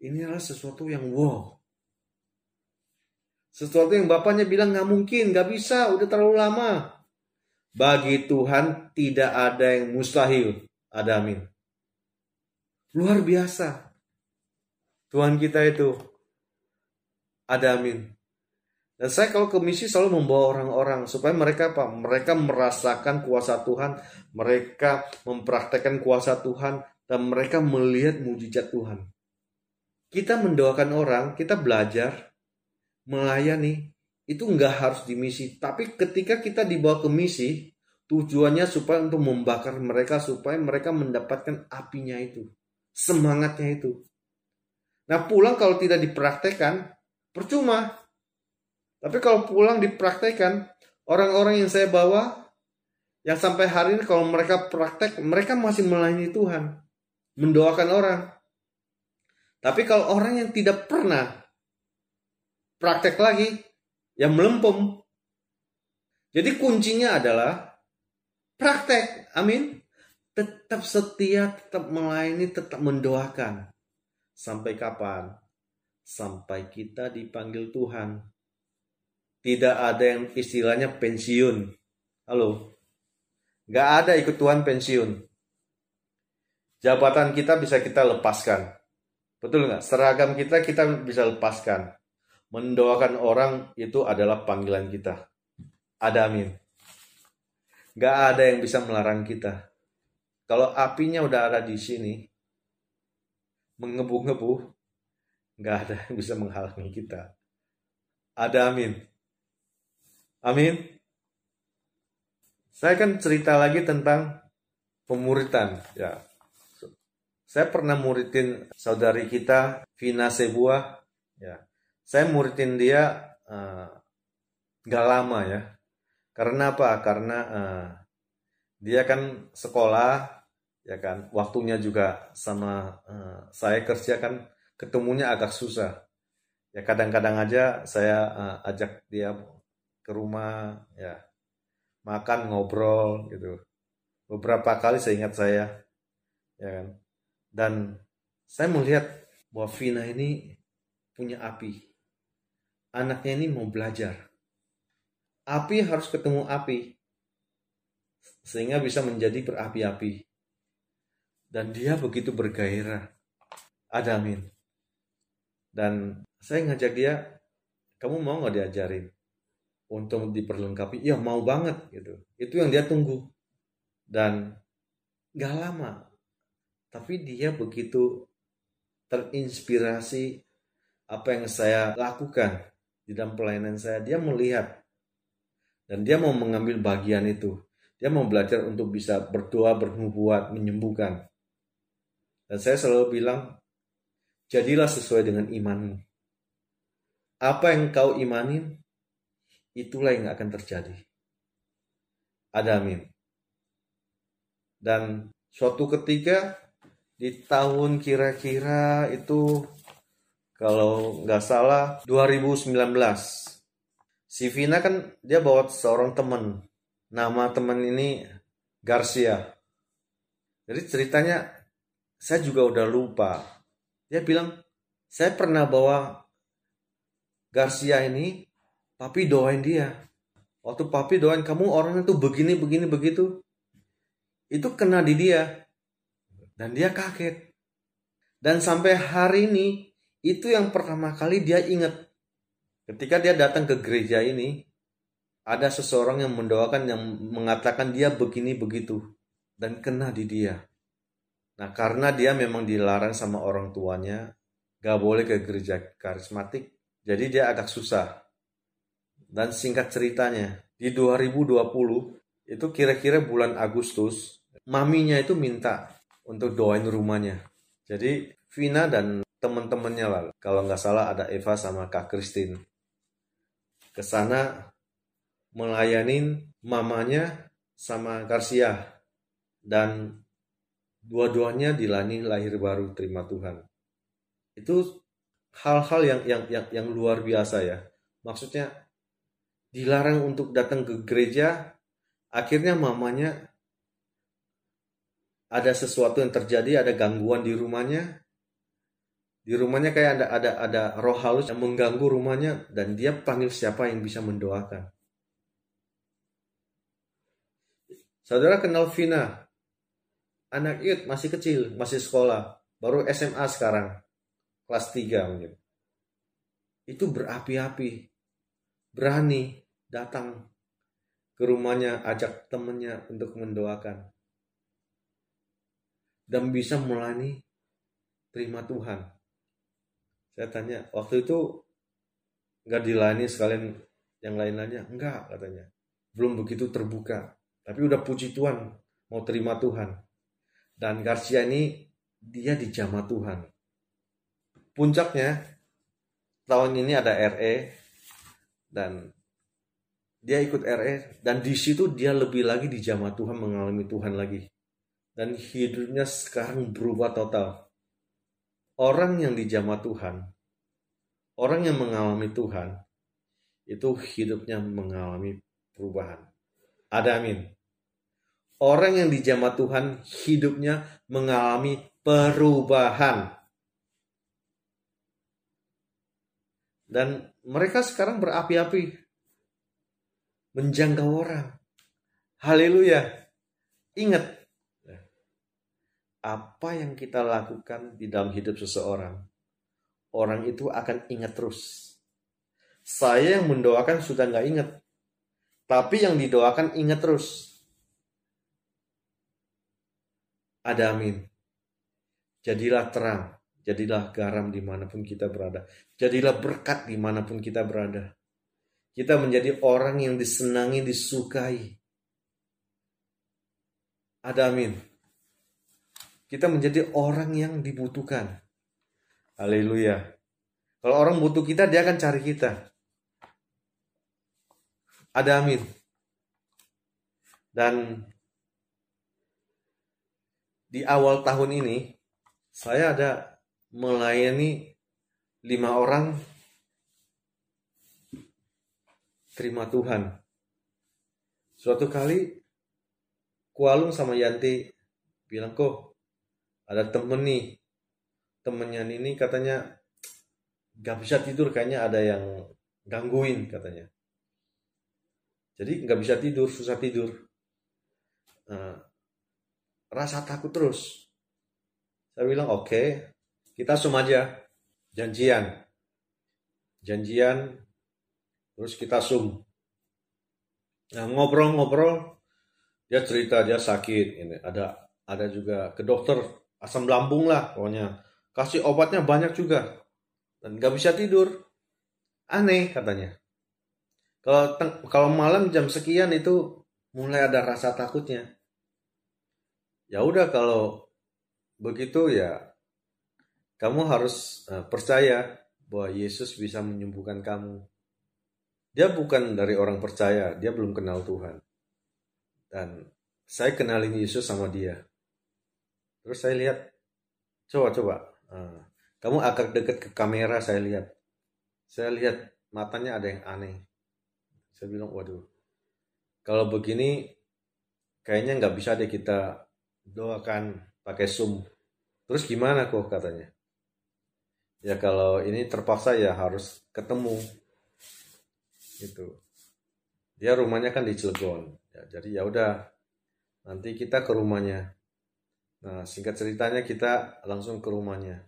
Ini 0.00 0.26
adalah 0.26 0.42
sesuatu 0.42 0.88
yang 0.88 1.12
wow. 1.12 1.60
Sesuatu 3.52 3.92
yang 3.92 4.08
bapaknya 4.08 4.48
bilang 4.48 4.72
nggak 4.72 4.88
mungkin, 4.88 5.36
nggak 5.36 5.48
bisa, 5.52 5.92
udah 5.92 6.06
terlalu 6.08 6.34
lama. 6.40 6.70
Bagi 7.70 8.24
Tuhan 8.26 8.96
tidak 8.96 9.30
ada 9.30 9.76
yang 9.76 9.92
mustahil. 9.94 10.69
Ada 10.90 11.22
amin. 11.22 11.38
Luar 12.98 13.22
biasa. 13.22 13.94
Tuhan 15.10 15.38
kita 15.38 15.62
itu. 15.66 15.94
Ada 17.46 17.78
amin. 17.78 18.10
Dan 19.00 19.08
saya 19.08 19.32
kalau 19.32 19.48
ke 19.48 19.56
misi 19.64 19.88
selalu 19.88 20.20
membawa 20.20 20.58
orang-orang 20.58 21.08
supaya 21.08 21.32
mereka 21.32 21.72
apa? 21.72 21.88
Mereka 21.88 22.36
merasakan 22.36 23.24
kuasa 23.24 23.64
Tuhan, 23.64 23.96
mereka 24.36 25.08
mempraktekkan 25.24 26.04
kuasa 26.04 26.36
Tuhan, 26.44 26.84
dan 27.08 27.20
mereka 27.26 27.64
melihat 27.64 28.20
mujizat 28.20 28.68
Tuhan. 28.68 29.00
Kita 30.12 30.36
mendoakan 30.42 30.90
orang, 30.92 31.24
kita 31.32 31.56
belajar, 31.56 32.34
melayani, 33.08 33.88
itu 34.28 34.44
nggak 34.44 34.74
harus 34.78 35.00
di 35.08 35.16
misi. 35.16 35.56
Tapi 35.56 35.96
ketika 35.96 36.42
kita 36.42 36.62
dibawa 36.68 37.00
ke 37.00 37.08
misi, 37.08 37.69
tujuannya 38.10 38.66
supaya 38.66 39.06
untuk 39.06 39.22
membakar 39.22 39.78
mereka, 39.78 40.18
supaya 40.18 40.58
mereka 40.58 40.90
mendapatkan 40.90 41.70
apinya 41.70 42.18
itu, 42.18 42.50
semangatnya 42.90 43.78
itu. 43.78 44.02
Nah 45.06 45.30
pulang 45.30 45.54
kalau 45.54 45.78
tidak 45.78 46.02
dipraktekkan, 46.02 46.90
percuma 47.30 48.00
tapi 49.00 49.16
kalau 49.18 49.48
pulang 49.48 49.80
dipraktekkan, 49.80 50.68
orang-orang 51.08 51.64
yang 51.64 51.72
saya 51.72 51.88
bawa, 51.88 52.52
yang 53.24 53.40
sampai 53.40 53.66
hari 53.66 53.96
ini 53.96 54.04
kalau 54.04 54.28
mereka 54.28 54.68
praktek, 54.68 55.16
mereka 55.24 55.56
masih 55.56 55.88
melayani 55.88 56.28
Tuhan. 56.28 56.76
Mendoakan 57.40 57.88
orang. 57.88 58.20
Tapi 59.64 59.88
kalau 59.88 60.12
orang 60.20 60.44
yang 60.44 60.50
tidak 60.52 60.84
pernah 60.84 61.32
praktek 62.76 63.16
lagi, 63.16 63.56
yang 64.20 64.36
melempem. 64.36 65.00
Jadi 66.36 66.60
kuncinya 66.60 67.16
adalah 67.16 67.69
praktek. 68.60 69.32
Amin. 69.32 69.80
Tetap 70.36 70.84
setia, 70.84 71.56
tetap 71.56 71.88
melayani, 71.88 72.52
tetap 72.52 72.78
mendoakan. 72.84 73.72
Sampai 74.36 74.76
kapan? 74.76 75.32
Sampai 76.04 76.68
kita 76.68 77.08
dipanggil 77.08 77.72
Tuhan 77.72 78.20
tidak 79.40 79.72
ada 79.72 80.04
yang 80.04 80.22
istilahnya 80.36 81.00
pensiun. 81.00 81.72
Halo. 82.28 82.76
Gak 83.64 83.88
ada 84.04 84.12
ikut 84.20 84.36
Tuhan 84.36 84.60
pensiun. 84.60 85.16
Jabatan 86.80 87.32
kita 87.32 87.56
bisa 87.56 87.80
kita 87.80 88.04
lepaskan. 88.04 88.72
Betul 89.40 89.68
nggak? 89.68 89.84
Seragam 89.84 90.36
kita 90.36 90.60
kita 90.60 90.84
bisa 91.04 91.24
lepaskan. 91.24 91.96
Mendoakan 92.52 93.16
orang 93.16 93.52
itu 93.76 94.04
adalah 94.04 94.44
panggilan 94.44 94.92
kita. 94.92 95.28
Ada 96.00 96.28
amin. 96.28 96.52
Gak 97.98 98.16
ada 98.34 98.42
yang 98.46 98.62
bisa 98.62 98.78
melarang 98.82 99.26
kita. 99.26 99.70
Kalau 100.50 100.74
apinya 100.74 101.22
udah 101.22 101.50
ada 101.50 101.60
di 101.62 101.78
sini, 101.78 102.26
mengebu-ngebu, 103.78 104.52
gak 105.62 105.76
ada 105.86 105.94
yang 106.06 106.14
bisa 106.18 106.34
menghalangi 106.34 106.90
kita. 106.90 107.34
Ada 108.34 108.70
amin. 108.70 108.98
Amin. 110.42 110.74
Saya 112.72 112.96
akan 112.96 113.20
cerita 113.20 113.60
lagi 113.60 113.84
tentang 113.84 114.40
pemuritan. 115.04 115.84
Ya, 115.92 116.24
saya 117.44 117.66
pernah 117.68 117.98
muridin 117.98 118.70
saudari 118.78 119.26
kita 119.26 119.84
Vina 119.98 120.30
Sebuah. 120.30 121.02
Ya, 121.36 121.66
saya 122.06 122.30
muridin 122.30 122.78
dia 122.78 123.34
uh, 123.50 123.90
gak 124.86 125.06
lama 125.06 125.40
ya. 125.44 125.60
Karena 126.40 126.72
apa? 126.72 126.88
Karena 127.04 127.38
uh, 127.52 127.86
dia 128.80 129.04
kan 129.04 129.52
sekolah, 129.52 130.24
ya 130.88 130.96
kan. 130.96 131.28
Waktunya 131.36 131.76
juga 131.76 132.32
sama 132.32 132.96
uh, 133.04 133.52
saya 133.52 133.84
kerja 133.84 134.16
kan 134.16 134.48
ketemunya 134.80 135.28
agak 135.28 135.52
susah. 135.52 136.08
Ya 136.72 136.80
kadang-kadang 136.80 137.36
aja 137.36 137.84
saya 137.84 138.18
uh, 138.32 138.56
ajak 138.64 139.04
dia 139.12 139.36
ke 140.00 140.10
rumah 140.16 140.80
ya 140.96 141.20
makan 142.04 142.48
ngobrol 142.48 143.28
gitu 143.28 143.60
beberapa 144.30 144.78
kali 144.78 145.02
saya 145.02 145.14
ingat 145.18 145.34
saya 145.34 145.64
ya 146.56 146.70
kan 146.70 146.86
dan 147.50 147.72
saya 148.46 148.70
melihat 148.70 149.06
bahwa 149.50 149.68
Vina 149.74 150.02
ini 150.06 150.54
punya 151.12 151.42
api 151.42 151.82
anaknya 152.94 153.32
ini 153.42 153.46
mau 153.50 153.66
belajar 153.66 154.29
api 155.46 155.84
harus 155.84 156.08
ketemu 156.08 156.46
api 156.48 156.96
sehingga 158.44 158.80
bisa 158.80 159.04
menjadi 159.04 159.44
berapi-api 159.44 160.24
Dan 161.50 161.74
dia 161.74 161.98
begitu 161.98 162.30
bergairah. 162.30 163.10
Ada 163.90 164.22
amin. 164.22 164.38
Dan 165.74 166.22
saya 166.38 166.62
ngajak 166.62 166.92
dia, 166.94 167.42
kamu 167.98 168.22
mau 168.22 168.38
nggak 168.38 168.54
diajarin? 168.54 169.10
Untuk 169.90 170.30
diperlengkapi, 170.30 171.02
ya 171.02 171.18
mau 171.18 171.42
banget 171.42 171.74
gitu. 171.90 172.22
Itu 172.38 172.62
yang 172.62 172.70
dia 172.70 172.86
tunggu. 172.86 173.26
Dan 174.06 174.54
gak 175.34 175.54
lama, 175.58 176.06
tapi 176.90 177.22
dia 177.22 177.54
begitu 177.54 178.26
terinspirasi 179.10 180.42
apa 181.10 181.28
yang 181.34 181.46
saya 181.50 181.94
lakukan 181.98 182.62
di 183.02 183.14
dalam 183.14 183.34
pelayanan 183.34 183.74
saya. 183.74 183.98
Dia 184.02 184.18
melihat 184.22 184.79
dan 185.90 186.06
dia 186.06 186.22
mau 186.22 186.30
mengambil 186.30 186.78
bagian 186.78 187.26
itu. 187.26 187.58
Dia 187.98 188.14
mau 188.14 188.22
belajar 188.30 188.62
untuk 188.62 188.94
bisa 188.94 189.26
berdoa, 189.26 189.74
bernubuat, 189.74 190.54
menyembuhkan. 190.54 191.26
Dan 192.46 192.58
saya 192.62 192.78
selalu 192.78 193.18
bilang, 193.18 193.58
jadilah 194.46 194.86
sesuai 194.86 195.26
dengan 195.26 195.50
imanmu. 195.50 195.98
Apa 197.42 197.74
yang 197.74 197.90
kau 197.90 198.14
imanin, 198.22 198.78
itulah 199.74 200.14
yang 200.14 200.30
akan 200.30 200.48
terjadi. 200.54 200.94
Ada 202.54 202.78
amin. 202.78 203.10
Dan 204.78 205.26
suatu 205.50 205.90
ketika 205.90 206.54
di 207.18 207.42
tahun 207.44 207.98
kira-kira 207.98 209.10
itu 209.10 209.66
kalau 210.54 211.26
nggak 211.26 211.42
salah 211.42 211.98
2019 212.06 212.72
Si 214.30 214.46
Vina 214.46 214.78
kan 214.78 215.18
dia 215.26 215.42
bawa 215.42 215.66
seorang 215.66 216.14
teman. 216.14 216.62
Nama 217.10 217.50
teman 217.50 217.82
ini 217.82 218.22
Garcia. 218.78 219.58
Jadi 220.70 220.86
ceritanya 220.86 221.50
saya 222.14 222.38
juga 222.38 222.62
udah 222.62 222.86
lupa. 222.86 223.42
Dia 224.06 224.22
bilang, 224.22 224.54
saya 225.10 225.34
pernah 225.34 225.66
bawa 225.66 226.22
Garcia 227.50 228.06
ini, 228.06 228.46
papi 228.94 229.26
doain 229.26 229.66
dia. 229.66 229.90
Waktu 230.62 230.86
papi 230.86 231.18
doain 231.18 231.42
kamu 231.42 231.66
orang 231.66 232.06
itu 232.06 232.14
begini, 232.14 232.54
begini, 232.54 232.86
begitu. 232.86 233.42
Itu 234.46 234.78
kena 234.78 235.02
di 235.02 235.18
dia. 235.18 235.66
Dan 236.54 236.78
dia 236.78 236.94
kaget. 236.94 237.50
Dan 238.38 238.62
sampai 238.62 238.94
hari 238.94 239.50
ini, 239.50 239.90
itu 240.22 240.54
yang 240.54 240.70
pertama 240.70 241.18
kali 241.18 241.42
dia 241.42 241.58
ingat 241.66 242.09
Ketika 242.90 243.22
dia 243.22 243.38
datang 243.38 243.70
ke 243.70 243.78
gereja 243.78 244.18
ini, 244.18 244.66
ada 245.46 245.70
seseorang 245.70 246.26
yang 246.26 246.34
mendoakan 246.34 246.90
yang 246.90 246.98
mengatakan 247.22 247.94
dia 247.94 248.10
begini 248.10 248.58
begitu 248.58 248.98
dan 249.54 249.78
kena 249.78 250.10
di 250.10 250.26
dia. 250.26 250.58
Nah, 251.62 251.70
karena 251.70 252.10
dia 252.10 252.34
memang 252.34 252.66
dilarang 252.66 253.14
sama 253.14 253.46
orang 253.46 253.70
tuanya, 253.70 254.34
gak 254.82 254.98
boleh 254.98 255.22
ke 255.22 255.38
gereja 255.38 255.78
karismatik, 256.02 256.74
jadi 257.06 257.24
dia 257.30 257.42
agak 257.54 257.70
susah. 257.70 258.26
Dan 259.22 259.54
singkat 259.54 259.94
ceritanya, 259.94 260.58
di 260.74 260.90
2020 260.90 261.62
itu 262.50 262.66
kira-kira 262.74 263.22
bulan 263.22 263.54
Agustus, 263.54 264.42
maminya 264.66 265.14
itu 265.14 265.38
minta 265.38 265.94
untuk 266.26 266.58
doain 266.58 266.82
rumahnya. 266.82 267.38
Jadi 267.86 268.34
Vina 268.50 268.90
dan 268.90 269.22
teman-temannya 269.38 270.06
lah, 270.10 270.22
kalau 270.42 270.66
nggak 270.66 270.82
salah 270.82 271.14
ada 271.14 271.30
Eva 271.30 271.54
sama 271.54 271.86
Kak 271.86 272.10
Christine 272.10 272.69
ke 273.90 274.02
sana 274.02 274.70
melayani 275.54 276.46
mamanya 276.62 277.50
sama 277.74 278.22
Garcia 278.28 279.02
dan 279.60 280.20
dua-duanya 281.00 281.72
dilani 281.72 282.20
lahir 282.22 282.54
baru 282.60 282.92
terima 282.92 283.24
Tuhan. 283.26 283.64
Itu 284.54 285.00
hal-hal 285.64 286.00
yang 286.04 286.20
yang 286.28 286.42
yang 286.52 286.66
yang 286.70 286.86
luar 286.92 287.24
biasa 287.24 287.64
ya. 287.64 287.78
Maksudnya 288.22 288.70
dilarang 289.72 290.22
untuk 290.22 290.52
datang 290.52 290.84
ke 290.84 291.02
gereja, 291.02 291.74
akhirnya 292.30 292.76
mamanya 292.76 293.50
ada 295.50 295.72
sesuatu 295.74 296.22
yang 296.22 296.30
terjadi, 296.30 296.86
ada 296.86 296.92
gangguan 296.94 297.42
di 297.42 297.56
rumahnya, 297.56 298.22
di 299.40 299.56
rumahnya 299.56 299.90
kayak 299.96 300.10
ada 300.20 300.26
ada 300.30 300.50
ada 300.60 300.82
roh 301.00 301.16
halus 301.16 301.48
yang 301.48 301.58
mengganggu 301.58 302.04
rumahnya 302.04 302.68
dan 302.68 302.92
dia 302.92 303.16
panggil 303.16 303.48
siapa 303.48 303.88
yang 303.88 304.04
bisa 304.04 304.20
mendoakan. 304.20 304.92
Saudara 308.30 308.62
kenal 308.62 308.86
Vina, 308.94 309.42
anak 310.54 310.86
itu 310.86 311.02
masih 311.10 311.34
kecil, 311.34 311.60
masih 311.74 311.98
sekolah, 311.98 312.62
baru 312.78 313.02
SMA 313.10 313.42
sekarang, 313.50 313.98
kelas 314.70 314.86
3 314.94 315.26
mungkin. 315.26 315.52
Itu 316.86 317.10
berapi-api, 317.10 317.90
berani 318.94 319.58
datang 319.90 320.46
ke 321.34 321.42
rumahnya, 321.42 322.06
ajak 322.06 322.46
temennya 322.46 323.02
untuk 323.10 323.34
mendoakan. 323.34 324.14
Dan 326.22 326.54
bisa 326.54 326.78
melayani 326.78 327.34
terima 328.30 328.62
Tuhan. 328.62 329.19
Saya 330.40 330.48
tanya, 330.48 330.88
waktu 330.96 331.20
itu 331.20 331.36
nggak 332.64 332.80
dilayani 332.80 333.28
sekalian 333.28 333.76
yang 334.24 334.40
lain-lainnya? 334.40 334.88
Enggak, 334.88 335.28
katanya. 335.28 335.68
Belum 336.16 336.40
begitu 336.40 336.72
terbuka. 336.72 337.36
Tapi 337.60 337.84
udah 337.84 338.00
puji 338.00 338.32
Tuhan, 338.32 338.72
mau 339.12 339.20
terima 339.20 339.60
Tuhan. 339.60 340.00
Dan 340.72 341.04
Garcia 341.04 341.44
ini, 341.44 341.92
dia 342.16 342.56
dijamah 342.56 343.04
Tuhan. 343.04 343.52
Puncaknya, 344.72 345.44
tahun 346.48 346.72
ini 346.72 346.92
ada 346.96 347.20
RE, 347.36 347.76
dan 348.72 349.12
dia 350.24 350.40
ikut 350.40 350.64
RE, 350.64 351.20
dan 351.20 351.44
di 351.44 351.52
situ 351.52 351.92
dia 351.92 352.16
lebih 352.16 352.48
lagi 352.48 352.64
dijamah 352.64 353.12
Tuhan, 353.12 353.36
mengalami 353.36 353.84
Tuhan 353.84 354.16
lagi. 354.16 354.48
Dan 355.12 355.36
hidupnya 355.36 356.08
sekarang 356.08 356.72
berubah 356.72 357.12
total 357.12 357.69
orang 358.80 359.20
yang 359.20 359.36
dijamah 359.36 359.84
Tuhan, 359.84 360.24
orang 361.36 361.60
yang 361.68 361.76
mengalami 361.76 362.32
Tuhan, 362.32 362.80
itu 363.68 363.92
hidupnya 363.92 364.56
mengalami 364.56 365.36
perubahan. 365.76 366.24
Ada 366.88 367.20
amin. 367.20 367.44
Orang 368.60 368.96
yang 368.96 369.08
dijamah 369.12 369.52
Tuhan, 369.56 370.00
hidupnya 370.04 370.84
mengalami 371.12 371.80
perubahan. 372.00 373.36
Dan 376.90 377.30
mereka 377.46 377.80
sekarang 377.86 378.18
berapi-api. 378.18 378.98
Menjangkau 380.58 381.08
orang. 381.08 381.46
Haleluya. 382.42 383.30
Ingat, 383.94 384.39
apa 386.20 386.76
yang 386.76 386.92
kita 386.92 387.24
lakukan 387.24 387.96
di 387.96 388.12
dalam 388.12 388.32
hidup 388.36 388.60
seseorang, 388.60 389.16
orang 390.12 390.44
itu 390.44 390.68
akan 390.68 391.08
ingat 391.08 391.32
terus. 391.32 391.92
Saya 392.84 393.40
yang 393.40 393.48
mendoakan 393.48 394.04
sudah 394.04 394.28
nggak 394.28 394.46
ingat, 394.52 394.68
tapi 395.64 396.04
yang 396.04 396.20
didoakan 396.20 396.76
ingat 396.76 397.00
terus. 397.00 397.26
Ada 400.60 400.92
amin. 400.92 401.24
Jadilah 402.44 402.92
terang, 402.92 403.22
jadilah 403.64 404.12
garam 404.12 404.52
di 404.52 404.60
mana 404.60 404.84
pun 404.84 405.00
kita 405.00 405.32
berada. 405.32 405.64
Jadilah 405.96 406.36
berkat 406.36 406.88
di 406.88 407.00
mana 407.00 407.24
pun 407.24 407.40
kita 407.40 407.64
berada. 407.64 408.12
Kita 408.92 409.16
menjadi 409.16 409.56
orang 409.64 410.04
yang 410.04 410.20
disenangi, 410.20 410.84
disukai. 410.84 411.80
Ada 414.20 414.52
amin 414.52 414.89
kita 416.30 416.46
menjadi 416.46 416.86
orang 416.94 417.34
yang 417.34 417.58
dibutuhkan. 417.58 418.38
Haleluya. 419.34 420.14
Kalau 420.78 420.96
orang 420.96 421.18
butuh 421.18 421.42
kita, 421.42 421.66
dia 421.66 421.82
akan 421.82 421.98
cari 421.98 422.22
kita. 422.22 422.70
Ada 425.10 425.42
amin. 425.42 425.58
Dan 427.50 428.06
di 430.70 430.86
awal 430.86 431.26
tahun 431.26 431.50
ini, 431.66 431.98
saya 432.54 432.94
ada 432.94 433.10
melayani 433.74 434.70
lima 435.42 435.74
orang 435.74 436.14
terima 439.34 439.66
Tuhan. 439.66 440.14
Suatu 441.58 441.90
kali, 441.90 442.38
Kualung 443.50 443.90
sama 443.90 444.14
Yanti 444.14 444.70
bilang, 445.26 445.58
kok 445.58 445.89
ada 446.70 446.86
temen 446.86 447.26
nih 447.26 447.58
temennya 448.46 448.86
ini 448.86 449.18
katanya 449.18 449.74
gak 450.78 451.02
bisa 451.02 451.18
tidur 451.20 451.50
kayaknya 451.50 451.90
ada 451.90 452.00
yang 452.00 452.22
gangguin 452.86 453.50
katanya 453.50 453.90
jadi 455.60 455.84
nggak 455.84 456.00
bisa 456.00 456.16
tidur 456.16 456.48
susah 456.48 456.80
tidur 456.80 457.12
nah, 458.48 458.80
rasa 459.90 460.22
takut 460.22 460.54
terus 460.54 461.10
Saya 462.10 462.26
bilang 462.26 462.52
oke, 462.52 462.68
okay, 462.68 462.86
kita 463.54 463.78
sum 463.78 463.96
aja. 463.96 464.28
Janjian. 464.92 465.62
Janjian, 466.82 467.54
terus 468.58 468.74
kita 468.74 468.98
sum. 468.98 469.40
Nah, 470.90 471.06
ngobrol-ngobrol, 471.06 472.18
dia 472.90 473.06
cerita 473.06 473.46
dia 473.46 473.56
sakit. 473.56 474.06
Ini 474.20 474.36
ada 474.42 474.90
ada 475.06 475.26
juga 475.30 475.70
ke 475.72 475.86
dokter 475.86 476.18
asam 476.60 476.84
lambung 476.86 477.26
lah 477.26 477.56
pokoknya. 477.56 478.04
Kasih 478.30 478.62
obatnya 478.62 479.02
banyak 479.02 479.32
juga. 479.34 479.80
Dan 480.38 480.60
nggak 480.60 480.72
bisa 480.76 480.94
tidur. 480.94 481.50
Aneh 482.30 482.70
katanya. 482.70 483.16
Kalau 484.20 484.54
kalau 484.86 485.08
malam 485.10 485.48
jam 485.48 485.66
sekian 485.66 486.12
itu 486.12 486.62
mulai 486.92 487.26
ada 487.26 487.42
rasa 487.42 487.72
takutnya. 487.72 488.36
Ya 489.90 490.04
udah 490.06 490.30
kalau 490.30 490.86
begitu 491.58 492.12
ya 492.12 492.54
kamu 493.60 493.90
harus 493.90 494.46
uh, 494.48 494.64
percaya 494.64 495.40
bahwa 495.68 495.92
Yesus 495.92 496.36
bisa 496.40 496.64
menyembuhkan 496.64 497.20
kamu. 497.20 497.60
Dia 498.70 498.88
bukan 498.90 499.34
dari 499.34 499.58
orang 499.58 499.82
percaya, 499.82 500.32
dia 500.38 500.54
belum 500.54 500.72
kenal 500.72 501.02
Tuhan. 501.02 501.42
Dan 502.50 502.86
saya 503.26 503.54
kenalin 503.54 503.94
Yesus 503.98 504.26
sama 504.26 504.50
dia. 504.50 504.89
Terus 506.00 506.18
saya 506.18 506.34
lihat, 506.36 506.58
coba-coba, 507.50 508.08
uh, 508.32 508.60
kamu 509.00 509.18
agak 509.20 509.52
dekat 509.56 509.76
ke 509.80 509.88
kamera 509.96 510.40
saya 510.40 510.60
lihat. 510.60 510.92
Saya 511.70 511.88
lihat 511.92 512.32
matanya 512.52 513.00
ada 513.00 513.06
yang 513.08 513.22
aneh. 513.24 513.56
Saya 514.56 514.68
bilang, 514.68 514.92
waduh, 514.92 515.24
kalau 516.20 516.52
begini 516.52 517.08
kayaknya 518.04 518.36
nggak 518.40 518.54
bisa 518.56 518.76
deh 518.76 518.88
kita 518.90 519.48
doakan 519.84 520.60
pakai 520.84 521.08
Zoom. 521.08 521.44
Terus 522.04 522.26
gimana 522.26 522.68
kok 522.68 522.90
katanya? 522.90 523.30
Ya 524.60 524.76
kalau 524.76 525.24
ini 525.24 525.48
terpaksa 525.48 525.96
ya 525.96 526.12
harus 526.12 526.60
ketemu. 526.76 527.16
Itu. 528.80 529.16
Dia 530.20 530.36
rumahnya 530.36 530.68
kan 530.76 530.84
di 530.84 530.92
Cilegon. 530.92 531.56
Ya, 531.72 531.82
jadi 531.96 532.20
ya 532.20 532.22
udah 532.28 532.68
nanti 533.48 533.72
kita 533.72 534.04
ke 534.04 534.12
rumahnya. 534.12 534.76
Nah, 535.60 535.84
singkat 535.84 536.16
ceritanya 536.16 536.64
kita 536.64 537.20
langsung 537.28 537.60
ke 537.60 537.68
rumahnya. 537.68 538.24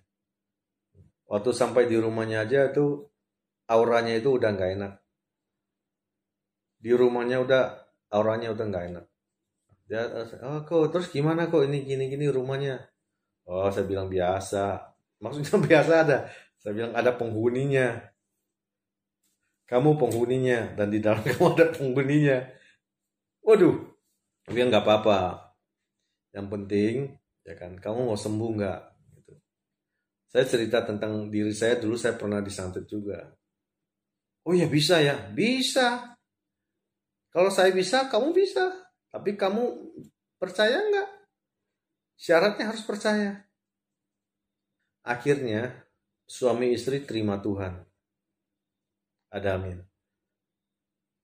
Waktu 1.25 1.51
sampai 1.57 1.89
di 1.89 1.97
rumahnya 1.97 2.45
aja 2.45 2.69
tuh 2.77 3.09
auranya 3.65 4.13
itu 4.13 4.37
udah 4.37 4.53
nggak 4.53 4.71
enak. 4.77 4.93
Di 6.77 6.93
rumahnya 6.93 7.41
udah 7.41 7.63
auranya 8.13 8.53
udah 8.53 8.65
nggak 8.69 8.85
enak. 8.93 9.05
Dia 9.89 10.13
oh 10.45 10.61
kok 10.69 10.93
terus 10.93 11.09
gimana 11.09 11.49
kok 11.49 11.65
ini 11.65 11.89
gini 11.89 12.13
gini 12.13 12.29
rumahnya? 12.29 12.85
Oh 13.49 13.73
saya 13.73 13.89
bilang 13.89 14.13
biasa. 14.13 14.93
Maksudnya 15.25 15.57
biasa 15.73 15.93
ada. 16.05 16.19
Saya 16.61 16.73
bilang 16.77 16.93
ada 16.93 17.17
penghuninya. 17.17 18.13
Kamu 19.73 19.97
penghuninya 19.97 20.77
dan 20.77 20.93
di 20.93 21.01
dalam 21.01 21.25
kamu 21.33 21.57
ada 21.57 21.67
penghuninya. 21.73 22.45
Waduh 23.41 23.89
dia 24.53 24.69
nggak 24.69 24.85
apa-apa. 24.85 25.49
Yang 26.37 26.47
penting 26.53 26.95
ya 27.43 27.55
kan 27.59 27.75
kamu 27.79 28.07
mau 28.07 28.19
sembuh 28.19 28.51
nggak 28.59 28.81
gitu. 29.19 29.33
saya 30.31 30.45
cerita 30.47 30.87
tentang 30.87 31.27
diri 31.29 31.51
saya 31.51 31.79
dulu 31.79 31.99
saya 31.99 32.15
pernah 32.15 32.39
disantet 32.39 32.87
juga 32.87 33.19
oh 34.47 34.55
ya 34.55 34.71
bisa 34.71 35.03
ya 35.03 35.31
bisa 35.35 36.15
kalau 37.33 37.51
saya 37.51 37.75
bisa 37.75 38.07
kamu 38.07 38.31
bisa 38.37 38.83
tapi 39.13 39.37
kamu 39.37 39.77
percaya 40.41 40.81
nggak? 40.81 41.09
Syaratnya 42.17 42.73
harus 42.73 42.81
percaya. 42.81 43.45
Akhirnya 45.05 45.85
suami 46.25 46.73
istri 46.73 47.05
terima 47.05 47.37
Tuhan. 47.37 47.85
Ada 49.29 49.61
amin. 49.61 49.85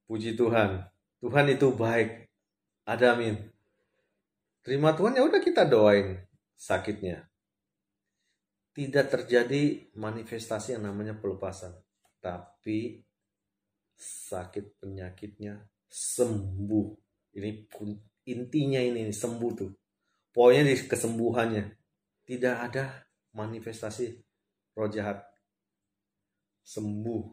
Puji 0.05 0.37
Tuhan. 0.37 0.85
Tuhan 1.25 1.47
itu 1.49 1.73
baik. 1.73 2.29
Ada 2.85 3.17
amin. 3.17 3.41
Terima 4.69 4.93
Tuhan 4.93 5.17
ya 5.17 5.25
udah 5.25 5.41
kita 5.41 5.65
doain 5.65 6.21
sakitnya. 6.53 7.25
Tidak 8.77 9.07
terjadi 9.09 9.89
manifestasi 9.97 10.77
yang 10.77 10.93
namanya 10.93 11.17
pelepasan. 11.17 11.73
Tapi 12.21 13.01
sakit 13.97 14.77
penyakitnya 14.77 15.57
sembuh. 15.89 16.87
Ini 17.41 17.65
intinya 18.29 18.77
ini 18.85 19.09
sembuh 19.09 19.53
tuh. 19.57 19.73
Pokoknya 20.37 20.69
di 20.69 20.77
kesembuhannya. 20.85 21.65
Tidak 22.29 22.57
ada 22.61 22.93
manifestasi 23.41 24.05
roh 24.77 24.93
jahat. 24.93 25.25
Sembuh. 26.61 27.25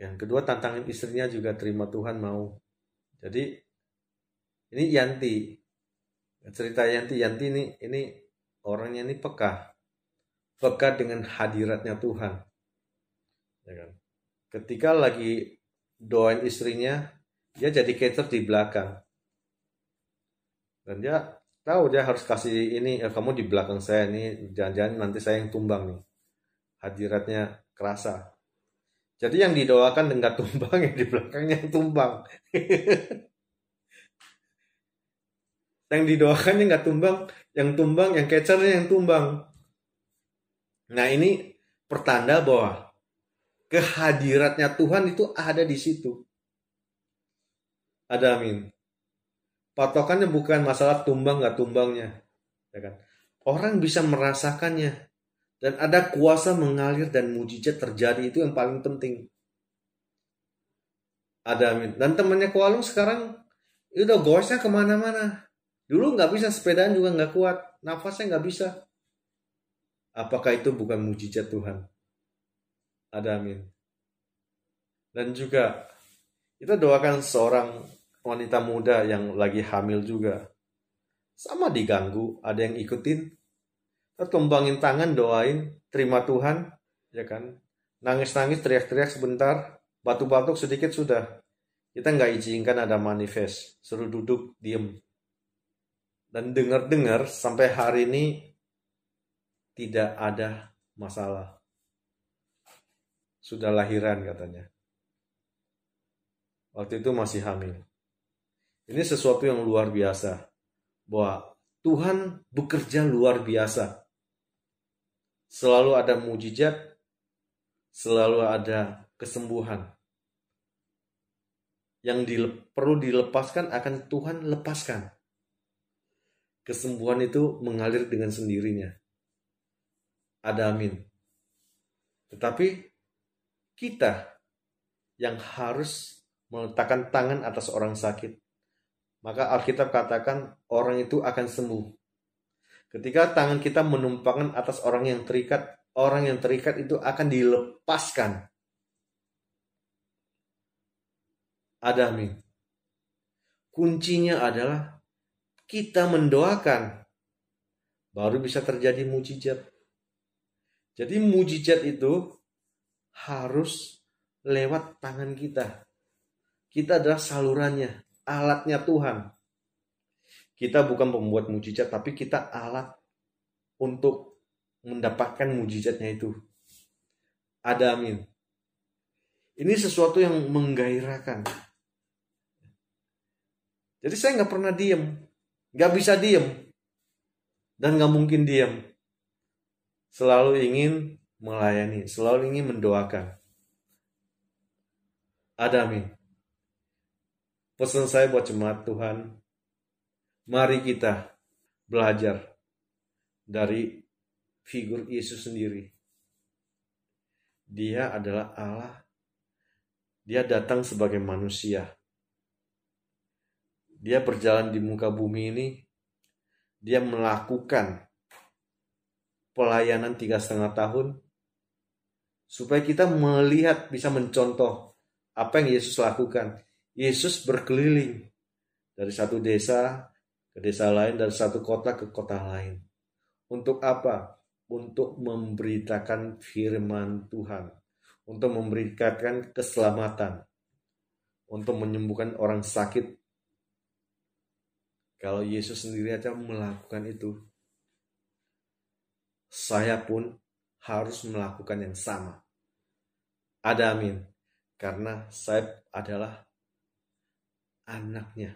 Yang 0.00 0.24
kedua 0.24 0.40
tantangan 0.40 0.88
istrinya 0.88 1.28
juga 1.28 1.52
terima 1.52 1.84
Tuhan 1.84 2.16
mau. 2.16 2.56
Jadi 3.20 3.60
ini 4.72 4.84
Yanti 4.88 5.67
cerita 6.52 6.84
Yanti 6.84 7.20
Yanti 7.20 7.46
ini 7.50 7.62
ini 7.82 8.02
orangnya 8.64 9.04
ini 9.06 9.14
peka. 9.16 9.72
Peka 10.58 10.88
dengan 10.98 11.22
hadiratnya 11.22 11.94
Tuhan. 11.96 12.34
Ya 13.68 13.72
kan? 13.84 13.90
Ketika 14.48 14.90
lagi 14.96 15.60
doain 15.98 16.42
istrinya 16.42 17.04
dia 17.54 17.70
jadi 17.70 17.92
cater 17.94 18.26
di 18.30 18.40
belakang. 18.46 18.90
Dan 20.86 21.04
dia 21.04 21.36
tahu 21.66 21.92
dia 21.92 22.06
harus 22.06 22.24
kasih 22.24 22.80
ini 22.80 23.02
eh, 23.02 23.12
kamu 23.12 23.36
di 23.36 23.44
belakang 23.44 23.78
saya 23.78 24.08
ini 24.08 24.50
jangan-jangan 24.56 24.94
nanti 24.96 25.18
saya 25.20 25.44
yang 25.44 25.50
tumbang 25.52 25.82
nih. 25.92 26.00
Hadiratnya 26.80 27.42
kerasa. 27.74 28.34
Jadi 29.18 29.42
yang 29.42 29.52
didoakan 29.52 30.14
dengan 30.14 30.32
tumbang 30.38 30.78
yang 30.86 30.94
di 30.94 31.04
belakangnya 31.04 31.58
tumbang 31.68 32.22
yang 35.88 36.04
didoakannya 36.04 36.64
nggak 36.68 36.84
tumbang 36.84 37.16
yang 37.56 37.72
tumbang 37.72 38.10
yang 38.16 38.26
kecernya 38.28 38.82
yang 38.82 38.86
tumbang 38.86 39.44
nah 40.88 41.06
ini 41.08 41.56
pertanda 41.88 42.40
bahwa 42.44 42.92
kehadiratnya 43.68 44.76
Tuhan 44.76 45.12
itu 45.12 45.32
ada 45.36 45.64
di 45.64 45.76
situ 45.76 46.28
ada 48.08 48.40
amin. 48.40 48.72
Patokannya 49.76 50.26
bukan 50.26 50.64
masalah 50.64 51.04
tumbang 51.04 51.44
nggak 51.44 51.54
tumbangnya. 51.60 52.24
Ya 52.72 52.80
kan? 52.80 52.94
Orang 53.44 53.78
bisa 53.84 54.00
merasakannya. 54.00 55.06
Dan 55.60 55.76
ada 55.76 56.08
kuasa 56.08 56.56
mengalir 56.56 57.12
dan 57.12 57.36
mujizat 57.36 57.76
terjadi. 57.76 58.32
Itu 58.32 58.40
yang 58.40 58.56
paling 58.56 58.80
penting. 58.80 59.28
Ada 61.44 61.76
amin. 61.76 62.00
Dan 62.00 62.16
temannya 62.16 62.48
Kualung 62.50 62.82
sekarang 62.82 63.36
itu 63.92 64.08
udah 64.08 64.20
gosnya 64.24 64.58
ke 64.58 64.68
mana-mana. 64.72 65.47
Dulu 65.88 66.20
nggak 66.20 66.30
bisa 66.36 66.52
sepedaan 66.52 66.92
juga 66.92 67.16
nggak 67.16 67.32
kuat. 67.32 67.56
Nafasnya 67.80 68.36
nggak 68.36 68.44
bisa. 68.44 68.68
Apakah 70.12 70.52
itu 70.52 70.68
bukan 70.76 71.00
mujizat 71.00 71.48
Tuhan? 71.48 71.88
Ada 73.08 73.40
amin. 73.40 73.64
Dan 75.08 75.32
juga 75.32 75.88
kita 76.60 76.76
doakan 76.76 77.24
seorang 77.24 77.68
wanita 78.20 78.60
muda 78.60 79.06
yang 79.08 79.32
lagi 79.40 79.64
hamil 79.64 80.04
juga. 80.04 80.44
Sama 81.38 81.72
diganggu, 81.72 82.36
ada 82.44 82.66
yang 82.66 82.76
ikutin. 82.76 83.30
Tertumbangin 84.18 84.82
tangan, 84.82 85.14
doain, 85.14 85.78
terima 85.88 86.26
Tuhan, 86.26 86.68
ya 87.14 87.24
kan. 87.24 87.56
Nangis-nangis, 88.02 88.60
teriak-teriak 88.60 89.08
sebentar, 89.08 89.78
batuk-batuk 90.02 90.58
sedikit 90.58 90.90
sudah. 90.90 91.40
Kita 91.94 92.10
nggak 92.10 92.42
izinkan 92.42 92.82
ada 92.82 92.98
manifest, 92.98 93.78
suruh 93.80 94.10
duduk, 94.10 94.58
diem. 94.58 94.98
Dan 96.38 96.54
dengar-dengar 96.54 97.26
sampai 97.26 97.66
hari 97.74 98.06
ini 98.06 98.24
tidak 99.74 100.14
ada 100.14 100.70
masalah. 100.94 101.58
Sudah 103.42 103.74
lahiran 103.74 104.22
katanya. 104.22 104.70
Waktu 106.78 107.02
itu 107.02 107.10
masih 107.10 107.42
hamil. 107.42 107.82
Ini 108.86 109.02
sesuatu 109.02 109.50
yang 109.50 109.66
luar 109.66 109.90
biasa. 109.90 110.46
Bahwa 111.10 111.58
Tuhan 111.82 112.46
bekerja 112.54 113.02
luar 113.02 113.42
biasa. 113.42 114.06
Selalu 115.50 115.98
ada 115.98 116.22
mujizat, 116.22 116.78
selalu 117.90 118.46
ada 118.46 119.10
kesembuhan. 119.18 119.90
Yang 122.06 122.18
dile 122.30 122.48
perlu 122.70 122.94
dilepaskan 123.02 123.74
akan 123.74 124.06
Tuhan 124.06 124.46
lepaskan. 124.46 125.17
Kesembuhan 126.68 127.24
itu 127.24 127.56
mengalir 127.64 128.04
dengan 128.12 128.28
sendirinya. 128.28 128.92
Ada 130.44 130.68
amin. 130.68 131.00
Tetapi 132.28 132.66
kita 133.72 134.36
yang 135.16 135.40
harus 135.40 136.20
meletakkan 136.52 137.08
tangan 137.08 137.40
atas 137.48 137.72
orang 137.72 137.96
sakit 137.96 138.36
maka 139.22 139.50
Alkitab 139.50 139.90
katakan 139.90 140.54
orang 140.70 141.02
itu 141.02 141.18
akan 141.22 141.46
sembuh. 141.50 141.84
Ketika 142.88 143.34
tangan 143.34 143.58
kita 143.60 143.82
menumpangkan 143.84 144.54
atas 144.54 144.80
orang 144.86 145.10
yang 145.10 145.20
terikat, 145.26 145.76
orang 145.98 146.30
yang 146.30 146.38
terikat 146.38 146.78
itu 146.78 146.96
akan 146.96 147.26
dilepaskan. 147.28 148.30
Ada 151.78 152.10
amin. 152.10 152.32
Kuncinya 153.70 154.42
adalah 154.42 154.97
kita 155.68 156.08
mendoakan. 156.08 157.04
Baru 158.16 158.40
bisa 158.40 158.64
terjadi 158.64 159.04
mujizat. 159.04 159.68
Jadi 160.96 161.20
mujizat 161.20 161.84
itu 161.84 162.34
harus 163.28 164.00
lewat 164.42 164.98
tangan 164.98 165.36
kita. 165.36 165.84
Kita 166.72 166.98
adalah 166.98 167.20
salurannya, 167.20 168.02
alatnya 168.26 168.82
Tuhan. 168.82 169.30
Kita 170.58 170.82
bukan 170.82 171.14
pembuat 171.14 171.46
mujizat, 171.52 171.92
tapi 171.92 172.16
kita 172.18 172.50
alat 172.50 172.90
untuk 173.78 174.42
mendapatkan 174.82 175.46
mujizatnya 175.54 176.18
itu. 176.18 176.34
Ada 177.62 177.94
amin. 177.94 178.24
Ini 179.54 179.74
sesuatu 179.78 180.18
yang 180.18 180.34
menggairahkan. 180.50 181.46
Jadi 183.98 184.14
saya 184.14 184.42
nggak 184.42 184.50
pernah 184.50 184.70
diem, 184.70 185.27
nggak 185.78 185.92
bisa 185.94 186.18
diem, 186.18 186.74
dan 187.78 187.94
nggak 187.94 188.10
mungkin 188.10 188.42
diem. 188.42 188.82
Selalu 190.10 190.66
ingin 190.66 190.92
melayani, 191.38 192.10
selalu 192.10 192.50
ingin 192.50 192.74
mendoakan. 192.74 193.38
Ada 195.54 195.86
amin. 195.86 196.10
Pesan 197.78 198.10
saya 198.10 198.26
buat 198.26 198.42
jemaat 198.42 198.82
Tuhan, 198.82 199.38
Mari 200.48 200.80
kita 200.80 201.28
belajar 201.84 202.40
dari 203.44 204.00
figur 204.64 205.04
Yesus 205.04 205.44
sendiri. 205.44 205.92
Dia 207.68 208.16
adalah 208.16 208.56
Allah. 208.56 209.04
Dia 210.24 210.48
datang 210.48 210.80
sebagai 210.80 211.20
manusia. 211.20 211.97
Dia 213.98 214.22
berjalan 214.22 214.70
di 214.70 214.78
muka 214.78 215.10
bumi 215.10 215.42
ini. 215.50 215.66
Dia 216.78 217.02
melakukan 217.02 218.06
pelayanan 219.50 220.14
tiga 220.14 220.38
setengah 220.38 220.70
tahun 220.70 221.06
supaya 222.46 222.80
kita 222.80 223.10
melihat 223.10 223.90
bisa 223.90 224.08
mencontoh 224.08 224.94
apa 225.34 225.54
yang 225.58 225.74
Yesus 225.74 225.98
lakukan. 225.98 226.62
Yesus 226.94 227.42
berkeliling 227.42 228.26
dari 228.94 229.12
satu 229.14 229.38
desa 229.38 230.10
ke 230.50 230.58
desa 230.58 230.90
lain 230.90 231.14
dari 231.14 231.30
satu 231.30 231.62
kota 231.62 231.94
ke 231.94 232.10
kota 232.10 232.38
lain. 232.42 232.78
Untuk 233.54 233.78
apa? 233.82 234.38
Untuk 234.74 235.14
memberitakan 235.22 236.42
firman 236.42 237.30
Tuhan. 237.30 237.70
Untuk 238.26 238.50
memberikan 238.50 239.54
keselamatan. 239.54 240.42
Untuk 241.48 241.78
menyembuhkan 241.78 242.34
orang 242.36 242.66
sakit. 242.66 243.14
Kalau 245.18 245.42
Yesus 245.42 245.82
sendiri 245.82 246.14
aja 246.14 246.30
melakukan 246.30 247.02
itu, 247.10 247.34
saya 249.50 249.98
pun 249.98 250.38
harus 250.86 251.26
melakukan 251.26 251.82
yang 251.82 251.96
sama. 251.98 252.38
Ada 253.66 253.98
amin. 253.98 254.22
Karena 254.78 255.26
saya 255.34 255.82
adalah 255.90 256.46
anaknya. 257.90 258.54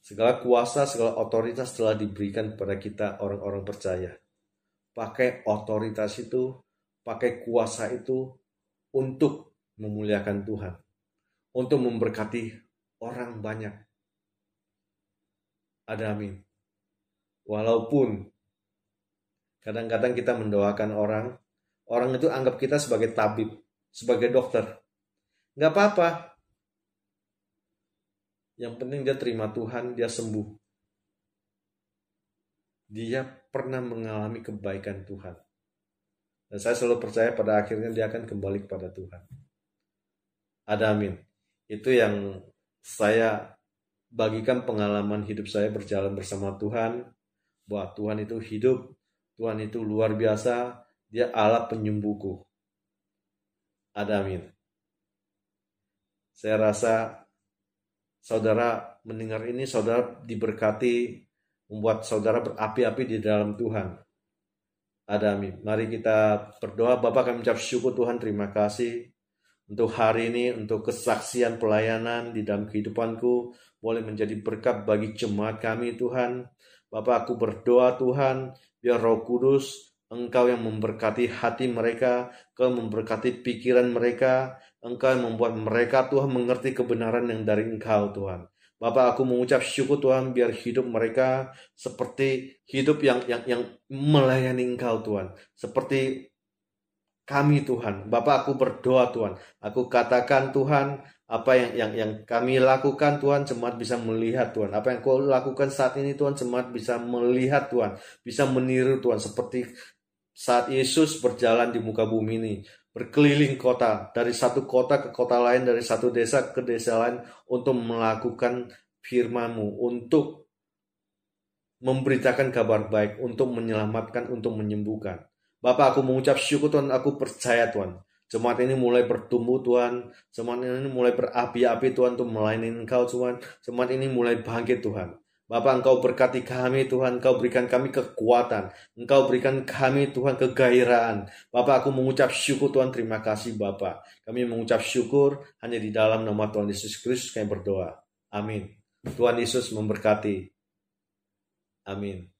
Segala 0.00 0.40
kuasa, 0.40 0.88
segala 0.88 1.20
otoritas 1.20 1.76
telah 1.76 1.92
diberikan 1.92 2.56
kepada 2.56 2.74
kita 2.80 3.06
orang-orang 3.20 3.62
percaya. 3.62 4.16
Pakai 4.96 5.44
otoritas 5.44 6.16
itu, 6.16 6.58
pakai 7.04 7.44
kuasa 7.44 7.92
itu 7.92 8.32
untuk 8.96 9.52
memuliakan 9.76 10.48
Tuhan. 10.48 10.74
Untuk 11.52 11.78
memberkati 11.84 12.56
orang 13.04 13.44
banyak. 13.44 13.91
Ada 15.92 16.16
amin. 16.16 16.40
Walaupun 17.44 18.24
kadang-kadang 19.60 20.16
kita 20.16 20.32
mendoakan 20.32 20.90
orang, 20.96 21.26
orang 21.92 22.16
itu 22.16 22.32
anggap 22.32 22.56
kita 22.56 22.80
sebagai 22.80 23.12
tabib, 23.12 23.52
sebagai 23.92 24.32
dokter. 24.32 24.64
Nggak 25.52 25.72
apa-apa, 25.76 26.08
yang 28.56 28.80
penting 28.80 29.04
dia 29.04 29.20
terima 29.20 29.52
Tuhan, 29.52 29.92
dia 29.92 30.08
sembuh. 30.08 30.48
Dia 32.88 33.24
pernah 33.24 33.84
mengalami 33.84 34.40
kebaikan 34.40 35.04
Tuhan. 35.04 35.36
Dan 36.52 36.58
saya 36.60 36.76
selalu 36.76 37.00
percaya 37.00 37.32
pada 37.36 37.60
akhirnya 37.60 37.92
dia 37.92 38.08
akan 38.08 38.28
kembali 38.28 38.68
kepada 38.68 38.92
Tuhan. 38.92 39.22
Ada 40.68 40.92
amin. 40.92 41.16
Itu 41.68 41.92
yang 41.92 42.40
saya 42.84 43.56
bagikan 44.12 44.68
pengalaman 44.68 45.24
hidup 45.24 45.48
saya 45.48 45.72
berjalan 45.72 46.12
bersama 46.12 46.54
Tuhan. 46.60 47.08
Bahwa 47.64 47.86
Tuhan 47.96 48.18
itu 48.20 48.36
hidup. 48.38 48.92
Tuhan 49.40 49.64
itu 49.64 49.80
luar 49.80 50.12
biasa. 50.12 50.84
Dia 51.08 51.32
Allah 51.32 51.64
penyembuhku. 51.66 52.44
Ada 53.96 54.20
amin. 54.20 54.44
Saya 56.32 56.56
rasa 56.60 57.24
saudara 58.20 59.00
mendengar 59.04 59.44
ini, 59.44 59.68
saudara 59.68 60.20
diberkati, 60.24 61.24
membuat 61.68 62.04
saudara 62.04 62.40
berapi-api 62.40 63.02
di 63.04 63.18
dalam 63.20 63.56
Tuhan. 63.56 64.00
Ada 65.08 65.36
amin. 65.36 65.60
Mari 65.60 65.92
kita 65.92 66.50
berdoa. 66.56 66.96
Bapak 67.00 67.32
kami 67.32 67.44
ucap 67.44 67.60
syukur 67.60 67.92
Tuhan, 67.92 68.16
terima 68.16 68.48
kasih 68.48 69.12
untuk 69.72 69.88
hari 69.96 70.28
ini, 70.28 70.52
untuk 70.52 70.84
kesaksian 70.92 71.56
pelayanan 71.56 72.36
di 72.36 72.44
dalam 72.44 72.68
kehidupanku, 72.68 73.56
boleh 73.82 74.00
menjadi 74.00 74.38
berkat 74.38 74.86
bagi 74.86 75.12
jemaat 75.12 75.58
kami 75.58 75.98
Tuhan. 75.98 76.46
Bapak 76.86 77.26
aku 77.26 77.34
berdoa 77.34 77.98
Tuhan, 77.98 78.54
biar 78.78 79.02
roh 79.02 79.26
kudus 79.26 79.92
Engkau 80.12 80.44
yang 80.44 80.60
memberkati 80.60 81.24
hati 81.26 81.72
mereka, 81.72 82.30
Engkau 82.52 82.68
memberkati 82.78 83.42
pikiran 83.42 83.90
mereka, 83.90 84.60
Engkau 84.84 85.08
yang 85.18 85.24
membuat 85.34 85.56
mereka 85.56 86.06
Tuhan 86.12 86.28
mengerti 86.30 86.76
kebenaran 86.76 87.26
yang 87.32 87.42
dari 87.42 87.64
Engkau 87.64 88.12
Tuhan. 88.12 88.44
Bapak 88.76 89.16
aku 89.16 89.22
mengucap 89.24 89.64
syukur 89.64 90.02
Tuhan 90.02 90.34
biar 90.36 90.52
hidup 90.52 90.84
mereka 90.84 91.54
seperti 91.72 92.60
hidup 92.66 92.98
yang 93.00 93.22
yang 93.30 93.42
yang 93.46 93.62
melayani 93.88 94.74
Engkau 94.74 95.00
Tuhan. 95.00 95.32
Seperti 95.54 96.28
kami 97.22 97.64
Tuhan. 97.64 98.10
Bapak 98.10 98.44
aku 98.44 98.58
berdoa 98.58 99.14
Tuhan. 99.14 99.38
Aku 99.62 99.86
katakan 99.86 100.50
Tuhan 100.52 101.00
apa 101.32 101.56
yang 101.56 101.72
yang 101.72 101.92
yang 101.96 102.12
kami 102.28 102.60
lakukan 102.60 103.16
Tuhan 103.16 103.48
jemaat 103.48 103.80
bisa 103.80 103.96
melihat 103.96 104.52
Tuhan. 104.52 104.68
Apa 104.76 104.92
yang 104.92 105.00
kau 105.00 105.16
lakukan 105.16 105.72
saat 105.72 105.96
ini 105.96 106.12
Tuhan 106.12 106.36
jemaat 106.36 106.68
bisa 106.68 107.00
melihat 107.00 107.72
Tuhan. 107.72 107.96
Bisa 108.20 108.44
meniru 108.44 109.00
Tuhan 109.00 109.16
seperti 109.16 109.64
saat 110.36 110.68
Yesus 110.68 111.24
berjalan 111.24 111.72
di 111.72 111.80
muka 111.80 112.04
bumi 112.04 112.36
ini, 112.36 112.54
berkeliling 112.92 113.56
kota, 113.56 114.12
dari 114.12 114.36
satu 114.36 114.68
kota 114.68 115.00
ke 115.00 115.08
kota 115.08 115.40
lain, 115.40 115.64
dari 115.64 115.80
satu 115.80 116.12
desa 116.12 116.52
ke 116.52 116.60
desa 116.60 117.00
lain, 117.00 117.24
untuk 117.48 117.76
melakukan 117.80 118.68
firman-Mu, 119.00 119.80
untuk 119.80 120.52
memberitakan 121.80 122.52
kabar 122.52 122.92
baik, 122.92 123.20
untuk 123.20 123.52
menyelamatkan, 123.52 124.28
untuk 124.28 124.56
menyembuhkan. 124.56 125.24
Bapak, 125.64 125.96
aku 125.96 126.00
mengucap 126.04 126.36
syukur 126.36 126.68
Tuhan, 126.68 126.92
aku 126.92 127.16
percaya 127.16 127.68
Tuhan. 127.72 128.00
Jemaat 128.32 128.64
ini 128.64 128.72
mulai 128.72 129.04
bertumbuh 129.04 129.60
Tuhan. 129.60 130.08
Jemaat 130.32 130.64
ini 130.64 130.88
mulai 130.88 131.12
berapi-api 131.12 131.92
Tuhan 131.92 132.16
untuk 132.16 132.32
melayani 132.32 132.72
Engkau 132.72 133.04
Tuhan. 133.04 133.44
Jemaat 133.60 133.92
ini 133.92 134.08
mulai 134.08 134.40
bangkit 134.40 134.80
Tuhan. 134.80 135.20
Bapak 135.52 135.84
Engkau 135.84 136.00
berkati 136.00 136.40
kami 136.40 136.88
Tuhan, 136.88 137.20
Engkau 137.20 137.36
berikan 137.36 137.68
kami 137.68 137.92
kekuatan, 137.92 138.72
Engkau 138.96 139.28
berikan 139.28 139.68
kami 139.68 140.08
Tuhan 140.08 140.40
kegairaan. 140.40 141.28
Bapak 141.52 141.84
aku 141.84 141.92
mengucap 141.92 142.32
syukur 142.32 142.72
Tuhan, 142.72 142.88
terima 142.88 143.20
kasih 143.20 143.60
Bapak. 143.60 144.00
Kami 144.24 144.48
mengucap 144.48 144.80
syukur 144.80 145.44
hanya 145.60 145.76
di 145.76 145.92
dalam 145.92 146.24
nama 146.24 146.48
Tuhan 146.48 146.72
Yesus 146.72 146.96
Kristus 147.04 147.36
kami 147.36 147.52
berdoa. 147.52 148.00
Amin. 148.32 148.72
Tuhan 149.04 149.36
Yesus 149.36 149.76
memberkati. 149.76 150.48
Amin. 151.84 152.31